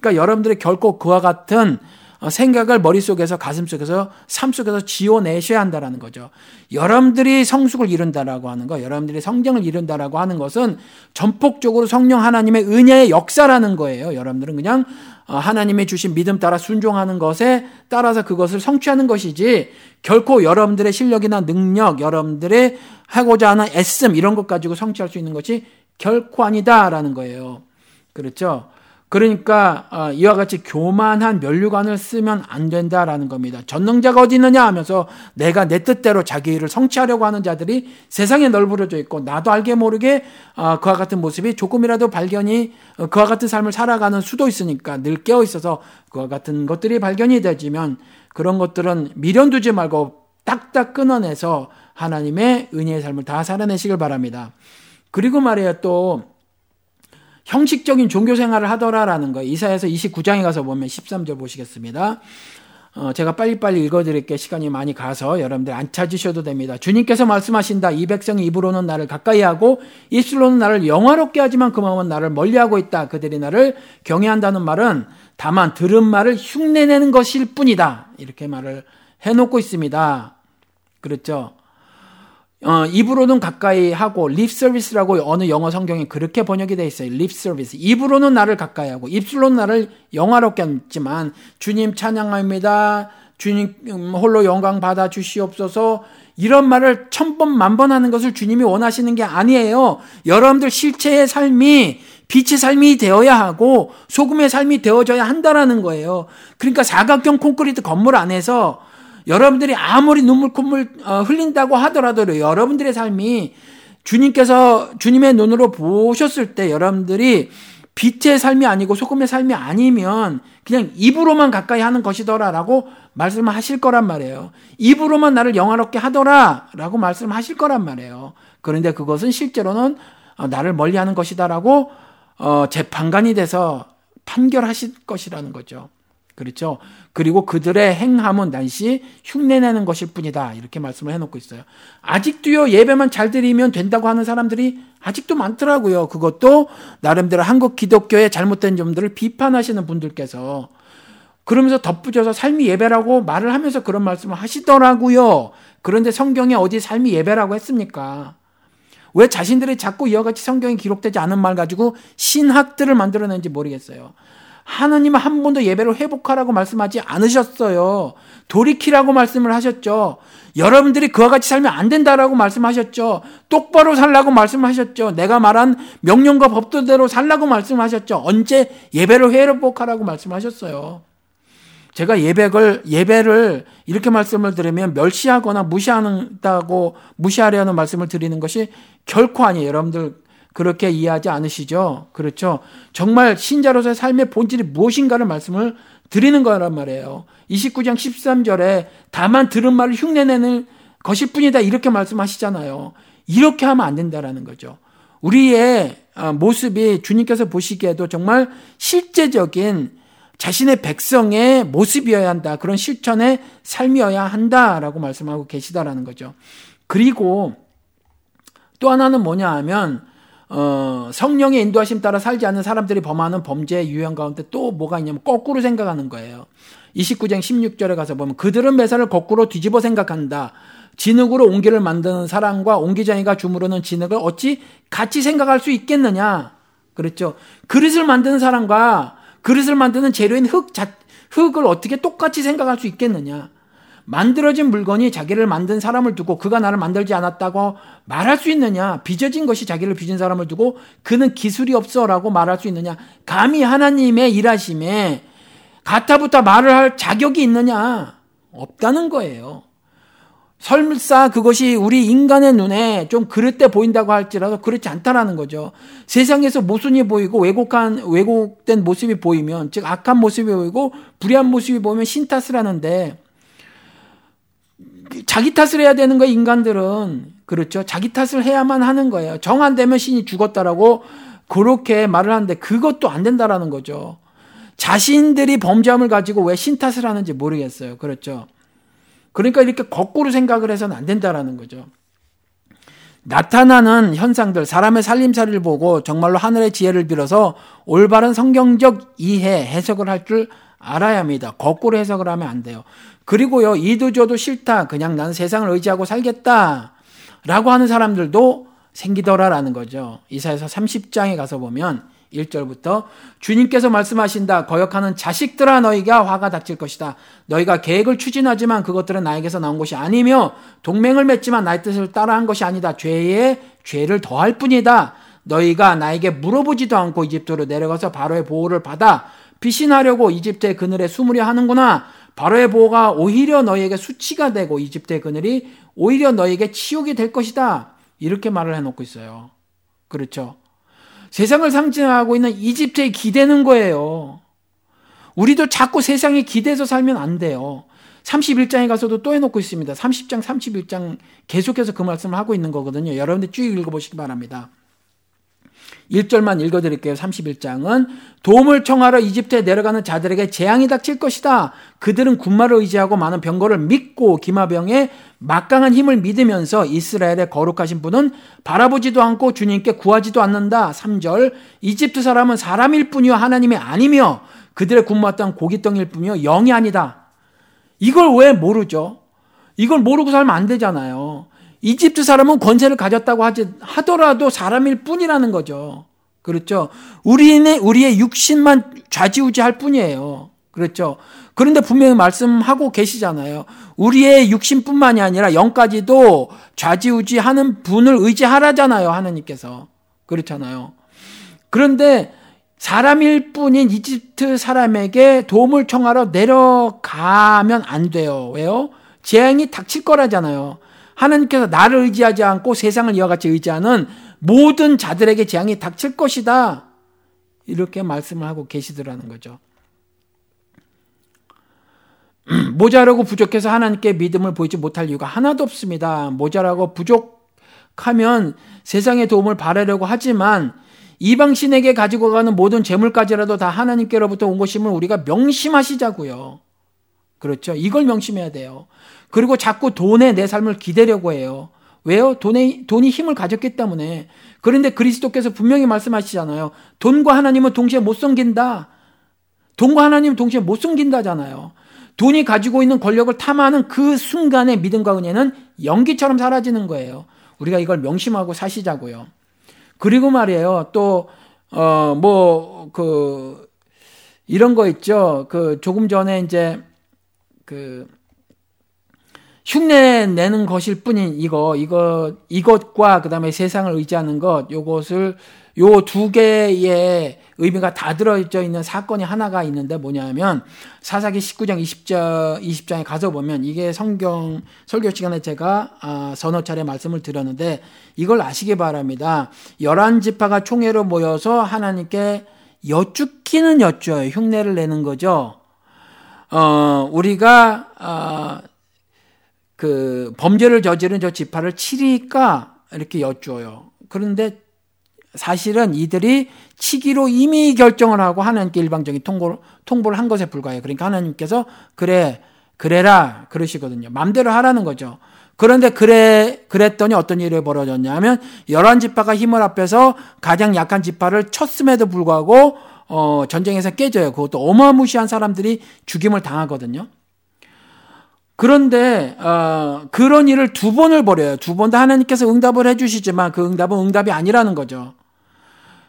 [0.00, 1.78] 그러니까 여러분들이 결코 그와 같은
[2.20, 6.30] 어, 생각을 머릿속에서 가슴속에서 삶속에서 지워내셔야 한다라는 거죠.
[6.72, 10.78] 여러분들이 성숙을 이룬다라고 하는 거, 여러분들이 성경을 이룬다라고 하는 것은
[11.14, 14.14] 전폭적으로 성령 하나님의 은혜의 역사라는 거예요.
[14.14, 14.84] 여러분들은 그냥
[15.28, 19.70] 어, 하나님의 주신 믿음 따라 순종하는 것에 따라서 그것을 성취하는 것이지
[20.02, 25.66] 결코 여러분들의 실력이나 능력, 여러분들의 하고자 하는 애씀 이런 것 가지고 성취할 수 있는 것이
[25.98, 27.62] 결코 아니다라는 거예요.
[28.12, 28.70] 그렇죠?
[29.08, 33.60] 그러니까 어, 이와 같이 교만한 면류관을 쓰면 안 된다라는 겁니다.
[33.66, 39.20] 전능자가 어디 있느냐 하면서 내가 내 뜻대로 자기 일을 성취하려고 하는 자들이 세상에 널브러져 있고
[39.20, 40.24] 나도 알게 모르게
[40.56, 45.42] 어, 그와 같은 모습이 조금이라도 발견이 어, 그와 같은 삶을 살아가는 수도 있으니까 늘 깨어
[45.42, 45.80] 있어서
[46.10, 47.96] 그와 같은 것들이 발견이 되지만
[48.34, 54.52] 그런 것들은 미련 두지 말고 딱딱 끊어내서 하나님의 은혜의 삶을 다 살아내시길 바랍니다.
[55.10, 56.24] 그리고 말이에요 또
[57.48, 59.50] 형식적인 종교 생활을 하더라라는 거예요.
[59.50, 62.20] 이사에서 29장에 가서 보면 13절 보시겠습니다.
[62.94, 66.76] 어, 제가 빨리빨리 읽어드릴게 시간이 많이 가서 여러분들 안 찾으셔도 됩니다.
[66.76, 67.92] 주님께서 말씀하신다.
[67.92, 69.80] 이 백성이 입으로는 나를 가까이 하고
[70.10, 73.08] 입술로는 나를 영화롭게 하지만 그 마음은 나를 멀리하고 있다.
[73.08, 75.06] 그들이 나를 경외한다는 말은
[75.36, 78.08] 다만 들은 말을 흉내내는 것일 뿐이다.
[78.18, 78.84] 이렇게 말을
[79.22, 80.36] 해놓고 있습니다.
[81.00, 81.57] 그렇죠?
[82.64, 87.08] 어, 입으로는 가까이 하고 립 서비스라고 어느 영어 성경에 그렇게 번역이 되어 있어요.
[87.10, 87.76] 립 서비스.
[87.78, 93.10] 입으로는 나를 가까이 하고 입술로는 나를 영화롭게 했지만 주님 찬양합니다.
[93.38, 96.02] 주님 음, 홀로 영광 받아 주시옵소서.
[96.36, 100.00] 이런 말을 천번 만번 하는 것을 주님이 원하시는 게 아니에요.
[100.26, 106.26] 여러분들 실체의 삶이 빛의 삶이 되어야 하고 소금의 삶이 되어져야 한다라는 거예요.
[106.58, 108.80] 그러니까 사각형 콘크리트 건물 안에서
[109.28, 113.54] 여러분들이 아무리 눈물 콧물 어, 흘린다고 하더라도 여러분들의 삶이
[114.02, 117.50] 주님께서 주님의 눈으로 보셨을 때 여러분들이
[117.94, 124.52] 빛의 삶이 아니고 소금의 삶이 아니면 그냥 입으로만 가까이 하는 것이더라라고 말씀하실 거란 말이에요.
[124.78, 128.34] 입으로만 나를 영화롭게 하더라라고 말씀하실 거란 말이에요.
[128.62, 129.96] 그런데 그것은 실제로는
[130.36, 131.90] 어, 나를 멀리하는 것이다라고
[132.38, 133.84] 어, 재판관이 돼서
[134.24, 135.88] 판결하실 것이라는 거죠.
[136.38, 136.78] 그렇죠.
[137.12, 140.52] 그리고 그들의 행함은 난시 흉내내는 것일 뿐이다.
[140.52, 141.62] 이렇게 말씀을 해놓고 있어요.
[142.00, 146.06] 아직도요, 예배만 잘 드리면 된다고 하는 사람들이 아직도 많더라고요.
[146.06, 146.68] 그것도
[147.00, 150.68] 나름대로 한국 기독교의 잘못된 점들을 비판하시는 분들께서
[151.42, 155.50] 그러면서 덧붙여서 삶이 예배라고 말을 하면서 그런 말씀을 하시더라고요.
[155.82, 158.36] 그런데 성경에 어디 삶이 예배라고 했습니까?
[159.12, 164.12] 왜 자신들이 자꾸 이와 같이 성경에 기록되지 않은 말 가지고 신학들을 만들어낸지 모르겠어요.
[164.68, 168.12] 하나님은 한 번도 예배를 회복하라고 말씀하지 않으셨어요.
[168.48, 170.18] 돌이키라고 말씀을 하셨죠.
[170.56, 173.22] 여러분들이 그와 같이 살면 안 된다라고 말씀하셨죠.
[173.48, 175.12] 똑바로 살라고 말씀하셨죠.
[175.12, 178.20] 내가 말한 명령과 법도대로 살라고 말씀하셨죠.
[178.22, 181.00] 언제 예배를 회복하라고 말씀하셨어요.
[181.94, 188.68] 제가 예배를 예배를 이렇게 말씀을 들으면 멸시하거나 무시한다고 무시하려는 말씀을 드리는 것이
[189.06, 189.66] 결코 아니에요.
[189.66, 190.14] 여러분들
[190.58, 192.08] 그렇게 이해하지 않으시죠?
[192.12, 192.58] 그렇죠?
[192.92, 195.76] 정말 신자로서의 삶의 본질이 무엇인가를 말씀을
[196.10, 197.26] 드리는 거란 말이에요.
[197.48, 200.66] 29장 13절에 다만 들은 말을 흉내내는
[201.04, 201.60] 것일 뿐이다.
[201.60, 202.92] 이렇게 말씀하시잖아요.
[203.28, 204.78] 이렇게 하면 안 된다라는 거죠.
[205.20, 209.92] 우리의 아, 모습이 주님께서 보시기에도 정말 실제적인
[210.38, 212.56] 자신의 백성의 모습이어야 한다.
[212.56, 216.34] 그런 실천의 삶이어야 한다라고 말씀하고 계시다라는 거죠.
[216.88, 217.54] 그리고
[218.80, 220.07] 또 하나는 뭐냐 하면
[220.50, 225.60] 어, 성령의 인도하심 따라 살지 않는 사람들이 범하는 범죄의 유형 가운데 또 뭐가 있냐면 거꾸로
[225.60, 226.46] 생각하는 거예요.
[226.96, 230.52] 29장 16절에 가서 보면 그들은 매사를 거꾸로 뒤집어 생각한다.
[230.96, 234.60] 진흙으로 옹기를 만드는 사람과 옹기장이가 주무르는 진흙을 어찌
[234.90, 236.56] 같이 생각할 수 있겠느냐?
[236.94, 237.34] 그랬죠.
[237.68, 240.94] 그릇을 만드는 사람과 그릇을 만드는 재료인 흙, 자,
[241.30, 243.50] 흙을 어떻게 똑같이 생각할 수 있겠느냐?
[244.10, 247.76] 만들어진 물건이 자기를 만든 사람을 두고 그가 나를 만들지 않았다고
[248.06, 249.02] 말할 수 있느냐?
[249.02, 252.96] 빚어진 것이 자기를 빚은 사람을 두고 그는 기술이 없어라고 말할 수 있느냐?
[253.26, 255.24] 감히 하나님의 일하심에
[255.84, 258.14] 가타부터 말을 할 자격이 있느냐?
[258.50, 259.64] 없다는 거예요.
[260.58, 265.72] 설사 그것이 우리 인간의 눈에 좀 그릇돼 보인다고 할지라도 그렇지 않다라는 거죠.
[266.06, 272.56] 세상에서 모순이 보이고 왜곡한 왜곡된 모습이 보이면 즉 악한 모습이 보이고 불의한 모습이 보이면 신탓을
[272.56, 273.18] 하는데
[275.26, 277.32] 자기 탓을 해야 되는 거예요, 인간들은.
[277.46, 277.82] 그렇죠.
[277.84, 279.38] 자기 탓을 해야만 하는 거예요.
[279.38, 281.02] 정 안 되면 신이 죽었다라고
[281.48, 284.18] 그렇게 말을 하는데 그것도 안 된다라는 거죠.
[284.76, 287.96] 자신들이 범죄함을 가지고 왜 신 탓을 하는지 모르겠어요.
[287.96, 288.46] 그렇죠.
[289.32, 291.86] 그러니까 이렇게 거꾸로 생각을 해서는 안 된다라는 거죠.
[293.22, 297.54] 나타나는 현상들, 사람의 살림살이를 보고 정말로 하늘의 지혜를 빌어서
[297.84, 300.48] 올바른 성경적 이해, 해석을 할 줄
[300.78, 301.52] 알아야 합니다.
[301.58, 302.84] 거꾸로 해석을 하면 안 돼요.
[303.24, 304.86] 그리고요, 이도저도 싫다.
[304.86, 306.92] 그냥 난 세상을 의지하고 살겠다.
[307.46, 310.20] 라고 하는 사람들도 생기더라라는 거죠.
[310.28, 312.02] 이사에서 30장에 가서 보면
[312.32, 313.04] 1절부터
[313.40, 314.66] 주님께서 말씀하신다.
[314.66, 317.16] 거역하는 자식들아 너희가 화가 닥칠 것이다.
[317.46, 320.52] 너희가 계획을 추진하지만 그것들은 나에게서 나온 것이 아니며
[320.82, 322.96] 동맹을 맺지만 나의 뜻을 따라한 것이 아니다.
[322.96, 325.14] 죄에 죄를 더할 뿐이다.
[325.44, 329.26] 너희가 나에게 물어보지도 않고 이집트로 내려가서 바로의 보호를 받아
[329.60, 332.06] 피신하려고 이집트의 그늘에 숨으려 하는구나.
[332.36, 337.94] 바로의 보호가 오히려 너희에게 수치가 되고 이집트의 그늘이 오히려 너희에게 치욕이 될 것이다.
[338.20, 339.50] 이렇게 말을 해놓고 있어요.
[340.06, 340.56] 그렇죠.
[341.30, 344.40] 세상을 상징하고 있는 이집트에 기대는 거예요.
[345.34, 347.84] 우리도 자꾸 세상에 기대서 살면 안 돼요.
[348.22, 349.92] 31장에 가서도 또 해놓고 있습니다.
[349.92, 353.16] 30장, 31장 계속해서 그 말씀을 하고 있는 거거든요.
[353.16, 354.70] 여러분들 쭉 읽어보시기 바랍니다.
[356.10, 357.14] 1절만 읽어드릴게요.
[357.14, 358.06] 31장은
[358.42, 361.72] 도움을 청하러 이집트에 내려가는 자들에게 재앙이 닥칠 것이다.
[361.98, 368.32] 그들은 군마를 의지하고 많은 병거를 믿고 기마병의 막강한 힘을 믿으면서 이스라엘의 거룩하신 분은
[368.64, 370.92] 바라보지도 않고 주님께 구하지도 않는다.
[370.92, 371.52] 3절
[371.82, 374.40] 이집트 사람은 사람일 뿐이요 하나님이 아니며
[374.74, 377.26] 그들의 군마 땅 고깃덩일 뿐이요 영이 아니다.
[377.98, 379.20] 이걸 왜 모르죠?
[379.76, 381.46] 이걸 모르고 살면 안 되잖아요.
[381.80, 386.06] 이집트 사람은 권세를 가졌다고 하지 하더라도 사람일 뿐이라는 거죠.
[386.42, 386.88] 그렇죠.
[387.24, 390.50] 우리는 우리의 육신만 좌지우지할 뿐이에요.
[390.70, 391.16] 그렇죠.
[391.54, 393.64] 그런데 분명히 말씀하고 계시잖아요.
[393.96, 399.10] 우리의 육신뿐만이 아니라 영까지도 좌지우지하는 분을 의지하라잖아요.
[399.10, 399.88] 하나님께서.
[400.26, 400.92] 그렇잖아요.
[401.70, 402.32] 그런데
[402.78, 408.52] 사람일 뿐인 이집트 사람에게 도움을 청하러 내려가면 안 돼요.
[408.54, 408.90] 왜요?
[409.22, 410.78] 재앙이 닥칠 거라잖아요.
[411.18, 414.06] 하나님께서 나를 의지하지 않고 세상을 이와 같이 의지하는
[414.38, 416.84] 모든 자들에게 재앙이 닥칠 것이다.
[417.66, 419.58] 이렇게 말씀을 하고 계시더라는 거죠.
[422.74, 426.30] 모자라고 부족해서 하나님께 믿음을 보이지 못할 이유가 하나도 없습니다.
[426.30, 428.54] 모자라고 부족하면
[428.84, 430.72] 세상의 도움을 바라려고 하지만
[431.18, 436.60] 이방신에게 가지고 가는 모든 재물까지라도 다 하나님께로부터 온 것임을 우리가 명심하시자고요.
[437.40, 437.74] 그렇죠.
[437.74, 438.86] 이걸 명심해야 돼요.
[439.30, 441.70] 그리고 자꾸 돈에 내 삶을 기대려고 해요.
[442.04, 442.34] 왜요?
[442.34, 444.28] 돈에, 돈이 힘을 가졌기 때문에.
[444.60, 446.70] 그런데 그리스도께서 분명히 말씀하시잖아요.
[446.98, 448.88] 돈과 하나님은 동시에 못 섬긴다.
[449.76, 451.72] 돈과 하나님은 동시에 못 섬긴다잖아요.
[452.16, 455.52] 돈이 가지고 있는 권력을 탐하는 그 순간의 믿음과 은혜는
[455.84, 457.26] 연기처럼 사라지는 거예요.
[457.58, 459.26] 우리가 이걸 명심하고 사시자고요.
[459.98, 460.90] 그리고 말이에요.
[460.92, 461.28] 또,
[461.70, 463.68] 어, 뭐, 그,
[464.46, 465.46] 이런 거 있죠.
[465.48, 466.82] 그, 조금 전에 이제,
[467.64, 468.08] 그,
[469.68, 475.36] 흉내 내는 것일 뿐인 이거, 이거, 이것과 그 다음에 세상을 의지하는 것, 요것을,
[475.76, 480.62] 요 두 개의 의미가 다 들어져 있는 사건이 하나가 있는데 뭐냐면,
[481.02, 487.20] 사사기 19장 20장, 20장에 가서 보면 이게 성경, 설교 시간에 제가 아, 서너 차례 말씀을
[487.20, 487.82] 드렸는데,
[488.16, 489.50] 이걸 아시기 바랍니다.
[489.82, 492.46] 열한 지파가 총회로 모여서 하나님께
[492.88, 494.30] 여쭙기는 여쭈어요.
[494.30, 495.56] 흉내를 내는 거죠.
[496.50, 498.67] 어, 우리가, 어,
[499.78, 503.92] 그 범죄를 저지른 저 지파를 치리까 이렇게 여쭈어요.
[504.08, 504.58] 그런데
[505.36, 510.82] 사실은 이들이 치기로 이미 결정을 하고 하나님께 일방적인 통보를, 통보를 한 것에 불과해요.
[510.82, 511.64] 그러니까 하나님께서
[511.94, 512.42] 그래,
[512.76, 514.10] 그래라 그러시거든요.
[514.10, 515.18] 맘대로 하라는 거죠.
[515.54, 522.78] 그런데 그래, 그랬더니 어떤 일이 벌어졌냐면 열한 지파가 힘을 합해서 가장 약한 지파를 쳤음에도 불구하고
[523.06, 524.32] 어, 전쟁에서 깨져요.
[524.32, 527.06] 그것도 어마무시한 사람들이 죽임을 당하거든요.
[528.58, 531.56] 그런데 어, 그런 일을 두 번을 벌여요.
[531.58, 535.14] 두 번 다 하나님께서 응답을 해주시지만 그 응답은 응답이 아니라는 거죠.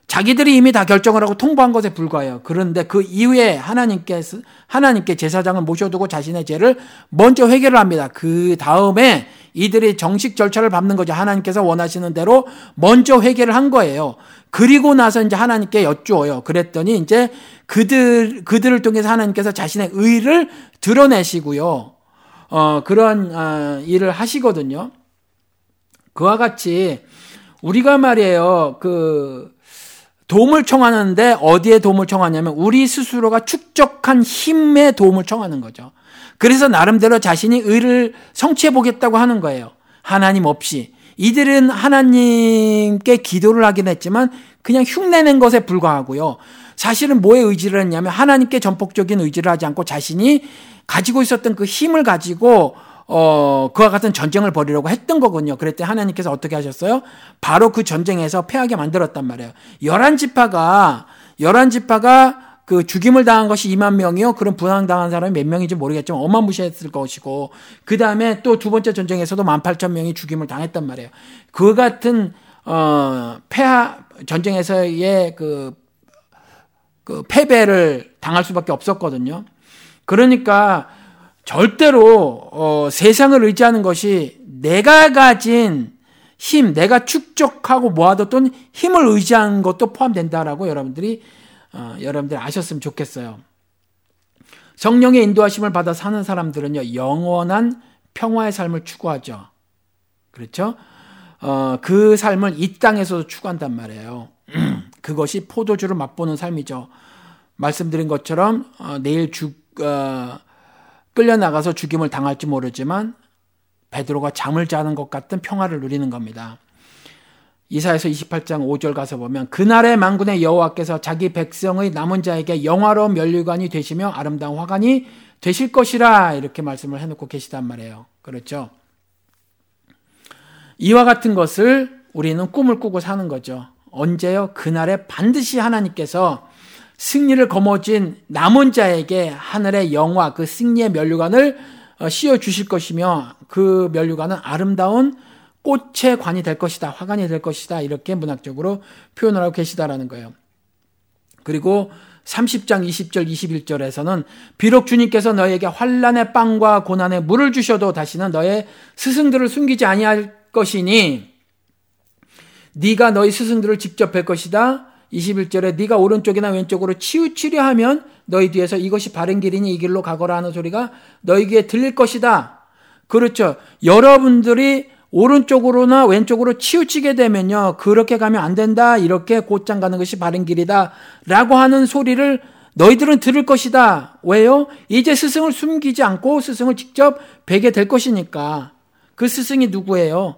[0.08, 2.42] 자기들이 이미 다 결정을 하고 통보한 것에 불과해요.
[2.44, 6.78] 그런데 그 이후에 하나님께서 하나님께 제사장을 모셔두고 자신의 죄를
[7.10, 8.08] 먼저 회개를 합니다.
[8.12, 11.14] 그 다음에 이들이 정식 절차를 밟는 거죠.
[11.14, 14.16] 하나님께서 원하시는 대로 먼저 회개를 한 거예요.
[14.50, 16.42] 그리고 나서 이제 하나님께 여쭈어요.
[16.42, 17.30] 그랬더니 이제
[17.68, 20.50] 그들 그들을 통해서 하나님께서 자신의 의를
[20.82, 21.99] 드러내시고요.
[22.50, 24.92] 어, 그런 어, 일을 하시거든요.
[26.14, 27.02] 그와 같이
[27.62, 28.78] 우리가 말이에요.
[28.80, 29.54] 그
[30.28, 35.92] 도움을 청하는데 어디에 도움을 청하냐면 우리 스스로가 축적한 힘에 도움을 청하는 거죠.
[36.38, 39.72] 그래서 나름대로 자신이 의를 성취해 보겠다고 하는 거예요.
[40.02, 40.94] 하나님 없이.
[41.18, 44.32] 이들은 하나님께 기도를 하긴 했지만
[44.62, 46.38] 그냥 흉내낸 것에 불과하고요.
[46.78, 50.44] 사실은 뭐에 의지를 했냐면 하나님께 전폭적인 의지를 하지 않고 자신이
[50.90, 52.76] 가지고 있었던 그 힘을 가지고
[53.06, 55.56] 어, 그와 같은 전쟁을 벌이려고 했던 거군요.
[55.56, 57.04] 그랬더니 하나님께서 어떻게 하셨어요?
[57.42, 59.52] 바로 그 전쟁에서 패하게 만들었단 말이에요.
[59.84, 61.06] 열한 지파가,
[61.40, 64.34] 열한 지파가 그 죽임을 당한 것이 2만 명이요.
[64.34, 67.52] 그럼 부상당한 사람이 몇 명인지 모르겠지만 어마무시했을 것이고
[67.86, 71.10] 그 다음에 또 두 번째 전쟁에서도 1만 8천 명이 죽임을 당했단 말이에요.
[71.52, 72.34] 그 같은
[72.66, 75.74] 어 폐하 전쟁에서의 그,
[77.04, 79.46] 그 패배를 당할 수밖에 없었거든요.
[80.10, 80.90] 그러니까
[81.46, 85.94] 절대로 어, 세상을 의지하는 것이 내가 가진
[86.40, 91.22] 힘, 내가 축적하고 모아뒀던 힘을 의지하는 것도 포함된다라고 여러분들이
[91.74, 93.38] 어, 여러분들이 아셨으면 좋겠어요.
[94.78, 97.80] 성령의 인도하심을 받아 사는 사람들은요 영원한
[98.16, 99.46] 평화의 삶을 추구하죠.
[100.32, 100.74] 그렇죠?
[101.40, 104.30] 어, 그 삶을 이 땅에서도 추구한단 말이에요.
[105.02, 106.88] 그것이 포도주를 맛보는 삶이죠.
[107.58, 110.40] 말씀드린 것처럼 어, 내일 죽 어,
[111.14, 113.16] 끌려 나가서 죽임을 당할지 모르지만
[113.92, 116.58] 베드로가 잠을 자는 것 같은 평화를 누리는 겁니다.
[117.70, 124.10] 이사에서 28장 5절 가서 보면 그날의 만군의 여호와께서 자기 백성의 남은 자에게 영화로운 면류관이 되시며
[124.10, 125.06] 아름다운 화관이
[125.40, 128.08] 되실 것이라 이렇게 말씀을 해놓고 계시단 말이에요.
[128.24, 128.72] 그렇죠?
[130.80, 133.68] 이와 같은 것을 우리는 꿈을 꾸고 사는 거죠.
[133.92, 134.52] 언제요?
[134.54, 136.49] 그날에 반드시 하나님께서
[137.00, 141.58] 승리를 거머쥔 남은 자에게 하늘의 영화 그 승리의 면류관을
[142.00, 145.16] 어, 씌워 주실 것이며 그 면류관은 아름다운
[145.62, 146.90] 꽃의 관이 될 것이다.
[146.90, 147.82] 화관이 될 것이다.
[147.82, 148.84] 이렇게 문학적으로
[149.16, 150.34] 표현을 하고 계시다라는 거예요.
[151.44, 151.90] 그리고
[152.26, 154.26] 30장 20절 21절에서는
[154.58, 158.68] 비록 주님께서 너에게 환란의 빵과 고난의 물을 주셔도 다시는 너의
[158.98, 161.34] 스승들을 숨기지 아니할 것이니
[162.74, 164.89] 네가 너희 스승들을 직접 뵐 것이다.
[165.14, 170.52] 21절에 네가 오른쪽이나 왼쪽으로 치우치려 하면 너희 뒤에서 이것이 바른 길이니 이 길로 가거라 하는
[170.52, 170.92] 소리가
[171.22, 172.62] 너희 귀에 들릴 것이다.
[173.08, 173.56] 그렇죠.
[173.84, 177.78] 여러분들이 오른쪽으로나 왼쪽으로 치우치게 되면요.
[177.80, 178.98] 그렇게 가면 안 된다.
[178.98, 180.92] 이렇게 곧장 가는 것이 바른 길이다.
[181.26, 182.42] 라고 하는 소리를
[182.76, 184.20] 너희들은 들을 것이다.
[184.22, 184.68] 왜요?
[184.88, 187.18] 이제 스승을 숨기지 않고 스승을 직접
[187.48, 188.74] 뵈게 될 것이니까.
[189.16, 190.36] 그 스승이 누구예요?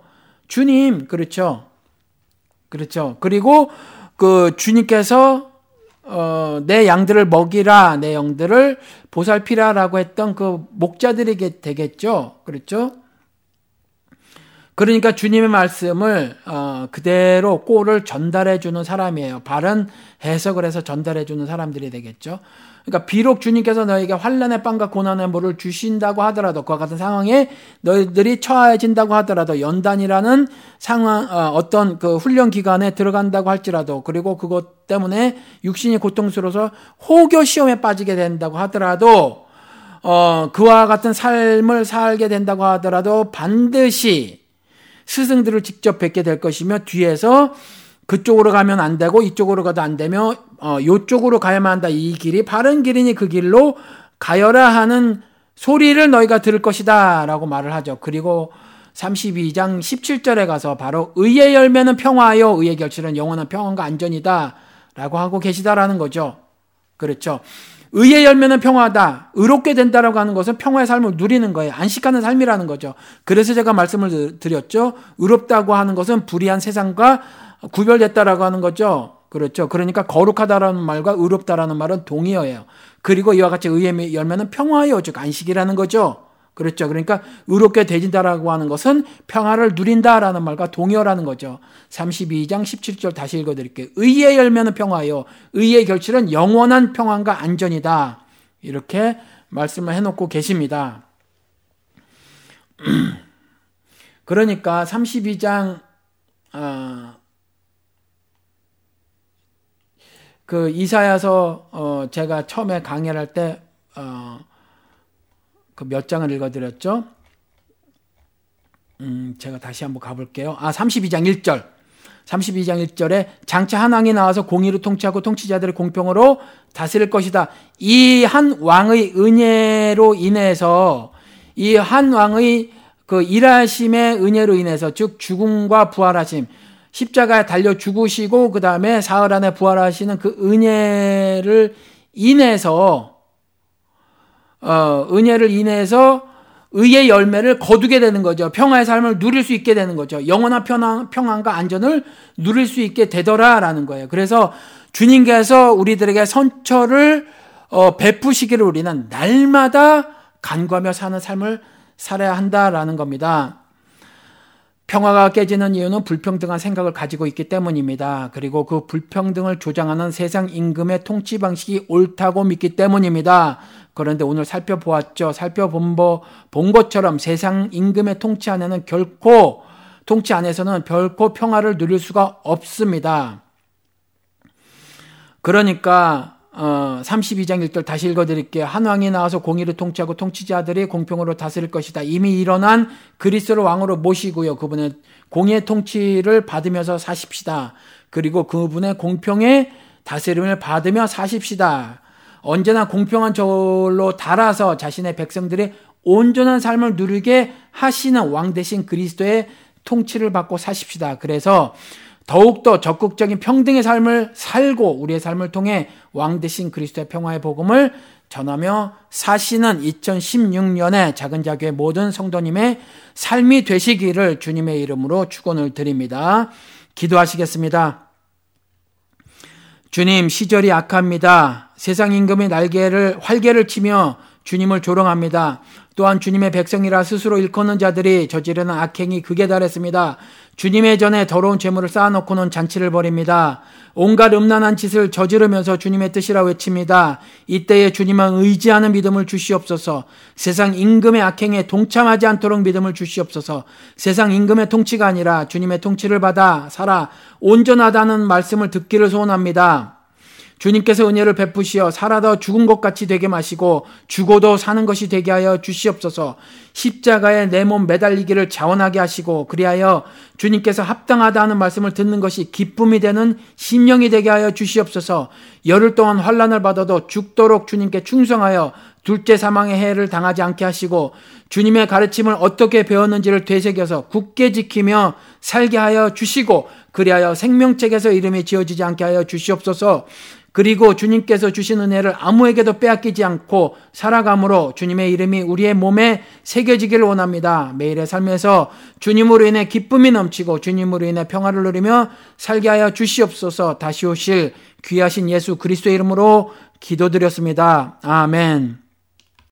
[0.48, 1.08] 주님.
[1.08, 1.68] 그렇죠.
[2.70, 3.18] 그렇죠.
[3.20, 3.70] 그리고
[4.22, 5.50] 그 주님께서
[6.04, 8.78] 어, 내 양들을 먹이라, 내 영들을
[9.10, 12.36] 보살피라라고 했던 그 목자들에게 되겠죠.
[12.46, 12.92] 그렇죠?
[14.76, 19.40] 그러니까 주님의 말씀을 어, 그대로 꼴을 전달해 주는 사람이에요.
[19.40, 19.88] 바른
[20.24, 22.42] 해석을 해서 전달해 주는 사람들이 되겠죠.
[22.86, 27.50] 그러니까 비록 주님께서 너에게 환란의 빵과 고난의 물을 주신다고 하더라도 그와 같은 상황에
[27.82, 30.48] 너희들이 처해진다고 하더라도 연단이라는
[30.80, 36.72] 상황 어, 떤그 훈련 기간에 들어간다고 할지라도 그리고 그것 때문에 육신이 고통스러워서
[37.08, 39.46] 호교 시험에 빠지게 된다고 하더라도
[40.04, 44.42] 어 그와 같은 삶을 살게 된다고 하더라도 반드시
[45.06, 47.54] 스승들을 직접 뵙게 될 것이며 뒤에서
[48.12, 51.88] 그쪽으로 가면 안 되고 이쪽으로 가도 안 되며 어 요쪽으로 가야만 한다.
[51.88, 53.78] 이 길이 바른 길이니 그 길로
[54.20, 55.22] 가여라 하는
[55.56, 58.00] 소리를 너희가 들을 것이다라고 말을 하죠.
[58.02, 58.52] 그리고
[58.96, 66.36] 32장 17절에 가서 바로 의의 열매는 평화요 의의 결실은 영원한 평안과 안전이다라고 하고 계시다라는 거죠.
[66.98, 67.40] 그렇죠.
[67.94, 69.32] 의의 열매는 평화다.
[69.36, 71.72] 의롭게 된다라고 하는 것은 평화의 삶을 누리는 거예요.
[71.74, 72.94] 안식하는 삶이라는 거죠.
[73.24, 74.96] 그래서 제가 말씀을 드렸죠.
[75.18, 77.22] 의롭다고 하는 것은 불의한 세상과
[77.72, 79.18] 구별됐다라고 하는 거죠.
[79.30, 79.70] 그렇죠.
[79.70, 82.66] 그러니까 거룩하다라는 말과 의롭다라는 말은 동의어예요.
[83.02, 86.26] 그리고 이와 같이 의의 열매는 평화요, 즉 안식이라는 거죠.
[86.54, 86.88] 그렇죠.
[86.90, 91.60] 그러니까 의롭게 되진다라고 하는 것은 평화를 누린다라는 말과 동의어라는 거죠.
[91.90, 93.88] 32장 17절 다시 읽어 드릴게요.
[93.96, 95.24] 의의 열매는 평화요.
[95.54, 98.26] 의의 결실은 영원한 평안과 안전이다.
[98.62, 99.18] 이렇게
[99.50, 101.04] 말씀을 해 놓고 계십니다.
[104.26, 105.80] 그러니까 32장
[106.54, 107.21] 어,
[110.52, 113.62] 그 이사야서 어 제가 처음에 강의를 할때
[113.96, 114.40] 어
[115.76, 117.06] 그 몇 장을 읽어드렸죠?
[119.00, 120.58] 음, 제가 다시 한번 가볼게요.
[120.60, 121.64] 아, 32장 1절.
[122.26, 126.42] 32장 1절에 장차 한 왕이 나와서 공의로 통치하고 통치자들의 공평으로
[126.74, 127.48] 다스릴 것이다.
[127.80, 131.14] 이 한 왕의 은혜로 인해서
[131.56, 132.72] 이 한 왕의
[133.06, 136.46] 그 일하심의 은혜로 인해서 즉 죽음과 부활하심
[136.92, 141.76] 십자가에 달려 죽으시고 그 다음에 사흘 안에 부활하시는 그 은혜를
[142.14, 143.18] 인해서
[144.62, 146.28] 어, 은혜를 인해서
[146.74, 148.50] 의의 열매를 거두게 되는 거죠.
[148.50, 150.26] 평화의 삶을 누릴 수 있게 되는 거죠.
[150.28, 152.04] 영원한 평안, 평안과 안전을
[152.38, 154.08] 누릴 수 있게 되더라라는 거예요.
[154.08, 154.54] 그래서
[154.94, 157.28] 주님께서 우리들에게 선처를
[157.70, 160.10] 어, 베푸시기를 우리는 날마다
[160.42, 161.62] 간과하며 사는 삶을
[161.98, 163.61] 살아야 한다라는 겁니다.
[164.92, 168.30] 평화가 깨지는 이유는 불평등한 생각을 가지고 있기 때문입니다.
[168.34, 173.60] 그리고 그 불평등을 조장하는 세상 임금의 통치 방식이 옳다고 믿기 때문입니다.
[173.94, 175.32] 그런데 오늘 살펴보았죠.
[175.32, 179.64] 살펴본 본 것처럼 세상 임금의 통치 안에는 결코
[180.06, 183.44] 통치 안에서는 결코 평화를 누릴 수가 없습니다.
[185.40, 188.66] 그러니까 어, 32장 1절 다시 읽어드릴게요.
[188.66, 192.02] 한 왕이 나와서 공의를 통치하고 통치자들이 공평으로 다스릴 것이다.
[192.02, 194.58] 이미 일어난 그리스를 왕으로 모시고요.
[194.58, 194.94] 그분의
[195.30, 197.74] 공의의 통치를 받으면서 사십시다.
[198.10, 199.72] 그리고 그분의 공평의
[200.04, 202.02] 다스림을 받으며 사십시다.
[202.42, 205.72] 언제나 공평한 절로 달아서 자신의 백성들이
[206.04, 209.48] 온전한 삶을 누리게 하시는 왕 대신 그리스도의
[209.86, 211.18] 통치를 받고 사십시다.
[211.20, 211.74] 그래서
[212.28, 217.94] 더욱더 적극적인 평등의 삶을 살고 우리의 삶을 통해 왕 대신 그리스도의 평화의 복음을
[218.30, 222.80] 전하며 사시는 2016년에 작은 자교의 모든 성도님의
[223.14, 226.50] 삶이 되시기를 주님의 이름으로 축원을 드립니다.
[226.96, 228.08] 기도하시겠습니다.
[229.92, 231.72] 주님 시절이 악합니다.
[231.76, 235.62] 세상 임금의 날개를 활개를 치며 주님을 조롱합니다.
[235.98, 240.18] 또한 주님의 백성이라 스스로 일컫는 자들이 저지르는 악행이 극에 달했습니다.
[240.62, 243.62] 주님의 전에 더러운 재물을 쌓아놓고는 잔치를 벌입니다.
[243.96, 247.18] 온갖 음란한 짓을 저지르면서 주님의 뜻이라 외칩니다.
[247.48, 250.04] 이때에 주님은 의지하는 믿음을 주시옵소서.
[250.36, 253.64] 세상 임금의 악행에 동참하지 않도록 믿음을 주시옵소서.
[253.98, 257.10] 세상 임금의 통치가 아니라 주님의 통치를 받아 살아
[257.40, 260.01] 온전하다는 말씀을 듣기를 소원합니다.
[260.62, 266.36] 주님께서 은혜를 베푸시어 살아도 죽은 것 같이 되게 마시고 죽어도 사는 것이 되게 하여 주시옵소서.
[266.74, 270.04] 십자가에 내 몸 매달리기를 자원하게 하시고 그리하여
[270.38, 275.30] 주님께서 합당하다 는 말씀을 듣는 것이 기쁨이 되는 심령이 되게 하여 주시옵소서.
[275.66, 278.72] 열흘 동안 환란을 받아도 죽도록 주님께 충성하여
[279.04, 281.14] 둘째 사망의 해를 당하지 않게 하시고
[281.50, 289.04] 주님의 가르침을 어떻게 배웠는지를 되새겨서 굳게 지키며 살게 하여 주시고 그리하여 생명책에서 이름이 지어지지 않게
[289.04, 290.06] 하여 주시옵소서
[290.52, 297.74] 그리고 주님께서 주신 은혜를 아무에게도 빼앗기지 않고 살아감으로 주님의 이름이 우리의 몸에 새겨지기를 원합니다.
[297.78, 298.70] 매일의 삶에서
[299.00, 304.54] 주님으로 인해 기쁨이 넘치고 주님으로 인해 평화를 누리며 살게 하여 주시옵소서 다시 오실
[304.84, 306.52] 귀하신 예수 그리스도의 이름으로
[306.82, 308.00] 기도드렸습니다.
[308.02, 308.81] 아멘.